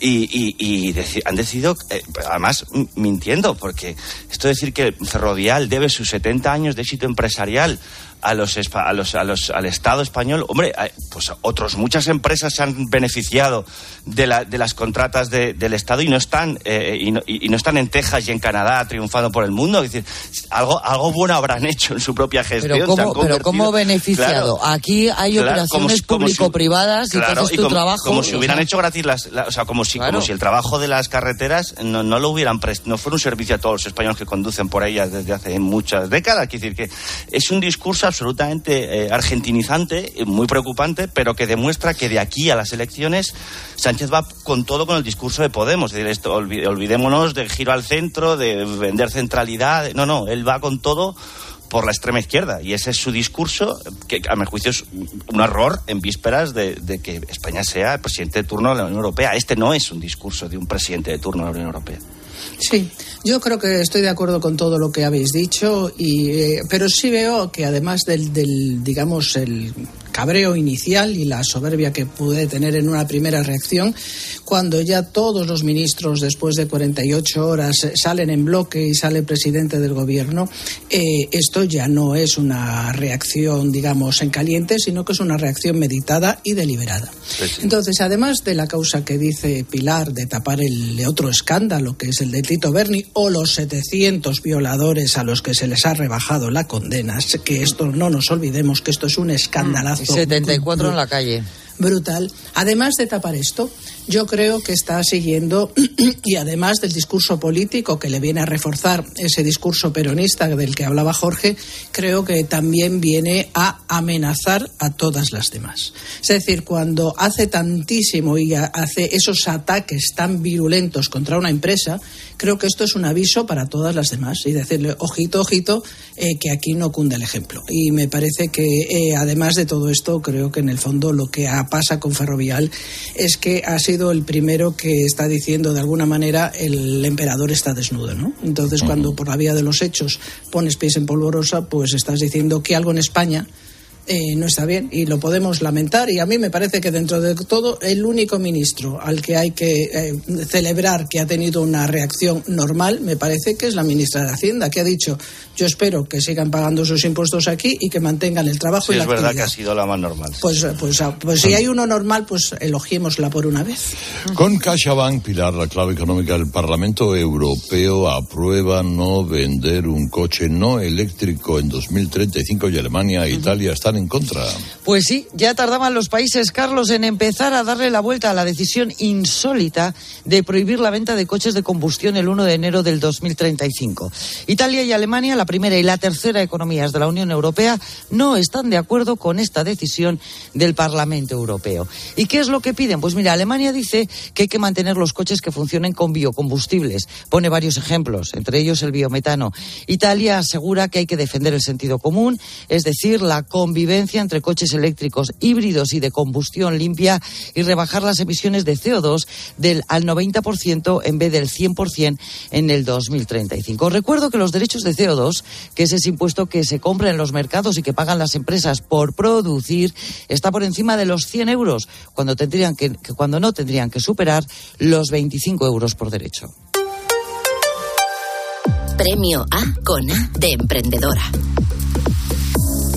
y, 0.00 0.54
y- 0.58 0.88
y 0.90 0.94
han 1.24 1.36
decidido, 1.36 1.76
eh, 1.90 2.02
además 2.28 2.66
mintiendo, 2.94 3.54
porque 3.56 3.96
esto 4.30 4.48
de 4.48 4.54
decir 4.54 4.72
que 4.72 4.92
Ferrovial 4.92 5.68
debe 5.68 5.88
sus 5.88 6.08
70 6.10 6.52
años 6.52 6.76
de 6.76 6.82
éxito 6.82 7.06
empresarial 7.06 7.78
a 8.22 8.34
los, 8.34 8.56
a 8.74 8.92
los, 8.92 9.14
a 9.14 9.24
los, 9.24 9.50
al 9.50 9.66
Estado 9.66 10.02
español, 10.02 10.44
hombre, 10.48 10.72
pues 11.10 11.32
otros 11.42 11.76
muchas 11.76 12.06
empresas 12.08 12.54
se 12.54 12.62
han 12.62 12.86
beneficiado 12.90 13.64
de, 14.04 14.26
la, 14.26 14.44
de 14.44 14.58
las 14.58 14.74
contratas 14.74 15.30
de- 15.30 15.54
del 15.54 15.74
Estado 15.74 16.02
y 16.02 16.08
no 16.08 16.16
están 16.16 16.58
eh, 16.64 16.96
y, 17.00 17.10
no, 17.12 17.20
y- 17.26 17.48
no 17.48 17.56
están 17.56 17.76
en 17.78 17.88
Texas 17.88 18.26
y 18.28 18.32
en 18.32 18.38
Canadá 18.38 18.86
triunfando 18.88 19.30
por 19.30 19.44
el 19.44 19.50
mundo. 19.50 19.82
Es 19.82 19.92
decir, 19.92 20.08
algo, 20.50 20.82
algo 20.84 21.12
bueno 21.12 21.34
habrán 21.34 21.64
hecho 21.66 21.94
en 21.94 22.00
su 22.00 22.14
propia 22.14 22.42
gestión. 22.44 22.72
Pero 22.78 22.86
¿cómo, 22.86 23.12
pero 23.20 23.38
¿cómo 23.40 23.64
convertido- 23.66 23.72
beneficiado? 23.72 24.56
Claro. 24.58 24.72
Aquí 24.74 25.08
hay 25.08 25.32
Claro, 25.34 25.48
operaciones 25.50 25.96
si- 25.96 26.02
público-privadas 26.02 27.08
y 27.14 27.18
Claro, 27.18 27.46
tu 27.48 27.56
como, 27.56 27.68
trabajo. 27.68 28.04
como 28.04 28.22
si 28.22 28.34
hubieran 28.34 28.56
sea, 28.56 28.64
hecho 28.64 28.78
gratis 28.78 29.04
las, 29.06 29.26
la- 29.32 29.44
o 29.44 29.52
sea, 29.52 29.64
como 29.64 29.84
si, 29.84 29.98
como 29.98 30.20
si 30.20 30.32
el 30.32 30.38
trabajo 30.38 30.78
de 30.78 30.88
las 30.88 31.08
carreteras 31.08 31.74
no, 31.82 32.02
no 32.02 32.18
lo 32.18 32.30
hubieran 32.30 32.58
no 32.84 32.98
fuera 32.98 33.14
un 33.14 33.20
servicio 33.20 33.54
a 33.54 33.58
todos 33.58 33.74
los 33.74 33.86
españoles 33.86 34.18
que 34.18 34.26
conducen 34.26 34.68
por 34.68 34.82
ellas 34.84 35.12
desde 35.12 35.32
hace 35.32 35.58
muchas 35.60 36.10
décadas. 36.10 36.48
Quiere 36.48 36.70
decir 36.70 36.88
que 36.88 37.36
es 37.36 37.50
un 37.50 37.60
discurso 37.60 38.07
absolutamente 38.08 39.04
eh, 39.06 39.12
argentinizante, 39.12 40.20
eh, 40.20 40.24
muy 40.24 40.46
preocupante, 40.46 41.08
pero 41.08 41.34
que 41.34 41.46
demuestra 41.46 41.94
que 41.94 42.08
de 42.08 42.18
aquí 42.18 42.50
a 42.50 42.56
las 42.56 42.72
elecciones 42.72 43.34
Sánchez 43.76 44.12
va 44.12 44.26
con 44.44 44.64
todo 44.64 44.86
con 44.86 44.96
el 44.96 45.04
discurso 45.04 45.42
de 45.42 45.50
Podemos. 45.50 45.92
Es 45.92 45.96
decir, 45.98 46.10
esto, 46.10 46.36
olvi- 46.36 46.66
olvidémonos 46.66 47.34
del 47.34 47.50
giro 47.50 47.72
al 47.72 47.84
centro, 47.84 48.36
de 48.36 48.64
vender 48.64 49.10
centralidad. 49.10 49.92
No, 49.94 50.04
no, 50.06 50.26
él 50.26 50.46
va 50.46 50.60
con 50.60 50.80
todo 50.80 51.14
por 51.70 51.84
la 51.84 51.92
extrema 51.92 52.18
izquierda. 52.18 52.62
Y 52.62 52.72
ese 52.72 52.90
es 52.90 52.96
su 52.96 53.12
discurso, 53.12 53.78
que 54.08 54.22
a 54.28 54.36
mi 54.36 54.46
juicio 54.46 54.70
es 54.70 54.84
un 55.32 55.40
error 55.40 55.80
en 55.86 56.00
vísperas 56.00 56.54
de, 56.54 56.76
de 56.76 57.00
que 57.00 57.20
España 57.28 57.62
sea 57.62 57.94
el 57.94 58.00
presidente 58.00 58.42
de 58.42 58.48
turno 58.48 58.70
de 58.70 58.76
la 58.76 58.84
Unión 58.84 58.96
Europea. 58.96 59.34
Este 59.34 59.54
no 59.54 59.74
es 59.74 59.92
un 59.92 60.00
discurso 60.00 60.48
de 60.48 60.56
un 60.56 60.66
presidente 60.66 61.10
de 61.10 61.18
turno 61.18 61.42
de 61.42 61.44
la 61.46 61.50
Unión 61.50 61.66
Europea. 61.66 61.98
Sí, 62.58 62.90
yo 63.24 63.40
creo 63.40 63.58
que 63.58 63.80
estoy 63.80 64.02
de 64.02 64.08
acuerdo 64.08 64.40
con 64.40 64.56
todo 64.56 64.78
lo 64.78 64.90
que 64.90 65.04
habéis 65.04 65.28
dicho, 65.32 65.92
y, 65.96 66.30
eh, 66.30 66.62
pero 66.68 66.88
sí 66.88 67.10
veo 67.10 67.50
que 67.50 67.64
además 67.64 68.00
del, 68.06 68.32
del, 68.32 68.82
digamos, 68.82 69.36
el 69.36 69.72
cabreo 70.18 70.56
inicial 70.56 71.16
y 71.16 71.24
la 71.26 71.44
soberbia 71.44 71.92
que 71.92 72.04
pude 72.04 72.48
tener 72.48 72.74
en 72.74 72.88
una 72.88 73.06
primera 73.06 73.44
reacción, 73.44 73.94
cuando 74.44 74.80
ya 74.80 75.04
todos 75.04 75.46
los 75.46 75.62
ministros, 75.62 76.20
después 76.20 76.56
de 76.56 76.66
48 76.66 77.46
horas, 77.46 77.76
salen 77.94 78.28
en 78.28 78.44
bloque 78.44 78.84
y 78.84 78.96
sale 78.96 79.20
el 79.20 79.24
presidente 79.24 79.78
del 79.78 79.94
gobierno, 79.94 80.50
eh, 80.90 81.28
esto 81.30 81.62
ya 81.62 81.86
no 81.86 82.16
es 82.16 82.36
una 82.36 82.90
reacción, 82.90 83.70
digamos, 83.70 84.20
en 84.20 84.30
caliente, 84.30 84.80
sino 84.80 85.04
que 85.04 85.12
es 85.12 85.20
una 85.20 85.36
reacción 85.36 85.78
meditada 85.78 86.40
y 86.42 86.54
deliberada. 86.54 87.12
Entonces, 87.62 88.00
además 88.00 88.42
de 88.44 88.56
la 88.56 88.66
causa 88.66 89.04
que 89.04 89.18
dice 89.18 89.64
Pilar 89.70 90.12
de 90.12 90.26
tapar 90.26 90.60
el 90.60 91.00
otro 91.06 91.28
escándalo, 91.28 91.96
que 91.96 92.08
es 92.08 92.20
el 92.22 92.32
de 92.32 92.42
Tito 92.42 92.72
Berni, 92.72 93.04
o 93.12 93.30
los 93.30 93.52
700 93.52 94.42
violadores 94.42 95.16
a 95.16 95.22
los 95.22 95.42
que 95.42 95.54
se 95.54 95.68
les 95.68 95.86
ha 95.86 95.94
rebajado 95.94 96.50
la 96.50 96.66
condena, 96.66 97.20
que 97.44 97.62
esto 97.62 97.86
no 97.86 98.10
nos 98.10 98.32
olvidemos 98.32 98.80
que 98.80 98.90
esto 98.90 99.06
es 99.06 99.16
un 99.16 99.30
escandalazo. 99.30 100.07
74 100.08 100.90
en 100.90 100.96
la 100.96 101.06
calle. 101.06 101.42
brutal. 101.78 102.30
Además 102.54 102.94
de 102.98 103.06
tapar 103.06 103.34
esto, 103.34 103.70
yo 104.08 104.26
creo 104.26 104.60
que 104.60 104.72
está 104.72 105.02
siguiendo, 105.04 105.70
y 106.24 106.36
además 106.36 106.78
del 106.80 106.92
discurso 106.92 107.38
político 107.38 107.98
que 107.98 108.08
le 108.08 108.20
viene 108.20 108.40
a 108.40 108.46
reforzar 108.46 109.04
ese 109.16 109.44
discurso 109.44 109.92
peronista 109.92 110.48
del 110.48 110.74
que 110.74 110.84
hablaba 110.84 111.12
Jorge, 111.12 111.56
creo 111.92 112.24
que 112.24 112.42
también 112.44 113.00
viene 113.00 113.50
a 113.54 113.82
amenazar 113.86 114.70
a 114.78 114.94
todas 114.94 115.32
las 115.32 115.50
demás. 115.50 115.92
Es 116.22 116.28
decir, 116.28 116.64
cuando 116.64 117.14
hace 117.18 117.46
tantísimo 117.46 118.38
y 118.38 118.54
hace 118.54 119.14
esos 119.14 119.46
ataques 119.46 120.12
tan 120.14 120.42
virulentos 120.42 121.08
contra 121.08 121.38
una 121.38 121.50
empresa, 121.50 122.00
creo 122.38 122.58
que 122.58 122.66
esto 122.66 122.84
es 122.84 122.94
un 122.94 123.04
aviso 123.04 123.46
para 123.46 123.66
todas 123.66 123.94
las 123.94 124.08
demás 124.08 124.38
y 124.46 124.52
decirle, 124.52 124.96
ojito, 124.98 125.40
ojito, 125.40 125.82
eh, 126.16 126.38
que 126.40 126.50
aquí 126.50 126.74
no 126.74 126.90
cunde 126.92 127.16
el 127.16 127.22
ejemplo. 127.22 127.62
Y 127.68 127.90
me 127.90 128.08
parece 128.08 128.48
que, 128.48 128.64
eh, 128.64 129.16
además 129.16 129.54
de 129.54 129.66
todo 129.66 129.90
esto, 129.90 130.22
creo 130.22 130.50
que 130.50 130.60
en 130.60 130.68
el 130.68 130.78
fondo 130.78 131.12
lo 131.12 131.26
que 131.26 131.48
pasa 131.70 132.00
con 132.00 132.14
Ferrovial 132.14 132.70
es 133.14 133.36
que 133.36 133.62
ha 133.66 133.78
sido 133.78 133.97
el 134.12 134.22
primero 134.22 134.76
que 134.76 135.04
está 135.04 135.28
diciendo 135.28 135.72
de 135.72 135.80
alguna 135.80 136.06
manera 136.06 136.52
el 136.58 137.04
emperador 137.04 137.50
está 137.50 137.74
desnudo, 137.74 138.14
¿no? 138.14 138.32
Entonces, 138.42 138.82
cuando 138.82 139.14
por 139.14 139.28
la 139.28 139.36
vía 139.36 139.54
de 139.54 139.62
los 139.62 139.82
hechos 139.82 140.18
pones 140.50 140.76
pies 140.76 140.96
en 140.96 141.06
polvorosa, 141.06 141.68
pues 141.68 141.92
estás 141.94 142.20
diciendo 142.20 142.62
que 142.62 142.76
algo 142.76 142.90
en 142.90 142.98
España 142.98 143.46
eh, 144.08 144.34
no 144.36 144.46
está 144.46 144.64
bien 144.64 144.88
y 144.90 145.06
lo 145.06 145.20
podemos 145.20 145.62
lamentar 145.62 146.10
y 146.10 146.18
a 146.18 146.26
mí 146.26 146.38
me 146.38 146.50
parece 146.50 146.80
que 146.80 146.90
dentro 146.90 147.20
de 147.20 147.34
todo 147.34 147.78
el 147.80 148.04
único 148.04 148.38
ministro 148.38 149.00
al 149.00 149.20
que 149.20 149.36
hay 149.36 149.50
que 149.50 149.90
eh, 149.92 150.14
celebrar 150.46 151.08
que 151.08 151.20
ha 151.20 151.26
tenido 151.26 151.62
una 151.62 151.86
reacción 151.86 152.42
normal 152.46 153.00
me 153.00 153.16
parece 153.16 153.56
que 153.56 153.66
es 153.66 153.74
la 153.74 153.84
ministra 153.84 154.24
de 154.24 154.30
Hacienda 154.30 154.70
que 154.70 154.80
ha 154.80 154.84
dicho 154.84 155.18
yo 155.58 155.66
espero 155.66 156.04
que 156.04 156.20
sigan 156.20 156.50
pagando 156.50 156.84
sus 156.84 157.04
impuestos 157.04 157.48
aquí 157.48 157.76
y 157.80 157.90
que 157.90 157.98
mantengan 157.98 158.46
el 158.46 158.58
trabajo 158.60 158.86
sí, 158.86 158.92
y 158.92 158.96
la 158.96 159.02
es 159.02 159.08
verdad 159.08 159.26
actividad. 159.26 159.44
que 159.44 159.52
ha 159.52 159.54
sido 159.56 159.74
la 159.74 159.86
más 159.86 159.98
normal. 159.98 160.30
Pues, 160.40 160.64
pues, 160.78 161.02
pues 161.18 161.40
si 161.40 161.52
hay 161.54 161.66
uno 161.66 161.84
normal, 161.84 162.26
pues 162.26 162.54
elogiémosla 162.60 163.28
por 163.28 163.44
una 163.44 163.64
vez. 163.64 163.92
Con 164.34 164.56
CaixaBank, 164.58 165.24
Pilar, 165.24 165.54
la 165.54 165.66
clave 165.66 165.94
económica 165.94 166.34
del 166.34 166.48
Parlamento 166.48 167.16
Europeo 167.16 168.08
aprueba 168.08 168.84
no 168.84 169.24
vender 169.24 169.88
un 169.88 170.08
coche 170.08 170.48
no 170.48 170.78
eléctrico 170.78 171.58
en 171.58 171.68
2035 171.68 172.68
y 172.68 172.78
Alemania 172.78 173.26
e 173.26 173.32
Italia 173.32 173.72
están 173.72 173.97
en 173.98 174.08
contra. 174.08 174.42
Pues 174.84 175.04
sí, 175.04 175.26
ya 175.34 175.54
tardaban 175.54 175.92
los 175.92 176.08
países, 176.08 176.50
Carlos, 176.50 176.90
en 176.90 177.04
empezar 177.04 177.52
a 177.52 177.64
darle 177.64 177.90
la 177.90 178.00
vuelta 178.00 178.30
a 178.30 178.34
la 178.34 178.44
decisión 178.44 178.92
insólita 178.98 179.94
de 180.24 180.42
prohibir 180.42 180.80
la 180.80 180.90
venta 180.90 181.14
de 181.14 181.26
coches 181.26 181.54
de 181.54 181.62
combustión 181.62 182.16
el 182.16 182.28
1 182.28 182.44
de 182.44 182.54
enero 182.54 182.82
del 182.82 183.00
2035. 183.00 184.10
Italia 184.46 184.82
y 184.82 184.92
Alemania, 184.92 185.36
la 185.36 185.44
primera 185.44 185.76
y 185.76 185.82
la 185.82 185.98
tercera 185.98 186.42
economías 186.42 186.92
de 186.92 186.98
la 186.98 187.08
Unión 187.08 187.30
Europea, 187.30 187.78
no 188.10 188.36
están 188.36 188.70
de 188.70 188.76
acuerdo 188.76 189.16
con 189.16 189.38
esta 189.38 189.64
decisión 189.64 190.20
del 190.54 190.74
Parlamento 190.74 191.34
Europeo. 191.34 191.86
¿Y 192.16 192.26
qué 192.26 192.38
es 192.38 192.48
lo 192.48 192.60
que 192.60 192.74
piden? 192.74 193.00
Pues 193.00 193.14
mira, 193.14 193.32
Alemania 193.32 193.72
dice 193.72 194.08
que 194.34 194.44
hay 194.44 194.48
que 194.48 194.58
mantener 194.58 194.96
los 194.96 195.12
coches 195.12 195.40
que 195.40 195.52
funcionen 195.52 195.92
con 195.92 196.12
biocombustibles. 196.12 197.08
Pone 197.28 197.48
varios 197.48 197.76
ejemplos, 197.76 198.32
entre 198.34 198.58
ellos 198.58 198.82
el 198.82 198.92
biometano. 198.92 199.52
Italia 199.86 200.38
asegura 200.38 200.88
que 200.88 201.00
hay 201.00 201.06
que 201.06 201.16
defender 201.16 201.54
el 201.54 201.62
sentido 201.62 201.98
común, 201.98 202.38
es 202.68 202.84
decir, 202.84 203.22
la 203.22 203.42
entre 203.86 204.40
coches 204.40 204.72
eléctricos 204.72 205.32
híbridos 205.40 205.92
y 205.92 206.00
de 206.00 206.10
combustión 206.10 206.78
limpia 206.78 207.20
y 207.54 207.62
rebajar 207.62 208.02
las 208.02 208.18
emisiones 208.20 208.64
de 208.64 208.76
CO2 208.76 209.26
del 209.56 209.82
al 209.88 210.04
90% 210.04 211.00
en 211.04 211.18
vez 211.18 211.32
del 211.32 211.48
100% 211.48 212.18
en 212.50 212.70
el 212.70 212.84
2035. 212.84 213.90
Recuerdo 213.90 214.30
que 214.30 214.38
los 214.38 214.52
derechos 214.52 214.82
de 214.82 214.94
CO2 214.94 215.42
que 215.74 215.84
es 215.84 215.92
ese 215.92 216.08
impuesto 216.08 216.46
que 216.46 216.64
se 216.64 216.80
compra 216.80 217.10
en 217.10 217.16
los 217.16 217.32
mercados 217.32 217.78
y 217.78 217.82
que 217.82 217.92
pagan 217.92 218.18
las 218.18 218.34
empresas 218.34 218.80
por 218.80 219.14
producir, 219.14 219.94
está 220.28 220.50
por 220.50 220.62
encima 220.62 220.96
de 220.96 221.06
los 221.06 221.26
100 221.26 221.48
euros, 221.48 221.88
cuando, 222.14 222.36
tendrían 222.36 222.76
que 222.76 222.90
cuando 223.16 223.40
no 223.40 223.52
tendrían 223.52 223.90
que 223.90 224.00
superar 224.00 224.44
los 224.78 225.08
25 225.10 225.66
euros 225.66 225.94
por 225.94 226.10
derecho. 226.10 226.52
Premio 228.96 229.46
A 229.50 229.74
con 229.84 230.10
A 230.10 230.30
de 230.38 230.52
emprendedora. 230.52 231.30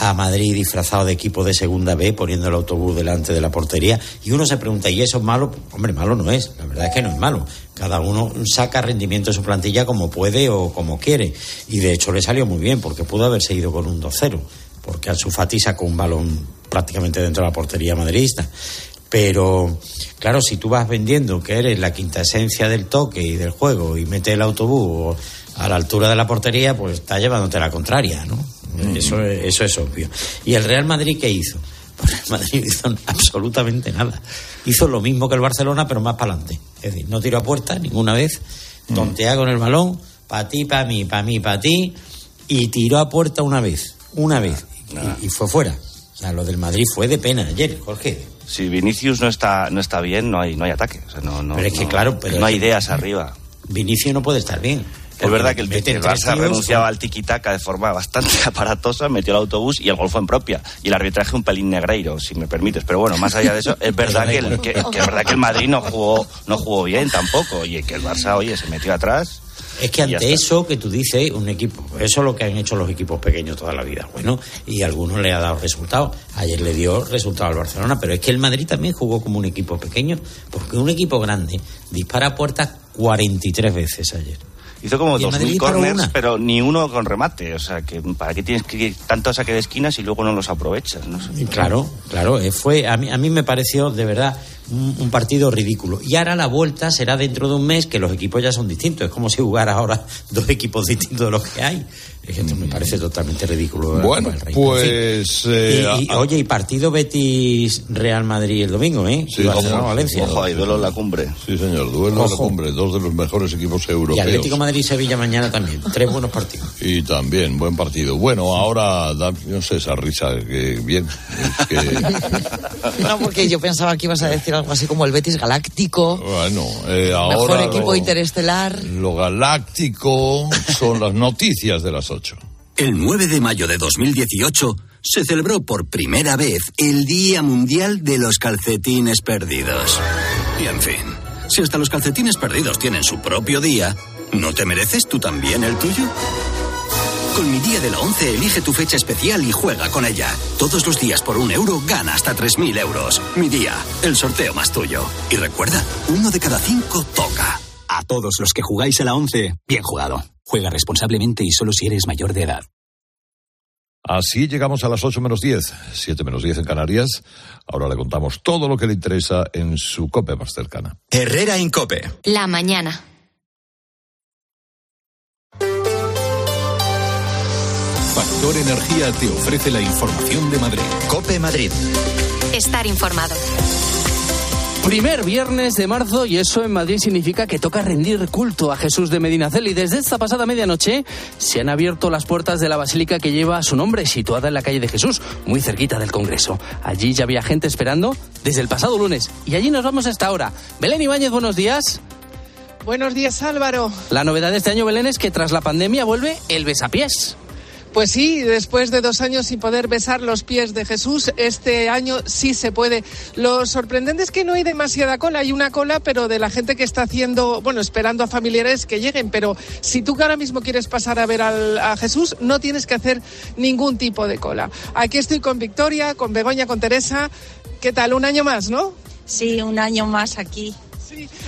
a 0.00 0.14
Madrid 0.14 0.54
disfrazado 0.54 1.04
de 1.04 1.12
equipo 1.12 1.44
de 1.44 1.54
segunda 1.54 1.94
B, 1.94 2.12
poniendo 2.12 2.48
el 2.48 2.54
autobús 2.54 2.94
delante 2.96 3.32
de 3.32 3.40
la 3.40 3.50
portería, 3.50 3.98
y 4.24 4.30
uno 4.30 4.46
se 4.46 4.56
pregunta, 4.56 4.88
¿y 4.90 5.02
eso 5.02 5.18
es 5.18 5.24
malo? 5.24 5.50
Hombre, 5.72 5.92
malo 5.92 6.14
no 6.14 6.30
es, 6.30 6.52
la 6.58 6.66
verdad 6.66 6.86
es 6.86 6.94
que 6.94 7.02
no 7.02 7.10
es 7.10 7.18
malo. 7.18 7.46
Cada 7.74 8.00
uno 8.00 8.32
saca 8.44 8.80
rendimiento 8.80 9.30
de 9.30 9.34
su 9.34 9.42
plantilla 9.42 9.84
como 9.84 10.10
puede 10.10 10.48
o 10.48 10.72
como 10.72 10.98
quiere, 10.98 11.32
y 11.68 11.78
de 11.78 11.92
hecho 11.92 12.12
le 12.12 12.22
salió 12.22 12.46
muy 12.46 12.58
bien, 12.58 12.80
porque 12.80 13.04
pudo 13.04 13.24
haberse 13.24 13.54
ido 13.54 13.72
con 13.72 13.86
un 13.86 14.00
2-0, 14.00 14.40
porque 14.82 15.10
Ansu 15.10 15.30
Fati 15.30 15.58
sacó 15.58 15.84
un 15.84 15.96
balón 15.96 16.46
prácticamente 16.68 17.20
dentro 17.20 17.42
de 17.42 17.48
la 17.48 17.52
portería 17.52 17.96
madridista. 17.96 18.48
Pero, 19.08 19.78
claro, 20.18 20.42
si 20.42 20.58
tú 20.58 20.68
vas 20.68 20.86
vendiendo 20.86 21.42
que 21.42 21.58
eres 21.58 21.78
la 21.78 21.92
quinta 21.92 22.20
esencia 22.20 22.68
del 22.68 22.86
toque 22.86 23.22
y 23.22 23.36
del 23.36 23.50
juego 23.50 23.96
y 23.96 24.04
metes 24.04 24.34
el 24.34 24.42
autobús 24.42 25.16
a 25.56 25.66
la 25.68 25.76
altura 25.76 26.10
de 26.10 26.14
la 26.14 26.26
portería, 26.26 26.76
pues 26.76 27.00
está 27.00 27.18
llevándote 27.18 27.58
la 27.58 27.70
contraria, 27.70 28.26
¿no? 28.26 28.38
Eso, 28.94 29.22
es- 29.22 29.44
eso 29.46 29.64
es 29.64 29.78
obvio. 29.78 30.08
¿Y 30.44 30.54
el 30.54 30.64
Real 30.64 30.84
Madrid 30.84 31.18
qué 31.20 31.30
hizo? 31.30 31.58
Pues 31.96 32.12
el 32.24 32.30
Madrid 32.30 32.64
hizo 32.66 32.94
absolutamente 33.06 33.90
nada. 33.92 34.20
Hizo 34.64 34.86
lo 34.88 35.00
mismo 35.00 35.28
que 35.28 35.34
el 35.34 35.40
Barcelona, 35.40 35.86
pero 35.88 36.00
más 36.00 36.14
para 36.16 36.32
adelante. 36.34 36.58
Es 36.82 36.92
decir, 36.94 37.06
no 37.08 37.20
tiró 37.20 37.38
a 37.38 37.42
puerta 37.42 37.78
ninguna 37.78 38.12
vez, 38.14 38.40
tontea 38.94 39.36
con 39.36 39.48
el 39.48 39.58
balón, 39.58 40.00
para 40.26 40.48
ti, 40.48 40.64
para 40.64 40.84
mí, 40.84 41.04
para 41.04 41.22
mí, 41.22 41.40
para 41.40 41.58
ti, 41.60 41.94
y 42.46 42.68
tiró 42.68 42.98
a 42.98 43.08
puerta 43.08 43.42
una 43.42 43.60
vez, 43.60 43.96
una 44.14 44.40
vez, 44.40 44.64
y, 45.20 45.26
y 45.26 45.28
fue 45.28 45.48
fuera. 45.48 45.76
O 46.14 46.16
sea, 46.16 46.32
lo 46.32 46.44
del 46.44 46.56
Madrid 46.58 46.84
fue 46.94 47.08
de 47.08 47.18
pena 47.18 47.46
ayer, 47.46 47.78
Jorge. 47.80 48.24
Si 48.46 48.68
Vinicius 48.68 49.20
no 49.20 49.28
está, 49.28 49.68
no 49.70 49.80
está 49.80 50.00
bien, 50.00 50.30
no 50.30 50.40
hay, 50.40 50.56
no 50.56 50.64
hay 50.64 50.70
ataque. 50.70 51.00
O 51.06 51.10
sea, 51.10 51.20
no, 51.20 51.42
no, 51.42 51.54
Pero 51.56 51.66
es 51.68 51.72
que, 51.74 51.82
no- 51.84 51.88
claro, 51.88 52.18
pero 52.18 52.38
no 52.40 52.46
hay 52.46 52.56
ideas 52.56 52.88
arriba. 52.90 53.36
Vinicius 53.68 54.14
no 54.14 54.22
puede 54.22 54.38
estar 54.38 54.60
bien. 54.60 54.84
Es 55.20 55.30
verdad 55.30 55.54
que 55.54 55.62
el, 55.62 55.70
Barça 55.70 56.32
tíos, 56.32 56.38
renunciaba 56.38 56.84
¿no? 56.84 56.88
al 56.88 56.98
tiquitaca 56.98 57.52
de 57.52 57.58
forma 57.58 57.92
bastante 57.92 58.30
aparatosa, 58.44 59.08
metió 59.08 59.32
el 59.34 59.40
autobús 59.40 59.80
y 59.80 59.88
el 59.88 59.96
gol 59.96 60.08
fue 60.08 60.20
en 60.20 60.26
propia. 60.26 60.62
Y 60.82 60.88
el 60.88 60.94
arbitraje 60.94 61.34
un 61.34 61.42
pelín 61.42 61.70
negreiro, 61.70 62.18
si 62.20 62.34
me 62.34 62.46
permites. 62.46 62.84
Pero 62.84 63.00
bueno, 63.00 63.18
más 63.18 63.34
allá 63.34 63.52
de 63.52 63.60
eso, 63.60 63.76
es 63.80 63.94
verdad 63.94 64.26
que 64.28 64.38
el, 64.38 64.60
que, 64.60 64.72
que 64.72 64.98
es 64.98 65.06
verdad 65.06 65.24
que 65.24 65.32
el 65.32 65.38
Madrid 65.38 65.68
no 65.68 65.80
jugó, 65.80 66.26
no 66.46 66.56
jugó 66.56 66.84
bien 66.84 67.10
tampoco. 67.10 67.64
Y 67.64 67.82
que 67.82 67.94
el 67.94 68.02
Barça, 68.02 68.36
oye, 68.36 68.56
se 68.56 68.66
metió 68.68 68.94
atrás. 68.94 69.42
Es 69.80 69.90
que 69.92 70.02
ante 70.02 70.32
eso 70.32 70.66
que 70.66 70.76
tú 70.76 70.90
dices, 70.90 71.30
un 71.30 71.48
equipo, 71.48 71.84
eso 71.98 72.20
es 72.20 72.24
lo 72.24 72.34
que 72.34 72.44
han 72.44 72.56
hecho 72.56 72.74
los 72.74 72.90
equipos 72.90 73.20
pequeños 73.20 73.56
toda 73.56 73.72
la 73.72 73.84
vida. 73.84 74.08
Bueno, 74.12 74.38
y 74.66 74.82
a 74.82 74.86
algunos 74.86 75.20
le 75.20 75.32
ha 75.32 75.38
dado 75.38 75.58
resultados. 75.58 76.16
Ayer 76.34 76.60
le 76.60 76.74
dio 76.74 77.04
resultado 77.04 77.50
al 77.50 77.56
Barcelona, 77.56 77.98
pero 78.00 78.12
es 78.12 78.20
que 78.20 78.30
el 78.30 78.38
Madrid 78.38 78.66
también 78.66 78.92
jugó 78.92 79.20
como 79.20 79.38
un 79.38 79.44
equipo 79.44 79.78
pequeño, 79.78 80.18
porque 80.50 80.76
un 80.76 80.88
equipo 80.88 81.20
grande 81.20 81.60
dispara 81.90 82.28
a 82.28 82.34
puertas 82.34 82.70
43 82.94 83.74
veces 83.74 84.14
ayer. 84.14 84.38
Hizo 84.82 84.98
como 84.98 85.18
Y 85.18 85.24
el 85.24 85.30
Madrid 85.30 85.46
2.000 85.46 85.50
disparó 85.50 85.72
corners, 85.74 86.10
pero 86.12 86.38
ni 86.38 86.60
uno 86.60 86.90
con 86.90 87.04
remate. 87.04 87.54
O 87.54 87.58
sea, 87.58 87.82
que 87.82 88.00
¿para 88.00 88.34
qué 88.34 88.42
tienes 88.42 88.62
que 88.62 88.76
ir 88.76 88.96
tanto 89.06 89.30
a 89.30 89.34
saque 89.34 89.52
de 89.52 89.58
esquinas 89.58 89.98
y 89.98 90.02
luego 90.02 90.24
no 90.24 90.32
los 90.32 90.48
aprovechas? 90.48 91.06
No 91.06 91.20
sé. 91.20 91.44
Claro, 91.46 91.88
claro, 92.08 92.38
eh, 92.38 92.52
fue 92.52 92.86
a 92.86 92.96
mí, 92.96 93.10
a 93.10 93.18
mí 93.18 93.30
me 93.30 93.42
pareció 93.42 93.90
de 93.90 94.04
verdad 94.04 94.36
un, 94.70 94.96
un 94.98 95.10
partido 95.10 95.50
ridículo. 95.50 96.00
Y 96.06 96.16
ahora 96.16 96.36
la 96.36 96.46
vuelta 96.46 96.90
será 96.90 97.16
dentro 97.16 97.48
de 97.48 97.54
un 97.54 97.66
mes 97.66 97.86
que 97.86 97.98
los 97.98 98.12
equipos 98.12 98.42
ya 98.42 98.52
son 98.52 98.68
distintos. 98.68 99.06
Es 99.06 99.12
como 99.12 99.28
si 99.30 99.42
jugara 99.42 99.72
ahora 99.74 100.04
dos 100.30 100.48
equipos 100.48 100.86
distintos 100.86 101.26
de 101.26 101.30
los 101.30 101.42
que 101.46 101.62
hay. 101.62 101.86
Es 102.26 102.34
que 102.34 102.40
esto 102.42 102.56
me 102.56 102.66
parece 102.66 102.98
totalmente 102.98 103.46
ridículo. 103.46 104.00
Bueno, 104.02 104.30
pues... 104.52 104.84
En 104.84 105.24
fin. 105.24 105.52
eh, 105.54 105.96
Y- 106.00 106.04
y, 106.04 106.10
a- 106.10 106.18
oye, 106.18 106.36
y 106.36 106.44
partido 106.44 106.90
Betis 106.90 107.84
Real 107.88 108.22
Madrid 108.24 108.64
el 108.64 108.70
domingo, 108.70 109.08
¿eh? 109.08 109.24
Sí, 109.34 109.40
Y 109.42 109.46
Barcelona, 109.46 109.78
ojo, 109.78 109.86
Valencia. 109.88 110.24
ojo, 110.24 110.42
hay 110.42 110.52
duelo 110.52 110.74
en 110.74 110.82
la 110.82 110.90
cumbre. 110.90 111.26
Sí, 111.46 111.56
señor, 111.56 111.90
duelo 111.90 112.22
en 112.26 112.30
la 112.30 112.36
cumbre, 112.36 112.72
dos 112.72 112.92
de 112.92 113.00
los 113.00 113.14
mejores 113.14 113.50
equipos 113.54 113.82
Y 113.88 113.92
europeos. 113.92 114.26
Atlético 114.26 114.58
Madrid 114.58 114.82
Sevilla 114.82 115.16
mañana 115.16 115.50
también. 115.50 115.80
Tres 115.90 116.12
buenos 116.12 116.30
partidos. 116.30 116.68
Y 116.82 117.00
también, 117.00 117.56
buen 117.56 117.74
partido. 117.76 118.18
Bueno, 118.18 118.54
ahora, 118.54 119.14
no 119.46 119.62
sé, 119.62 119.76
esa 119.76 119.94
risa, 119.96 120.36
que 120.36 120.80
bien. 120.84 121.06
es 121.60 121.66
que, 121.66 121.76
No, 123.02 123.18
porque 123.20 123.48
yo 123.48 123.58
pensaba 123.58 123.96
que 123.96 124.04
ibas 124.04 124.20
a 124.22 124.28
decir 124.28 124.54
algo 124.58 124.72
así 124.72 124.86
como 124.86 125.04
el 125.04 125.12
Betis 125.12 125.36
Galáctico, 125.36 126.18
bueno, 126.18 126.64
eh, 126.86 127.12
ahora 127.12 127.36
mejor 127.36 127.60
equipo 127.62 127.92
lo, 127.92 127.96
interestelar. 127.96 128.84
lo 128.84 129.14
galáctico 129.14 130.48
son 130.78 131.00
las 131.00 131.14
noticias 131.14 131.82
de 131.82 131.92
las 131.92 132.10
ocho. 132.10 132.36
El 132.76 132.96
9 132.96 133.26
de 133.26 133.40
mayo 133.40 133.66
de 133.66 133.76
2018 133.76 134.76
se 135.00 135.24
celebró 135.24 135.60
por 135.62 135.86
primera 135.86 136.36
vez 136.36 136.60
el 136.76 137.04
Día 137.04 137.42
Mundial 137.42 138.04
de 138.04 138.18
los 138.18 138.38
Calcetines 138.38 139.20
Perdidos. 139.22 139.98
Y 140.62 140.66
en 140.66 140.80
fin, 140.80 141.02
si 141.48 141.62
hasta 141.62 141.78
los 141.78 141.88
calcetines 141.88 142.36
perdidos 142.36 142.78
tienen 142.78 143.02
su 143.02 143.20
propio 143.20 143.60
día, 143.60 143.96
¿no 144.32 144.52
te 144.52 144.64
mereces 144.64 145.08
tú 145.08 145.18
también 145.18 145.64
el 145.64 145.76
tuyo? 145.78 146.04
Con 147.38 147.52
mi 147.52 147.60
día 147.60 147.78
de 147.78 147.88
la 147.88 148.00
11 148.00 148.34
elige 148.34 148.60
tu 148.62 148.72
fecha 148.72 148.96
especial 148.96 149.44
y 149.44 149.52
juega 149.52 149.88
con 149.90 150.04
ella. 150.04 150.34
Todos 150.58 150.84
los 150.84 150.98
días 150.98 151.22
por 151.22 151.38
un 151.38 151.52
euro 151.52 151.80
gana 151.86 152.14
hasta 152.14 152.34
3.000 152.34 152.76
euros. 152.80 153.22
Mi 153.36 153.48
día, 153.48 153.76
el 154.02 154.16
sorteo 154.16 154.52
más 154.54 154.72
tuyo. 154.72 155.04
Y 155.30 155.36
recuerda, 155.36 155.80
uno 156.08 156.32
de 156.32 156.40
cada 156.40 156.58
cinco 156.58 157.04
toca. 157.14 157.60
A 157.86 158.02
todos 158.02 158.34
los 158.40 158.52
que 158.52 158.62
jugáis 158.62 159.00
a 159.00 159.04
la 159.04 159.14
11, 159.14 159.54
bien 159.68 159.82
jugado. 159.84 160.20
Juega 160.44 160.68
responsablemente 160.68 161.44
y 161.44 161.52
solo 161.52 161.70
si 161.72 161.86
eres 161.86 162.08
mayor 162.08 162.32
de 162.32 162.42
edad. 162.42 162.64
Así 164.02 164.48
llegamos 164.48 164.82
a 164.82 164.88
las 164.88 165.04
8 165.04 165.20
menos 165.20 165.40
10, 165.40 165.74
7 165.92 166.24
menos 166.24 166.42
10 166.42 166.58
en 166.58 166.64
Canarias. 166.64 167.22
Ahora 167.68 167.88
le 167.88 167.94
contamos 167.94 168.42
todo 168.42 168.66
lo 168.66 168.76
que 168.76 168.88
le 168.88 168.94
interesa 168.94 169.44
en 169.52 169.78
su 169.78 170.08
COPE 170.08 170.34
más 170.34 170.52
cercana. 170.52 170.98
Herrera 171.08 171.56
Incope. 171.56 172.02
La 172.24 172.48
mañana. 172.48 173.00
Factor 178.18 178.56
Energía 178.56 179.12
te 179.12 179.28
ofrece 179.28 179.70
la 179.70 179.80
información 179.80 180.50
de 180.50 180.58
Madrid. 180.58 180.82
Cope 181.06 181.38
Madrid. 181.38 181.70
Estar 182.52 182.84
informado. 182.84 183.32
Primer 184.84 185.24
viernes 185.24 185.74
de 185.76 185.86
marzo 185.86 186.26
y 186.26 186.36
eso 186.38 186.64
en 186.64 186.72
Madrid 186.72 186.98
significa 186.98 187.46
que 187.46 187.60
toca 187.60 187.80
rendir 187.80 188.28
culto 188.28 188.72
a 188.72 188.76
Jesús 188.76 189.10
de 189.10 189.20
Medinaceli. 189.20 189.72
Desde 189.72 189.98
esta 189.98 190.18
pasada 190.18 190.46
medianoche 190.46 191.04
se 191.38 191.60
han 191.60 191.68
abierto 191.68 192.10
las 192.10 192.26
puertas 192.26 192.58
de 192.58 192.68
la 192.68 192.76
basílica 192.76 193.20
que 193.20 193.30
lleva 193.30 193.62
su 193.62 193.76
nombre, 193.76 194.04
situada 194.04 194.48
en 194.48 194.54
la 194.54 194.62
calle 194.62 194.80
de 194.80 194.88
Jesús, 194.88 195.22
muy 195.46 195.60
cerquita 195.60 196.00
del 196.00 196.10
Congreso. 196.10 196.58
Allí 196.82 197.14
ya 197.14 197.22
había 197.22 197.42
gente 197.42 197.68
esperando 197.68 198.16
desde 198.42 198.62
el 198.62 198.66
pasado 198.66 198.98
lunes 198.98 199.30
y 199.46 199.54
allí 199.54 199.70
nos 199.70 199.84
vamos 199.84 200.06
hasta 200.06 200.26
ahora. 200.26 200.52
Belén 200.80 201.02
Ibáñez, 201.02 201.30
buenos 201.30 201.54
días. 201.54 202.00
Buenos 202.84 203.14
días, 203.14 203.44
Álvaro. 203.44 203.92
La 204.10 204.24
novedad 204.24 204.50
de 204.50 204.56
este 204.56 204.70
año, 204.70 204.84
Belén, 204.84 205.06
es 205.06 205.18
que 205.18 205.30
tras 205.30 205.52
la 205.52 205.60
pandemia 205.60 206.04
vuelve 206.04 206.36
el 206.48 206.64
besapiés. 206.64 207.36
Pues 207.92 208.12
sí, 208.12 208.40
después 208.42 208.90
de 208.90 209.00
dos 209.00 209.20
años 209.20 209.46
sin 209.46 209.58
poder 209.60 209.88
besar 209.88 210.20
los 210.20 210.44
pies 210.44 210.72
de 210.74 210.84
Jesús, 210.84 211.32
este 211.36 211.88
año 211.88 212.18
sí 212.26 212.54
se 212.54 212.70
puede. 212.70 213.02
Lo 213.34 213.66
sorprendente 213.66 214.22
es 214.22 214.30
que 214.30 214.44
no 214.44 214.52
hay 214.52 214.62
demasiada 214.62 215.18
cola, 215.18 215.40
hay 215.40 215.50
una 215.52 215.70
cola, 215.70 215.98
pero 215.98 216.28
de 216.28 216.38
la 216.38 216.48
gente 216.50 216.76
que 216.76 216.84
está 216.84 217.02
haciendo, 217.02 217.60
bueno, 217.60 217.80
esperando 217.80 218.22
a 218.22 218.26
familiares 218.28 218.86
que 218.86 219.00
lleguen. 219.00 219.30
Pero 219.30 219.56
si 219.80 220.02
tú 220.02 220.14
que 220.14 220.22
ahora 220.22 220.36
mismo 220.36 220.60
quieres 220.60 220.86
pasar 220.86 221.18
a 221.18 221.26
ver 221.26 221.42
al- 221.42 221.78
a 221.78 221.96
Jesús, 221.96 222.36
no 222.40 222.60
tienes 222.60 222.86
que 222.86 222.94
hacer 222.94 223.20
ningún 223.56 223.98
tipo 223.98 224.28
de 224.28 224.38
cola. 224.38 224.70
Aquí 224.94 225.18
estoy 225.18 225.40
con 225.40 225.58
Victoria, 225.58 226.14
con 226.14 226.32
Begoña, 226.32 226.66
con 226.66 226.78
Teresa. 226.80 227.30
¿Qué 227.80 227.92
tal? 227.92 228.12
Un 228.12 228.24
año 228.24 228.44
más, 228.44 228.70
¿no? 228.70 228.92
Sí, 229.24 229.60
un 229.60 229.78
año 229.78 230.06
más 230.06 230.38
aquí. 230.38 230.74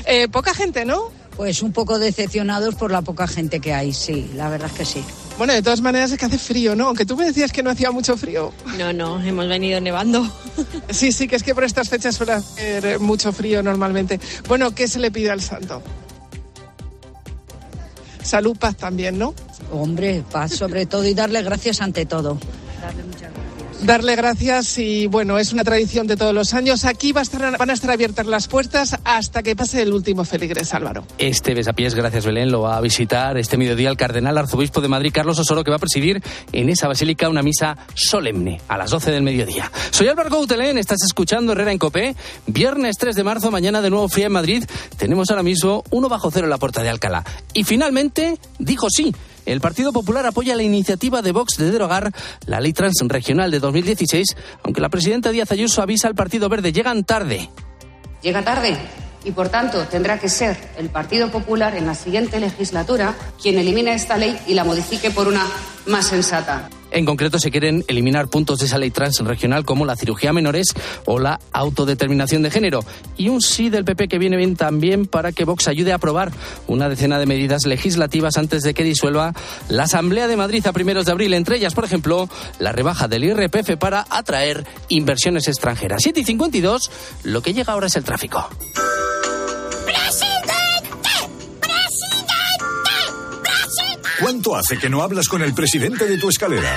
Eh, 0.07 0.27
poca 0.29 0.53
gente, 0.55 0.85
¿no? 0.85 1.13
Pues 1.37 1.63
un 1.63 1.73
poco 1.73 1.99
decepcionados 1.99 2.75
por 2.75 2.91
la 2.91 3.03
poca 3.03 3.29
gente 3.29 3.61
que 3.61 3.73
hay, 3.73 3.93
sí, 3.93 4.31
la 4.35 4.49
verdad 4.49 4.69
es 4.73 4.79
que 4.79 4.85
sí. 4.85 5.05
Bueno, 5.41 5.55
de 5.55 5.63
todas 5.63 5.81
maneras 5.81 6.13
es 6.13 6.19
que 6.19 6.27
hace 6.27 6.37
frío, 6.37 6.77
¿no? 6.77 6.89
Aunque 6.89 7.07
tú 7.07 7.17
me 7.17 7.25
decías 7.25 7.51
que 7.51 7.63
no 7.63 7.71
hacía 7.71 7.91
mucho 7.91 8.15
frío. 8.15 8.53
No, 8.77 8.93
no, 8.93 9.23
hemos 9.23 9.49
venido 9.49 9.81
nevando. 9.81 10.23
Sí, 10.91 11.13
sí, 11.13 11.29
que 11.29 11.37
es 11.37 11.43
que 11.43 11.55
por 11.55 11.65
estas 11.65 11.89
fechas 11.89 12.15
suele 12.15 12.33
hacer 12.33 13.01
mucho 13.01 13.33
frío 13.33 13.63
normalmente. 13.63 14.21
Bueno, 14.47 14.75
¿qué 14.75 14.87
se 14.87 14.99
le 14.99 15.11
pide 15.11 15.31
al 15.31 15.41
santo? 15.41 15.83
Salud, 18.23 18.55
paz 18.59 18.77
también, 18.77 19.19
¿no? 19.19 19.35
Hombre, 19.73 20.23
paz 20.31 20.53
sobre 20.53 20.85
todo 20.85 21.07
y 21.07 21.15
darle 21.15 21.43
gracias 21.43 21.81
ante 21.81 22.05
todo. 22.05 22.39
Darle 22.83 23.03
gracias 23.09 23.31
y 24.77 25.07
bueno, 25.07 25.39
es 25.39 25.53
una 25.53 25.65
tradición 25.65 26.07
de 26.07 26.17
todos 26.17 26.35
los 26.35 26.55
años. 26.55 26.85
Aquí 26.85 27.13
va 27.13 27.21
a 27.21 27.23
estar, 27.23 27.57
van 27.57 27.71
a 27.71 27.73
estar 27.73 27.91
abiertas 27.91 28.27
las 28.27 28.47
puertas 28.47 28.97
hasta 29.05 29.43
que 29.43 29.57
pase 29.57 29.83
el 29.83 29.93
último 29.93 30.25
feligres, 30.25 30.75
Álvaro. 30.75 31.05
Este 31.19 31.55
besapiés, 31.55 31.95
gracias 31.95 32.27
Belén, 32.27 32.51
lo 32.51 32.63
va 32.63 32.77
a 32.77 32.81
visitar 32.81 33.37
este 33.39 33.57
mediodía 33.57 33.89
el 33.89 33.97
cardenal 33.97 34.37
arzobispo 34.39 34.81
de 34.81 34.89
Madrid, 34.89 35.13
Carlos 35.13 35.39
Osoro, 35.39 35.65
que 35.65 35.71
va 35.71 35.77
a 35.77 35.81
presidir 35.81 36.23
en 36.53 36.69
esa 36.69 36.89
basílica 36.89 37.29
una 37.29 37.43
misa 37.43 37.77
solemne 37.95 38.61
a 38.69 38.77
las 38.77 38.91
12 38.91 39.11
del 39.11 39.23
mediodía. 39.23 39.71
Soy 39.91 40.09
Álvaro 40.09 40.31
Gautelén, 40.31 40.79
estás 40.79 41.03
escuchando 41.03 41.53
Herrera 41.53 41.73
en 41.73 41.79
Copé. 41.79 42.15
Viernes 42.47 42.97
3 42.99 43.17
de 43.17 43.25
marzo, 43.25 43.51
mañana 43.51 43.81
de 43.81 43.91
nuevo 43.91 44.09
fría 44.09 44.27
en 44.27 44.33
Madrid. 44.33 44.65
Tenemos 44.97 45.31
ahora 45.31 45.43
mismo 45.43 45.85
uno 45.91 46.09
bajo 46.09 46.31
cero 46.31 46.47
en 46.47 46.51
la 46.51 46.59
puerta 46.59 46.83
de 46.83 46.91
Alcalá. 46.91 47.25
Y 47.55 47.65
finalmente, 47.65 48.39
dijo 48.59 48.89
sí. 48.91 49.15
El 49.47 49.61
Partido 49.61 49.93
Popular 49.93 50.27
apoya 50.27 50.57
la 50.57 50.63
iniciativa 50.63 51.23
de 51.23 51.33
Vox 51.33 51.57
de 51.57 51.71
derogar 51.71 52.13
la 52.47 52.61
ley 52.61 52.73
transregional 52.73 53.51
de 53.51 53.61
2016, 53.61 54.37
aunque 54.63 54.81
la 54.81 54.89
presidenta 54.89 55.31
Díaz 55.31 55.51
Ayuso 55.53 55.83
avisa 55.83 56.09
al 56.09 56.15
Partido 56.15 56.49
Verde, 56.49 56.73
llegan 56.73 57.05
tarde. 57.05 57.51
Llega 58.23 58.43
tarde 58.43 58.77
y, 59.25 59.33
por 59.33 59.49
tanto, 59.49 59.85
tendrá 59.87 60.19
que 60.19 60.29
ser 60.29 60.57
el 60.77 60.91
Partido 60.91 61.31
Popular 61.31 61.77
en 61.77 61.87
la 61.87 61.95
siguiente 61.95 62.41
legislatura 62.41 63.15
quien 63.41 63.59
elimine 63.59 63.95
esta 63.95 64.17
ley 64.17 64.39
y 64.47 64.55
la 64.55 64.65
modifique 64.65 65.11
por 65.11 65.29
una 65.29 65.47
más 65.87 66.07
sensata. 66.07 66.69
En 66.91 67.05
concreto, 67.05 67.39
se 67.39 67.51
quieren 67.51 67.85
eliminar 67.89 68.29
puntos 68.29 68.59
de 68.59 68.67
esa 68.67 68.79
ley 68.79 68.91
transregional 68.91 69.65
como 69.65 69.85
la 69.85 69.97
cirugía 69.97 70.33
menores 70.33 70.69
o 71.05 71.19
la 71.19 71.41
autodeterminación 71.53 72.43
de 72.43 72.51
género. 72.51 72.85
Y 73.17 73.29
un 73.29 73.41
sí 73.41 73.71
del 73.71 73.85
PP 73.85 74.09
que 74.09 74.19
viene 74.19 74.37
bien 74.37 74.57
también 74.57 75.07
para 75.07 75.33
que 75.33 75.45
Vox 75.45 75.69
ayude 75.69 75.93
a 75.93 75.97
aprobar 75.97 76.33
una 76.67 76.89
decena 76.89 77.19
de 77.19 77.27
medidas 77.27 77.67
legislativas 77.67 78.37
antes 78.37 78.63
de 78.63 78.75
que 78.75 78.85
disuelva 78.85 79.35
la 79.69 79.85
Asamblea 79.85 80.27
de 80.29 80.37
Madrid 80.37 80.67
a 80.67 80.73
primeros 80.73 81.07
de 81.07 81.13
abril. 81.13 81.35
Entre 81.35 81.57
ellas, 81.57 81.75
por 81.75 81.85
ejemplo, 81.85 82.29
la 82.59 82.73
rebaja 82.73 83.09
del 83.09 83.25
IRPF 83.25 83.77
para 83.79 84.07
atraer 84.11 84.67
inversiones 84.89 85.49
extranjeras. 85.49 86.03
7 86.03 86.21
y 86.21 86.25
52, 86.25 86.91
lo 87.25 87.43
que 87.43 87.55
llega 87.55 87.73
ahora 87.73 87.87
es 87.87 87.97
el 87.97 88.05
tráfico. 88.05 88.49
¿Cuánto 94.21 94.55
hace 94.55 94.77
que 94.77 94.91
no 94.91 95.03
hablas 95.03 95.29
con 95.29 95.41
el 95.43 95.55
presidente 95.55 96.07
de 96.07 96.19
tu 96.19 96.29
escalera? 96.29 96.77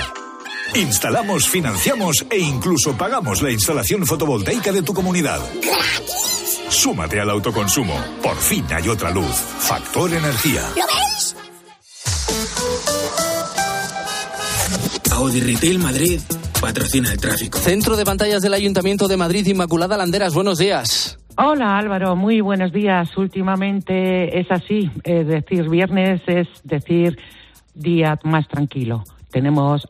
Instalamos, 0.74 1.46
financiamos 1.46 2.24
e 2.30 2.38
incluso 2.38 2.96
pagamos 2.96 3.42
la 3.42 3.50
instalación 3.50 4.06
fotovoltaica 4.06 4.72
de 4.72 4.82
tu 4.82 4.94
comunidad. 4.94 5.40
Súmate 6.70 7.20
al 7.20 7.28
autoconsumo. 7.28 8.02
Por 8.22 8.36
fin 8.36 8.64
hay 8.70 8.88
otra 8.88 9.10
luz. 9.10 9.34
Factor 9.58 10.14
Energía. 10.14 10.62
¿Lo 10.74 10.86
veis? 10.86 11.36
Audi 15.12 15.40
Retail 15.40 15.78
Madrid 15.78 16.20
patrocina 16.60 17.12
el 17.12 17.18
tráfico. 17.18 17.58
Centro 17.58 17.94
de 17.96 18.04
pantallas 18.06 18.40
del 18.40 18.54
Ayuntamiento 18.54 19.06
de 19.06 19.18
Madrid, 19.18 19.46
Inmaculada 19.46 19.98
Landeras, 19.98 20.32
buenos 20.32 20.56
días. 20.56 21.18
Hola 21.36 21.78
Álvaro, 21.78 22.14
muy 22.14 22.40
buenos 22.40 22.72
días. 22.72 23.16
Últimamente 23.16 24.38
es 24.38 24.48
así, 24.52 24.88
es 25.02 25.26
decir, 25.26 25.68
viernes 25.68 26.22
es 26.28 26.46
decir 26.62 27.18
día 27.74 28.16
más 28.22 28.46
tranquilo. 28.46 29.02
Tenemos 29.32 29.88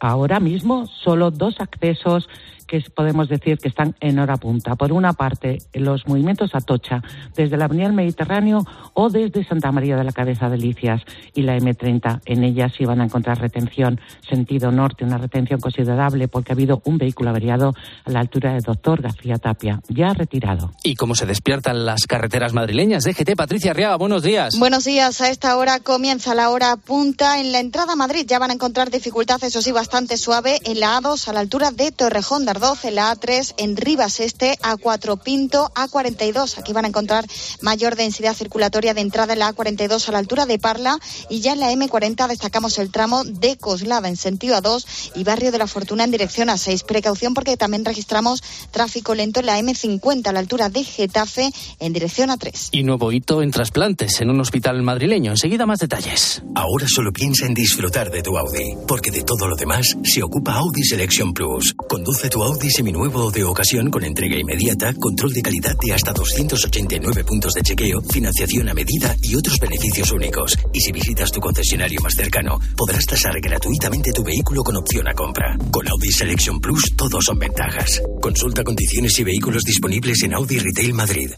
ahora 0.00 0.40
mismo 0.40 0.86
solo 0.86 1.30
dos 1.30 1.60
accesos 1.60 2.26
que 2.68 2.84
podemos 2.94 3.28
decir 3.28 3.58
que 3.58 3.68
están 3.68 3.96
en 4.00 4.18
hora 4.20 4.36
punta. 4.36 4.76
Por 4.76 4.92
una 4.92 5.14
parte, 5.14 5.58
los 5.72 6.06
movimientos 6.06 6.54
a 6.54 6.60
Tocha, 6.60 7.02
desde 7.34 7.56
la 7.56 7.64
Avenida 7.64 7.86
del 7.86 7.96
Mediterráneo 7.96 8.64
o 8.94 9.08
desde 9.08 9.44
Santa 9.44 9.72
María 9.72 9.96
de 9.96 10.04
la 10.04 10.12
Cabeza 10.12 10.48
de 10.48 10.58
Licias 10.58 11.02
y 11.34 11.42
la 11.42 11.56
M30. 11.56 12.20
En 12.26 12.44
ellas 12.44 12.72
sí 12.76 12.84
van 12.84 13.00
a 13.00 13.04
encontrar 13.04 13.40
retención 13.40 14.00
sentido 14.28 14.70
norte, 14.70 15.04
una 15.04 15.18
retención 15.18 15.60
considerable 15.60 16.28
porque 16.28 16.52
ha 16.52 16.54
habido 16.54 16.82
un 16.84 16.98
vehículo 16.98 17.30
averiado 17.30 17.74
a 18.04 18.10
la 18.10 18.20
altura 18.20 18.52
de 18.52 18.60
Doctor 18.60 19.00
García 19.00 19.36
Tapia, 19.36 19.80
ya 19.88 20.12
retirado. 20.12 20.72
Y 20.84 20.94
cómo 20.94 21.14
se 21.14 21.26
despiertan 21.26 21.86
las 21.86 22.06
carreteras 22.06 22.52
madrileñas. 22.52 23.04
DGT, 23.04 23.34
Patricia 23.34 23.70
Arriaga, 23.70 23.96
buenos 23.96 24.22
días. 24.22 24.58
Buenos 24.58 24.84
días. 24.84 25.20
A 25.22 25.30
esta 25.30 25.56
hora 25.56 25.80
comienza 25.80 26.34
la 26.34 26.50
hora 26.50 26.76
punta. 26.76 27.40
En 27.40 27.52
la 27.52 27.60
entrada 27.60 27.94
a 27.94 27.96
Madrid 27.96 28.26
ya 28.28 28.38
van 28.38 28.50
a 28.50 28.54
encontrar 28.54 28.90
dificultad, 28.90 29.42
eso 29.42 29.62
sí, 29.62 29.72
bastante 29.72 30.18
suave 30.18 30.58
en 30.64 30.80
la 30.80 31.00
A2 31.00 31.28
a 31.28 31.32
la 31.32 31.40
altura 31.40 31.70
de 31.70 31.90
Torrejón 31.92 32.44
de 32.44 32.57
Ardoz, 32.58 32.84
en 32.84 32.96
la 32.96 33.14
A3 33.14 33.54
en 33.58 33.76
Rivas 33.76 34.18
Este, 34.18 34.58
A4 34.58 35.22
Pinto, 35.22 35.70
A42. 35.76 36.58
Aquí 36.58 36.72
van 36.72 36.86
a 36.86 36.88
encontrar 36.88 37.24
mayor 37.60 37.94
densidad 37.94 38.34
circulatoria 38.34 38.94
de 38.94 39.00
entrada 39.00 39.34
en 39.34 39.38
la 39.38 39.54
A42 39.54 40.08
a 40.08 40.12
la 40.12 40.18
altura 40.18 40.44
de 40.44 40.58
Parla 40.58 40.98
y 41.30 41.38
ya 41.38 41.52
en 41.52 41.60
la 41.60 41.72
M40 41.72 42.26
destacamos 42.26 42.78
el 42.78 42.90
tramo 42.90 43.22
de 43.22 43.56
Coslada 43.58 44.08
en 44.08 44.16
sentido 44.16 44.56
A2 44.56 44.84
y 45.14 45.22
Barrio 45.22 45.52
de 45.52 45.58
la 45.58 45.68
Fortuna 45.68 46.02
en 46.02 46.10
dirección 46.10 46.48
A6. 46.48 46.84
Precaución 46.84 47.32
porque 47.32 47.56
también 47.56 47.84
registramos 47.84 48.42
tráfico 48.72 49.14
lento 49.14 49.38
en 49.38 49.46
la 49.46 49.60
M50 49.60 50.26
a 50.26 50.32
la 50.32 50.40
altura 50.40 50.68
de 50.68 50.82
Getafe 50.82 51.52
en 51.78 51.92
dirección 51.92 52.28
A3. 52.30 52.70
Y 52.72 52.82
nuevo 52.82 53.12
hito 53.12 53.40
en 53.40 53.52
trasplantes 53.52 54.20
en 54.20 54.30
un 54.30 54.40
hospital 54.40 54.82
madrileño. 54.82 55.30
Enseguida 55.30 55.64
más 55.64 55.78
detalles. 55.78 56.42
Ahora 56.56 56.88
solo 56.88 57.12
piensa 57.12 57.46
en 57.46 57.54
disfrutar 57.54 58.10
de 58.10 58.20
tu 58.20 58.36
Audi, 58.36 58.74
porque 58.88 59.12
de 59.12 59.22
todo 59.22 59.46
lo 59.46 59.54
demás 59.54 59.96
se 60.02 60.24
ocupa 60.24 60.54
Audi 60.54 60.82
Selection 60.82 61.32
Plus. 61.32 61.74
Conduce 61.88 62.28
tu 62.28 62.42
Audi 62.42 62.47
seminuevo 62.54 63.24
o 63.24 63.30
de 63.30 63.44
ocasión 63.44 63.90
con 63.90 64.04
entrega 64.04 64.38
inmediata, 64.38 64.94
control 64.94 65.32
de 65.32 65.42
calidad 65.42 65.76
de 65.76 65.92
hasta 65.92 66.12
289 66.12 67.24
puntos 67.24 67.52
de 67.52 67.62
chequeo, 67.62 68.00
financiación 68.02 68.68
a 68.68 68.74
medida 68.74 69.14
y 69.22 69.34
otros 69.34 69.58
beneficios 69.58 70.12
únicos. 70.12 70.56
Y 70.72 70.80
si 70.80 70.92
visitas 70.92 71.32
tu 71.32 71.40
concesionario 71.40 72.00
más 72.00 72.14
cercano, 72.14 72.58
podrás 72.76 73.06
tasar 73.06 73.40
gratuitamente 73.40 74.12
tu 74.12 74.22
vehículo 74.22 74.62
con 74.62 74.76
opción 74.76 75.08
a 75.08 75.14
compra. 75.14 75.56
Con 75.70 75.88
Audi 75.88 76.10
Selection 76.10 76.60
Plus 76.60 76.94
todos 76.96 77.24
son 77.24 77.38
ventajas. 77.38 78.02
Consulta 78.20 78.62
condiciones 78.64 79.18
y 79.18 79.24
vehículos 79.24 79.64
disponibles 79.64 80.22
en 80.22 80.34
Audi 80.34 80.58
Retail 80.58 80.94
Madrid. 80.94 81.30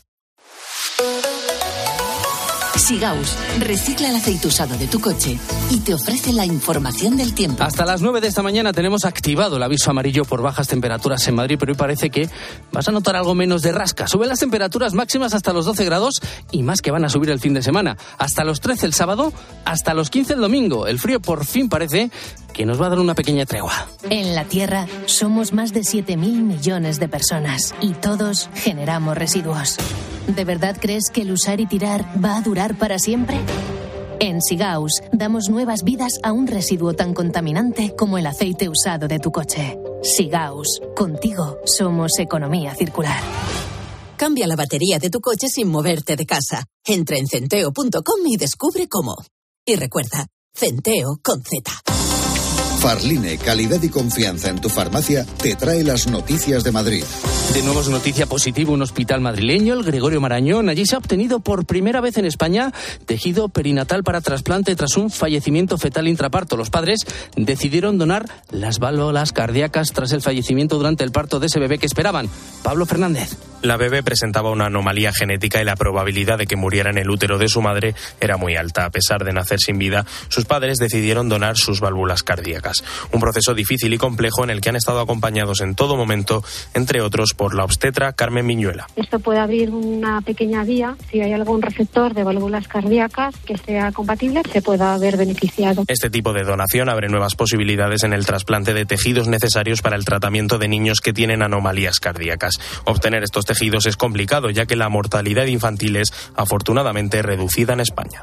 Sigaus 2.91 3.37
recicla 3.61 4.09
el 4.09 4.17
aceite 4.17 4.49
usado 4.49 4.77
de 4.77 4.89
tu 4.89 5.01
coche 5.01 5.39
y 5.71 5.79
te 5.79 5.95
ofrece 5.95 6.33
la 6.33 6.45
información 6.45 7.17
del 7.17 7.35
tiempo. 7.35 7.63
Hasta 7.63 7.87
las 7.87 8.03
9 8.03 8.21
de 8.21 8.27
esta 8.27 8.43
mañana 8.43 8.73
tenemos 8.73 9.05
activado 9.05 9.59
el 9.59 9.63
aviso 9.63 9.93
amarillo 9.93 10.25
por 10.25 10.43
bajas 10.43 10.67
temperaturas 10.67 11.29
en 11.29 11.37
Madrid, 11.37 11.57
pero 11.57 11.71
hoy 11.71 11.79
parece 11.79 12.11
que 12.11 12.29
vas 12.73 12.89
a 12.89 12.91
notar 12.91 13.15
algo 13.15 13.37
menos 13.37 13.63
de 13.63 13.71
rasca. 13.71 14.09
Suben 14.09 14.29
las 14.29 14.41
temperaturas 14.41 14.93
máximas 14.93 15.35
hasta 15.35 15.53
los 15.53 15.67
12 15.67 15.85
grados 15.85 16.21
y 16.51 16.65
más 16.65 16.83
que 16.83 16.91
van 16.91 17.05
a 17.05 17.09
subir 17.09 17.31
el 17.31 17.39
fin 17.39 17.55
de 17.55 17.63
semana. 17.63 17.97
Hasta 18.19 18.43
los 18.43 18.61
13 18.61 18.87
el 18.87 18.93
sábado, 18.93 19.33
hasta 19.65 19.95
los 19.95 20.11
15 20.11 20.33
el 20.33 20.41
domingo. 20.41 20.89
El 20.89 20.99
frío 20.99 21.21
por 21.21 21.45
fin 21.45 21.69
parece 21.69 22.11
que 22.53 22.67
nos 22.67 22.81
va 22.81 22.87
a 22.87 22.91
dar 22.91 22.99
una 22.99 23.15
pequeña 23.15 23.47
tregua. 23.47 23.89
En 24.09 24.35
la 24.35 24.45
Tierra 24.45 24.87
somos 25.07 25.53
más 25.53 25.73
de 25.73 25.81
7.000 25.81 26.17
millones 26.17 26.99
de 26.99 27.09
personas 27.09 27.75
y 27.81 27.93
todos 27.93 28.51
generamos 28.55 29.17
residuos. 29.17 29.77
¿De 30.27 30.45
verdad 30.45 30.77
crees 30.81 31.05
que 31.13 31.23
el 31.23 31.33
usar 31.33 31.61
y 31.61 31.67
tirar 31.67 32.05
va 32.23 32.37
a 32.37 32.43
durar 32.43 32.77
para 32.77 32.99
siempre? 32.99 33.39
En 34.21 34.43
Sigaus 34.43 35.01
damos 35.13 35.49
nuevas 35.49 35.83
vidas 35.83 36.21
a 36.23 36.33
un 36.33 36.47
residuo 36.47 36.93
tan 36.93 37.15
contaminante 37.15 37.95
como 37.97 38.19
el 38.19 38.27
aceite 38.27 38.69
usado 38.69 39.09
de 39.09 39.19
tu 39.19 39.31
coche. 39.31 39.79
Sigaus, 40.03 40.81
contigo 40.95 41.59
somos 41.65 42.19
economía 42.19 42.75
circular. 42.75 43.21
Cambia 44.17 44.47
la 44.47 44.57
batería 44.57 44.99
de 44.99 45.09
tu 45.09 45.21
coche 45.21 45.49
sin 45.49 45.69
moverte 45.69 46.17
de 46.17 46.27
casa. 46.27 46.65
Entra 46.85 47.17
en 47.17 47.27
centeo.com 47.27 48.27
y 48.27 48.37
descubre 48.37 48.87
cómo. 48.87 49.17
Y 49.65 49.77
recuerda, 49.77 50.27
Centeo 50.55 51.19
con 51.23 51.43
Z. 51.43 52.00
Farline, 52.81 53.37
calidad 53.37 53.83
y 53.83 53.91
confianza 53.91 54.49
en 54.49 54.59
tu 54.59 54.71
farmacia, 54.71 55.27
te 55.43 55.55
trae 55.55 55.85
las 55.85 56.07
noticias 56.07 56.65
de 56.65 56.73
Madrid. 56.73 57.05
De 57.53 57.63
nuevo 57.63 57.83
es 57.83 57.89
noticia 57.89 58.25
positiva 58.25 58.73
un 58.73 58.81
hospital 58.81 59.21
madrileño, 59.21 59.75
el 59.75 59.83
Gregorio 59.83 60.19
Marañón. 60.19 60.71
Allí 60.71 60.87
se 60.87 60.95
ha 60.95 60.99
obtenido 60.99 61.41
por 61.41 61.67
primera 61.67 62.01
vez 62.01 62.17
en 62.17 62.25
España 62.25 62.73
tejido 63.05 63.51
perinatal 63.51 64.03
para 64.03 64.23
trasplante 64.23 64.75
tras 64.77 64.97
un 64.97 65.11
fallecimiento 65.11 65.77
fetal 65.77 66.09
intraparto. 66.09 66.57
Los 66.57 66.71
padres 66.71 67.01
decidieron 67.37 67.99
donar 67.99 68.25
las 68.51 68.79
válvulas 68.79 69.33
cardíacas 69.33 69.93
tras 69.93 70.13
el 70.13 70.23
fallecimiento 70.23 70.79
durante 70.79 71.05
el 71.05 71.13
parto 71.13 71.39
de 71.39 71.49
ese 71.49 71.61
bebé 71.61 71.77
que 71.77 71.87
esperaban. 71.87 72.31
Pablo 72.63 72.87
Fernández. 72.87 73.37
La 73.63 73.77
bebé 73.77 74.03
presentaba 74.03 74.51
una 74.51 74.67
anomalía 74.67 75.13
genética 75.13 75.61
y 75.61 75.65
la 75.65 75.77
probabilidad 75.77 76.39
de 76.39 76.47
que 76.47 76.57
muriera 76.57 76.89
en 76.89 76.97
el 76.97 77.11
útero 77.11 77.37
de 77.37 77.49
su 77.49 77.61
madre 77.61 77.95
era 78.19 78.39
muy 78.39 78.57
alta. 78.57 78.87
A 78.87 78.91
pesar 78.91 79.23
de 79.23 79.35
nacer 79.35 79.59
sin 79.59 79.77
vida, 79.77 80.07
sus 80.29 80.47
padres 80.47 80.79
decidieron 80.79 81.29
donar 81.29 81.59
sus 81.59 81.81
válvulas 81.81 82.23
cardíacas. 82.23 82.70
Un 83.13 83.21
proceso 83.21 83.55
difícil 83.55 83.93
y 83.93 83.99
complejo 83.99 84.45
en 84.45 84.51
el 84.51 84.61
que 84.61 84.69
han 84.69 84.77
estado 84.77 85.01
acompañados 85.01 85.61
en 85.61 85.75
todo 85.75 85.97
momento, 85.97 86.43
entre 86.75 87.01
otros, 87.01 87.35
por 87.37 87.55
la 87.55 87.65
obstetra 87.65 88.13
Carmen 88.13 88.47
Miñuela. 88.47 88.87
Esto 88.97 89.19
puede 89.19 89.39
abrir 89.39 89.71
una 89.71 90.21
pequeña 90.21 90.65
vía 90.65 90.97
si 91.11 91.21
hay 91.21 91.33
algún 91.33 91.63
receptor 91.63 92.15
de 92.15 92.25
válvulas 92.25 92.69
cardíacas 92.69 93.35
que 93.45 93.57
sea 93.57 93.93
compatible, 93.93 94.43
se 94.53 94.63
pueda 94.63 94.95
haber 94.95 95.17
beneficiado. 95.17 95.85
Este 95.87 96.11
tipo 96.11 96.33
de 96.33 96.45
donación 96.45 96.89
abre 96.89 97.09
nuevas 97.09 97.35
posibilidades 97.35 98.05
en 98.05 98.13
el 98.13 98.27
trasplante 98.27 98.75
de 98.75 98.87
tejidos 98.87 99.29
necesarios 99.29 99.83
para 99.83 99.97
el 99.97 100.05
tratamiento 100.05 100.59
de 100.59 100.69
niños 100.69 101.01
que 101.01 101.13
tienen 101.13 101.43
anomalías 101.43 102.01
cardíacas. 102.01 102.55
Obtener 102.85 103.23
estos 103.23 103.45
tejidos 103.45 103.87
es 103.87 103.97
complicado, 103.97 104.51
ya 104.51 104.67
que 104.67 104.77
la 104.77 104.89
mortalidad 104.89 105.47
infantil 105.47 105.97
es 105.97 106.13
afortunadamente 106.35 107.23
reducida 107.23 107.73
en 107.73 107.81
España. 107.81 108.23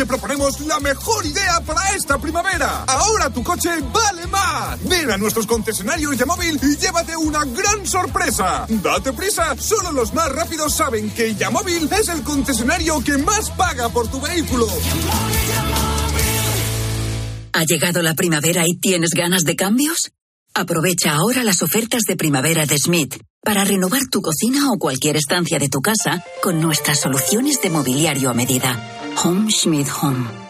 Te 0.00 0.06
proponemos 0.06 0.58
la 0.60 0.80
mejor 0.80 1.26
idea 1.26 1.60
para 1.60 1.94
esta 1.94 2.16
primavera. 2.16 2.84
Ahora 2.86 3.28
tu 3.28 3.42
coche 3.44 3.68
vale 3.92 4.26
más. 4.28 4.82
Ven 4.88 5.10
a 5.10 5.18
nuestros 5.18 5.46
concesionarios 5.46 6.16
Yamóvil 6.16 6.58
y 6.62 6.76
llévate 6.78 7.14
una 7.18 7.44
gran 7.44 7.86
sorpresa. 7.86 8.64
Date 8.66 9.12
prisa, 9.12 9.54
solo 9.58 9.92
los 9.92 10.14
más 10.14 10.32
rápidos 10.32 10.74
saben 10.74 11.10
que 11.10 11.34
Yamóvil 11.34 11.86
es 11.92 12.08
el 12.08 12.22
concesionario 12.22 13.04
que 13.04 13.18
más 13.18 13.50
paga 13.50 13.90
por 13.90 14.08
tu 14.08 14.22
vehículo. 14.22 14.66
¿Ha 17.52 17.64
llegado 17.64 18.00
la 18.00 18.14
primavera 18.14 18.64
y 18.66 18.78
tienes 18.78 19.10
ganas 19.10 19.44
de 19.44 19.54
cambios? 19.54 20.12
Aprovecha 20.54 21.12
ahora 21.12 21.44
las 21.44 21.62
ofertas 21.62 22.04
de 22.04 22.16
primavera 22.16 22.64
de 22.64 22.78
Smith 22.78 23.20
para 23.42 23.64
renovar 23.64 24.06
tu 24.10 24.22
cocina 24.22 24.72
o 24.72 24.78
cualquier 24.78 25.18
estancia 25.18 25.58
de 25.58 25.68
tu 25.68 25.82
casa 25.82 26.24
con 26.42 26.58
nuestras 26.62 27.00
soluciones 27.00 27.60
de 27.60 27.68
mobiliario 27.68 28.30
a 28.30 28.34
medida. 28.34 28.99
Home 29.22 29.50
Schmidt 29.50 30.00
Home. 30.00 30.49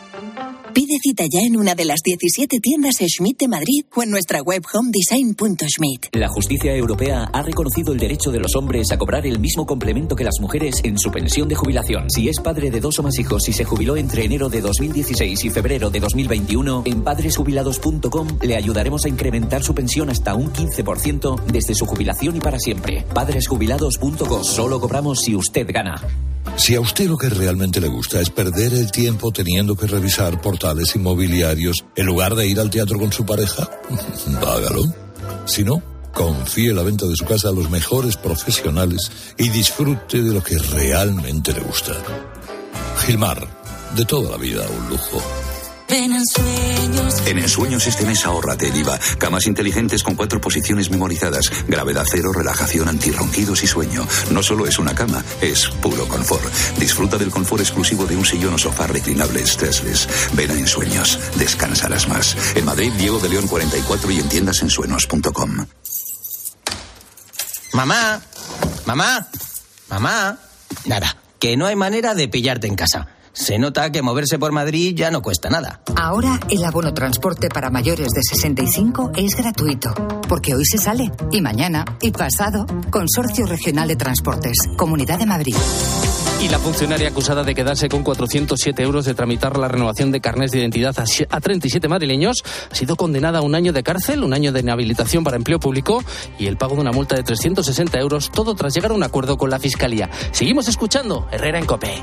Pide 0.72 0.98
cita 1.02 1.24
ya 1.28 1.40
en 1.40 1.56
una 1.56 1.74
de 1.74 1.84
las 1.84 2.00
17 2.02 2.60
tiendas 2.60 2.96
Schmidt 2.96 3.38
de 3.38 3.48
Madrid 3.48 3.84
o 3.94 4.02
en 4.02 4.10
nuestra 4.10 4.40
web 4.40 4.62
homedesign.schmidt. 4.72 6.06
La 6.12 6.28
justicia 6.28 6.74
europea 6.74 7.28
ha 7.32 7.42
reconocido 7.42 7.92
el 7.92 7.98
derecho 7.98 8.30
de 8.30 8.38
los 8.38 8.54
hombres 8.54 8.92
a 8.92 8.98
cobrar 8.98 9.26
el 9.26 9.40
mismo 9.40 9.66
complemento 9.66 10.14
que 10.14 10.24
las 10.24 10.38
mujeres 10.40 10.76
en 10.84 10.98
su 10.98 11.10
pensión 11.10 11.48
de 11.48 11.56
jubilación. 11.56 12.08
Si 12.10 12.28
es 12.28 12.38
padre 12.38 12.70
de 12.70 12.80
dos 12.80 12.98
o 12.98 13.02
más 13.02 13.18
hijos 13.18 13.48
y 13.48 13.52
se 13.52 13.64
jubiló 13.64 13.96
entre 13.96 14.24
enero 14.24 14.48
de 14.48 14.60
2016 14.60 15.44
y 15.44 15.50
febrero 15.50 15.90
de 15.90 16.00
2021, 16.00 16.84
en 16.86 17.02
padresjubilados.com 17.02 18.28
le 18.42 18.56
ayudaremos 18.56 19.04
a 19.04 19.08
incrementar 19.08 19.64
su 19.64 19.74
pensión 19.74 20.10
hasta 20.10 20.34
un 20.34 20.52
15% 20.52 21.44
desde 21.46 21.74
su 21.74 21.86
jubilación 21.86 22.36
y 22.36 22.40
para 22.40 22.58
siempre. 22.58 23.04
Padresjubilados.com. 23.12 24.44
Solo 24.44 24.80
cobramos 24.80 25.20
si 25.20 25.34
usted 25.34 25.66
gana. 25.72 26.00
Si 26.56 26.74
a 26.74 26.80
usted 26.80 27.08
lo 27.08 27.16
que 27.16 27.28
realmente 27.28 27.80
le 27.80 27.88
gusta 27.88 28.20
es 28.20 28.30
perder 28.30 28.72
el 28.72 28.90
tiempo 28.90 29.30
teniendo 29.30 29.76
que 29.76 29.86
revisar 29.86 30.40
inmobiliarios 30.94 31.84
en 31.96 32.06
lugar 32.06 32.34
de 32.34 32.46
ir 32.46 32.60
al 32.60 32.70
teatro 32.70 32.98
con 32.98 33.12
su 33.12 33.24
pareja, 33.24 33.68
hágalo. 34.46 34.82
Si 35.46 35.64
no, 35.64 35.82
confíe 36.12 36.72
la 36.72 36.82
venta 36.82 37.06
de 37.06 37.16
su 37.16 37.24
casa 37.24 37.48
a 37.48 37.52
los 37.52 37.70
mejores 37.70 38.16
profesionales 38.16 39.10
y 39.38 39.48
disfrute 39.48 40.22
de 40.22 40.32
lo 40.32 40.42
que 40.42 40.58
realmente 40.58 41.52
le 41.52 41.60
gusta. 41.60 41.92
Gilmar, 42.98 43.46
de 43.96 44.04
toda 44.04 44.30
la 44.30 44.36
vida 44.36 44.64
un 44.68 44.90
lujo. 44.90 45.20
Ven 45.90 46.12
en 46.12 46.24
sueños. 46.24 47.22
En 47.26 47.38
Ensueños 47.38 47.86
este 47.88 48.06
mes 48.06 48.24
ahórrate 48.24 48.68
el 48.68 48.76
IVA. 48.76 48.98
Camas 49.18 49.48
inteligentes 49.48 50.04
con 50.04 50.14
cuatro 50.14 50.40
posiciones 50.40 50.88
memorizadas. 50.88 51.50
Gravedad 51.66 52.04
cero, 52.08 52.32
relajación, 52.32 52.88
antirronquidos 52.88 53.64
y 53.64 53.66
sueño. 53.66 54.06
No 54.30 54.40
solo 54.42 54.68
es 54.68 54.78
una 54.78 54.94
cama, 54.94 55.24
es 55.40 55.68
puro 55.82 56.06
confort. 56.06 56.44
Disfruta 56.78 57.18
del 57.18 57.30
confort 57.30 57.62
exclusivo 57.62 58.06
de 58.06 58.16
un 58.16 58.24
sillón 58.24 58.54
o 58.54 58.58
sofá 58.58 58.86
reclinable 58.86 59.44
stressless. 59.44 60.08
Ven 60.34 60.52
a 60.52 60.54
Ensueños. 60.54 61.18
Descansarás 61.36 62.06
más. 62.06 62.36
En 62.54 62.64
Madrid, 62.64 62.92
Diego 62.92 63.18
de 63.18 63.28
León 63.28 63.48
44 63.48 64.10
y 64.12 64.20
en 64.20 64.28
tiendasensueños.com. 64.28 65.66
Mamá, 67.72 68.22
mamá, 68.86 69.28
mamá. 69.88 70.38
Nada, 70.84 71.16
que 71.40 71.56
no 71.56 71.66
hay 71.66 71.74
manera 71.74 72.14
de 72.14 72.28
pillarte 72.28 72.68
en 72.68 72.76
casa. 72.76 73.08
Se 73.32 73.58
nota 73.58 73.90
que 73.92 74.02
moverse 74.02 74.38
por 74.38 74.52
Madrid 74.52 74.94
ya 74.96 75.10
no 75.10 75.22
cuesta 75.22 75.50
nada. 75.50 75.80
Ahora 75.96 76.40
el 76.48 76.64
abono 76.64 76.92
transporte 76.92 77.48
para 77.48 77.70
mayores 77.70 78.08
de 78.08 78.22
65 78.22 79.12
es 79.16 79.36
gratuito, 79.36 79.94
porque 80.28 80.54
hoy 80.54 80.64
se 80.64 80.78
sale, 80.78 81.10
y 81.30 81.40
mañana, 81.40 81.84
y 82.00 82.10
pasado. 82.10 82.66
Consorcio 82.90 83.46
Regional 83.46 83.88
de 83.88 83.96
Transportes, 83.96 84.56
Comunidad 84.76 85.18
de 85.18 85.26
Madrid. 85.26 85.54
Y 86.42 86.48
la 86.48 86.58
funcionaria 86.58 87.08
acusada 87.08 87.44
de 87.44 87.54
quedarse 87.54 87.88
con 87.88 88.02
407 88.02 88.82
euros 88.82 89.04
de 89.04 89.14
tramitar 89.14 89.58
la 89.58 89.68
renovación 89.68 90.10
de 90.10 90.22
carnes 90.22 90.50
de 90.50 90.58
identidad 90.58 90.94
a 90.98 91.40
37 91.40 91.86
madrileños 91.86 92.42
ha 92.70 92.74
sido 92.74 92.96
condenada 92.96 93.40
a 93.40 93.42
un 93.42 93.54
año 93.54 93.74
de 93.74 93.82
cárcel, 93.82 94.24
un 94.24 94.32
año 94.32 94.50
de 94.50 94.60
inhabilitación 94.60 95.22
para 95.22 95.36
empleo 95.36 95.60
público 95.60 96.02
y 96.38 96.46
el 96.46 96.56
pago 96.56 96.76
de 96.76 96.80
una 96.80 96.92
multa 96.92 97.14
de 97.14 97.24
360 97.24 97.98
euros, 97.98 98.30
todo 98.30 98.54
tras 98.54 98.74
llegar 98.74 98.92
a 98.92 98.94
un 98.94 99.02
acuerdo 99.02 99.36
con 99.36 99.50
la 99.50 99.58
Fiscalía. 99.58 100.08
Seguimos 100.32 100.66
escuchando 100.68 101.28
Herrera 101.30 101.58
en 101.58 101.66
Cope. 101.66 102.02